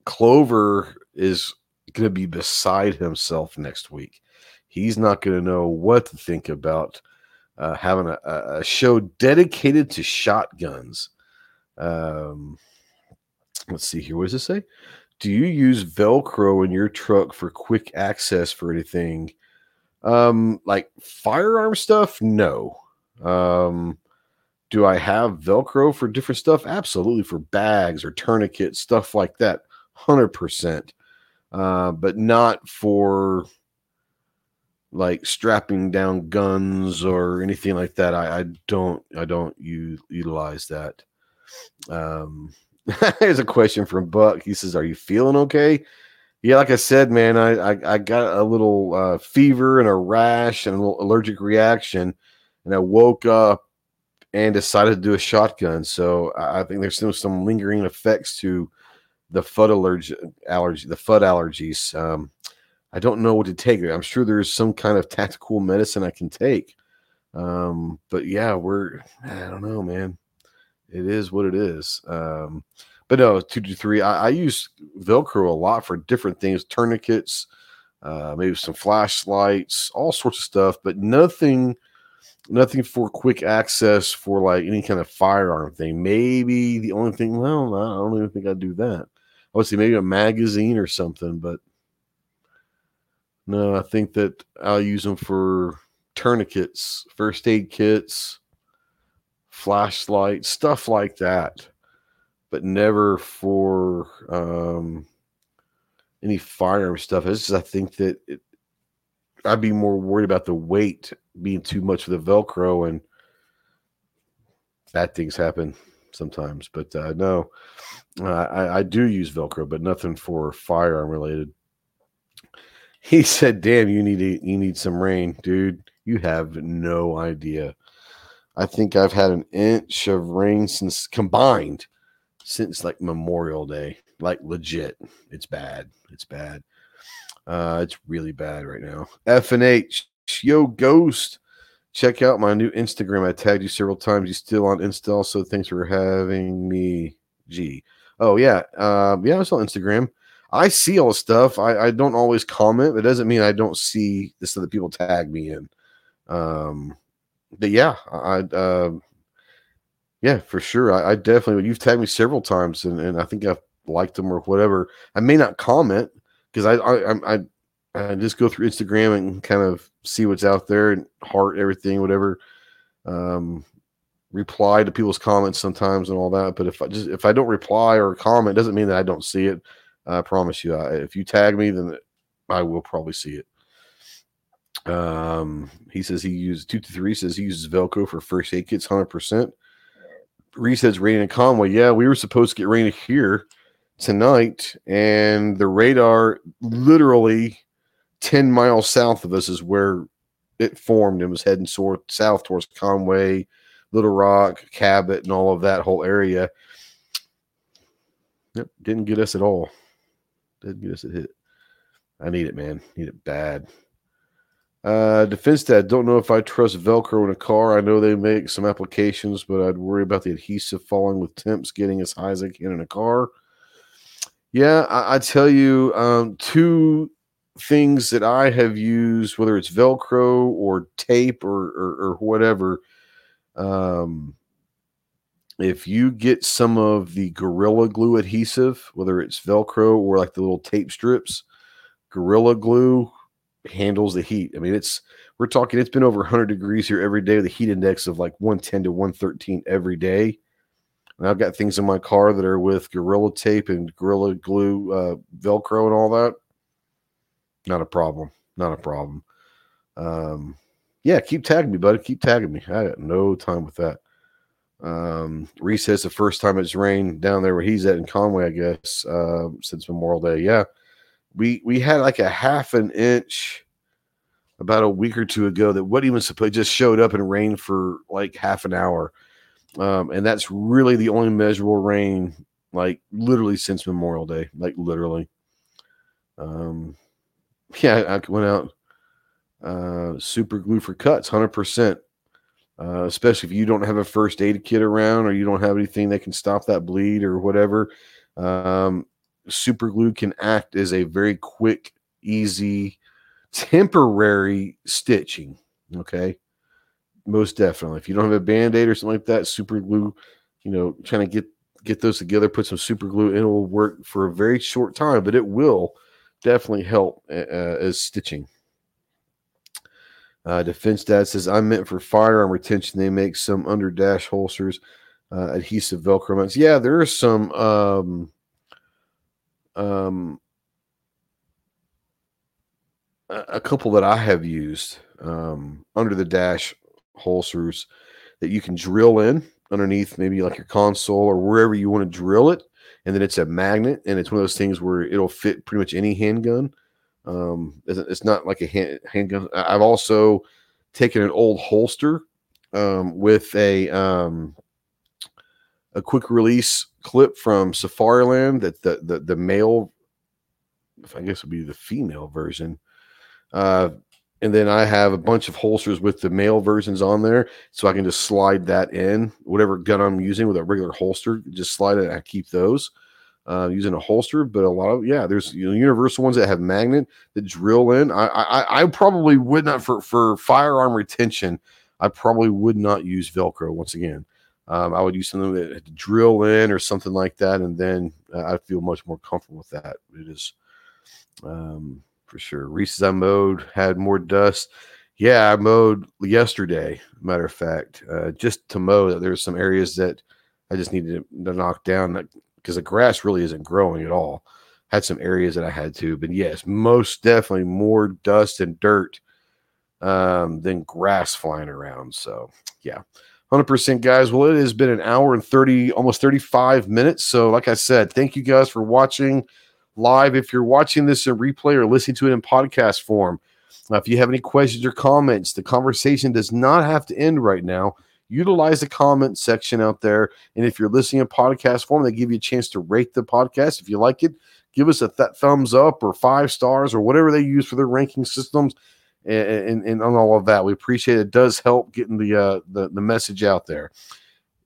[0.05, 1.53] Clover is
[1.93, 4.21] going to be beside himself next week.
[4.67, 7.01] He's not going to know what to think about
[7.57, 11.09] uh, having a, a, show dedicated to shotguns.
[11.77, 12.57] Um,
[13.69, 14.17] let's see here.
[14.17, 14.63] What does it say?
[15.19, 19.31] Do you use Velcro in your truck for quick access for anything?
[20.03, 22.21] Um, like firearm stuff?
[22.21, 22.77] No.
[23.23, 23.99] Um,
[24.71, 26.65] do I have Velcro for different stuff?
[26.67, 29.61] Absolutely, for bags or tourniquets, stuff like that.
[29.97, 30.91] 100%.
[31.51, 33.45] Uh, but not for
[34.93, 38.15] like strapping down guns or anything like that.
[38.15, 41.03] I, I don't I don't u- utilize that.
[41.89, 42.53] Um,
[43.19, 44.43] here's a question from Buck.
[44.43, 45.85] He says, "Are you feeling okay?"
[46.43, 49.95] Yeah, like I said, man, I I, I got a little uh, fever and a
[49.95, 52.13] rash and a little allergic reaction,
[52.65, 53.63] and I woke up
[54.33, 55.83] and decided to do a shotgun.
[55.85, 58.69] So I think there's still some lingering effects to
[59.31, 60.15] the Fudd allergy,
[60.49, 61.95] allergy the Fudd allergies.
[61.95, 62.29] Um,
[62.91, 63.81] I don't know what to take.
[63.83, 66.75] I'm sure there's some kind of tactical medicine I can take.
[67.33, 70.17] Um, but yeah, we're I don't know, man.
[70.89, 72.01] It is what it is.
[72.07, 72.63] Um,
[73.07, 74.01] but no, two to three.
[74.01, 74.69] I, I use
[74.99, 77.47] Velcro a lot for different things, tourniquets,
[78.03, 81.75] uh, maybe some flashlights, all sorts of stuff, but nothing
[82.49, 86.01] nothing for quick access for like any kind of firearm thing.
[86.03, 89.07] Maybe the only thing, well, I don't even think I'd do that.
[89.55, 91.59] I would say maybe a magazine or something, but
[93.47, 95.79] No, I think that I'll use them for
[96.15, 98.39] tourniquets, first aid kits,
[99.49, 101.67] flashlights, stuff like that,
[102.53, 105.07] but never for um,
[106.21, 107.25] any firearm stuff.
[107.25, 108.41] It's just I think that it,
[109.43, 111.11] I'd be more worried about the weight
[111.41, 113.01] being too much for the Velcro and
[114.93, 115.73] bad things happen
[116.11, 116.69] sometimes.
[116.71, 117.49] But uh, no,
[118.21, 121.51] uh, I, I do use Velcro, but nothing for firearm related.
[123.01, 125.89] He said, "Damn, you need to, you need some rain, dude.
[126.05, 127.73] You have no idea.
[128.55, 131.87] I think I've had an inch of rain since combined
[132.43, 133.97] since like Memorial Day.
[134.19, 134.97] Like legit,
[135.31, 135.89] it's bad.
[136.11, 136.63] It's bad.
[137.45, 139.05] Uh, it's really bad right now.
[139.25, 140.07] F and H,
[140.41, 141.39] yo, Ghost.
[141.91, 143.27] Check out my new Instagram.
[143.27, 144.27] I tagged you several times.
[144.27, 145.13] You still on Insta?
[145.13, 147.15] Also, thanks for having me.
[147.49, 147.83] G.
[148.19, 149.35] Oh yeah, uh, yeah.
[149.35, 150.09] I was on Instagram.
[150.51, 151.57] I see all stuff.
[151.57, 152.97] I, I don't always comment.
[152.97, 155.67] It doesn't mean I don't see the stuff that people tag me in.
[156.27, 156.95] Um,
[157.57, 158.91] but yeah, I, uh,
[160.23, 160.93] yeah, for sure.
[160.93, 161.65] I, I definitely.
[161.65, 164.87] You've tagged me several times, and, and I think I've liked them or whatever.
[165.15, 166.09] I may not comment
[166.51, 167.39] because I, I I
[167.93, 171.99] I just go through Instagram and kind of see what's out there and heart everything,
[171.99, 172.39] whatever.
[173.05, 173.65] Um,
[174.31, 176.55] reply to people's comments sometimes and all that.
[176.55, 179.25] But if I just if I don't reply or comment, doesn't mean that I don't
[179.25, 179.61] see it.
[180.05, 180.73] I promise you.
[180.73, 181.97] I, if you tag me, then
[182.47, 184.89] I will probably see it.
[184.89, 187.13] Um, he says he uses two to three.
[187.13, 189.53] Says he uses Velcro for first aid kits, hundred percent.
[190.55, 191.69] Reese says rain in Conway.
[191.69, 193.45] Yeah, we were supposed to get rain here
[193.97, 197.59] tonight, and the radar literally
[198.19, 200.05] ten miles south of us is where
[200.59, 203.47] it formed and was heading south south towards Conway,
[203.91, 206.49] Little Rock, Cabot, and all of that whole area.
[208.55, 209.69] Yep, didn't get us at all.
[210.61, 211.31] Didn't get us a hit.
[212.21, 212.81] I need it, man.
[212.95, 213.67] Need it bad.
[214.83, 217.77] Uh, Defense Dad, don't know if I trust Velcro in a car.
[217.77, 221.71] I know they make some applications, but I'd worry about the adhesive falling with temps
[221.71, 223.29] getting as high as I can in a car.
[224.51, 227.11] Yeah, I, I tell you, um, two
[227.59, 232.81] things that I have used, whether it's Velcro or tape or, or, or whatever,
[233.55, 234.35] um,
[235.59, 240.41] if you get some of the Gorilla Glue adhesive, whether it's Velcro or like the
[240.41, 241.43] little tape strips,
[242.09, 243.11] Gorilla Glue
[243.71, 244.51] handles the heat.
[244.55, 245.01] I mean, it's
[245.37, 245.79] we're talking.
[245.79, 248.91] It's been over 100 degrees here every day a heat index of like 110 to
[248.91, 250.37] 113 every day.
[251.19, 254.91] And I've got things in my car that are with Gorilla Tape and Gorilla Glue,
[254.91, 256.33] uh, Velcro, and all that.
[257.67, 258.31] Not a problem.
[258.57, 259.23] Not a problem.
[259.95, 260.57] Um,
[261.03, 261.99] yeah, keep tagging me, buddy.
[261.99, 262.61] Keep tagging me.
[262.67, 263.99] I got no time with that.
[264.81, 268.45] Um, Reese says the first time it's rained down there where he's at in Conway,
[268.45, 270.39] I guess, uh, since Memorial Day.
[270.39, 270.63] Yeah,
[271.35, 273.65] we we had like a half an inch
[274.59, 277.59] about a week or two ago that what even supposed just showed up and rained
[277.59, 279.11] for like half an hour,
[279.77, 282.33] um, and that's really the only measurable rain
[282.71, 285.29] like literally since Memorial Day, like literally.
[286.37, 286.95] Um,
[287.81, 288.73] yeah, I went out
[289.63, 291.99] uh, super glue for cuts, hundred percent.
[292.79, 295.77] Uh, especially if you don't have a first aid kit around or you don't have
[295.77, 297.91] anything that can stop that bleed or whatever.
[298.35, 299.05] Um,
[299.49, 302.99] super glue can act as a very quick, easy,
[303.51, 305.57] temporary stitching.
[305.95, 306.37] Okay.
[307.25, 307.99] Most definitely.
[307.99, 310.13] If you don't have a band aid or something like that, super glue,
[310.63, 311.45] you know, trying to get
[311.83, 314.95] get those together, put some super glue in, it will work for a very short
[314.95, 315.93] time, but it will
[316.41, 318.47] definitely help uh, as stitching.
[320.45, 322.99] Uh, Defense Dad says, I'm meant for firearm retention.
[322.99, 324.79] They make some under dash holsters,
[325.31, 326.57] uh, adhesive Velcro mounts.
[326.57, 328.31] Yeah, there are some um,
[329.75, 330.39] um,
[333.29, 336.73] a couple that I have used um, under the dash
[337.15, 337.87] holsters
[338.39, 342.17] that you can drill in underneath maybe like your console or wherever you want to
[342.17, 342.63] drill it
[343.05, 345.79] and then it's a magnet and it's one of those things where it'll fit pretty
[345.79, 346.73] much any handgun.
[347.25, 349.47] Um, it's, not like a hand, handgun.
[349.53, 350.41] I've also
[350.93, 352.21] taken an old holster
[352.73, 354.55] um, with a um,
[355.95, 359.93] a quick release clip from Safariland that the, the the male
[361.15, 362.79] I guess would be the female version.
[363.51, 363.89] Uh,
[364.41, 367.87] and then I have a bunch of holsters with the male versions on there, so
[367.87, 369.31] I can just slide that in.
[369.43, 372.11] Whatever gun I'm using with a regular holster, just slide it.
[372.11, 372.91] I keep those
[373.47, 374.43] uh, using a holster.
[374.43, 377.91] But a lot of yeah, there's you know universal ones that have magnet that drill
[377.91, 378.11] in.
[378.11, 381.59] I I, I probably would not for for firearm retention.
[382.01, 384.25] I probably would not use Velcro once again.
[384.67, 388.53] Um, I would use something that drill in or something like that, and then uh,
[388.53, 389.97] I feel much more comfortable with that.
[390.17, 390.53] It is
[391.43, 392.67] um, for sure.
[392.67, 394.69] Reese's I mowed had more dust.
[395.17, 397.01] Yeah, I mowed yesterday.
[397.21, 400.21] Matter of fact, uh, just to mow that there's some areas that
[400.71, 404.43] I just needed to, to knock down because the grass really isn't growing at all.
[404.87, 409.19] Had some areas that I had to, but yes, most definitely more dust and dirt
[410.01, 412.13] um, than grass flying around.
[412.13, 413.01] So yeah,
[413.53, 414.31] 100% guys.
[414.31, 417.23] Well, it has been an hour and 30, almost 35 minutes.
[417.23, 419.45] So, like I said, thank you guys for watching
[419.95, 420.35] live.
[420.35, 423.39] If you're watching this in replay or listening to it in podcast form,
[423.91, 427.43] uh, if you have any questions or comments, the conversation does not have to end
[427.43, 427.93] right now.
[428.27, 430.29] Utilize the comment section out there.
[430.55, 433.21] And if you're listening in podcast form, they give you a chance to rate the
[433.21, 433.79] podcast.
[433.79, 434.33] If you like it,
[434.73, 437.85] give us a th- thumbs up or five stars or whatever they use for their
[437.85, 438.73] ranking systems
[439.25, 440.65] and, and, on all of that.
[440.65, 441.21] We appreciate it.
[441.21, 443.91] it does help getting the, uh, the the message out there.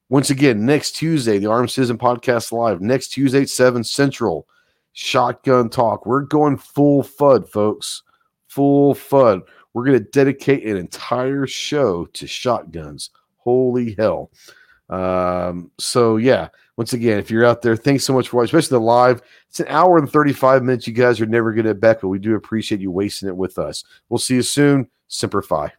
[0.10, 2.80] Once again, next Tuesday, the Armed Citizen Podcast Live.
[2.80, 4.48] Next Tuesday, 7 Central,
[4.94, 6.06] Shotgun Talk.
[6.06, 8.04] We're going full Fudd, folks.
[8.48, 9.42] Full Fudd.
[9.74, 13.10] We're going to dedicate an entire show to shotguns.
[13.36, 14.32] Holy hell.
[14.90, 16.48] Um, so, yeah,
[16.78, 19.22] once again, if you're out there, thanks so much for watching, especially the live.
[19.50, 20.88] It's an hour and 35 minutes.
[20.88, 23.58] You guys are never going to bet, but we do appreciate you wasting it with
[23.58, 23.84] us.
[24.10, 24.88] We'll see you soon.
[25.08, 25.74] Semper Fi.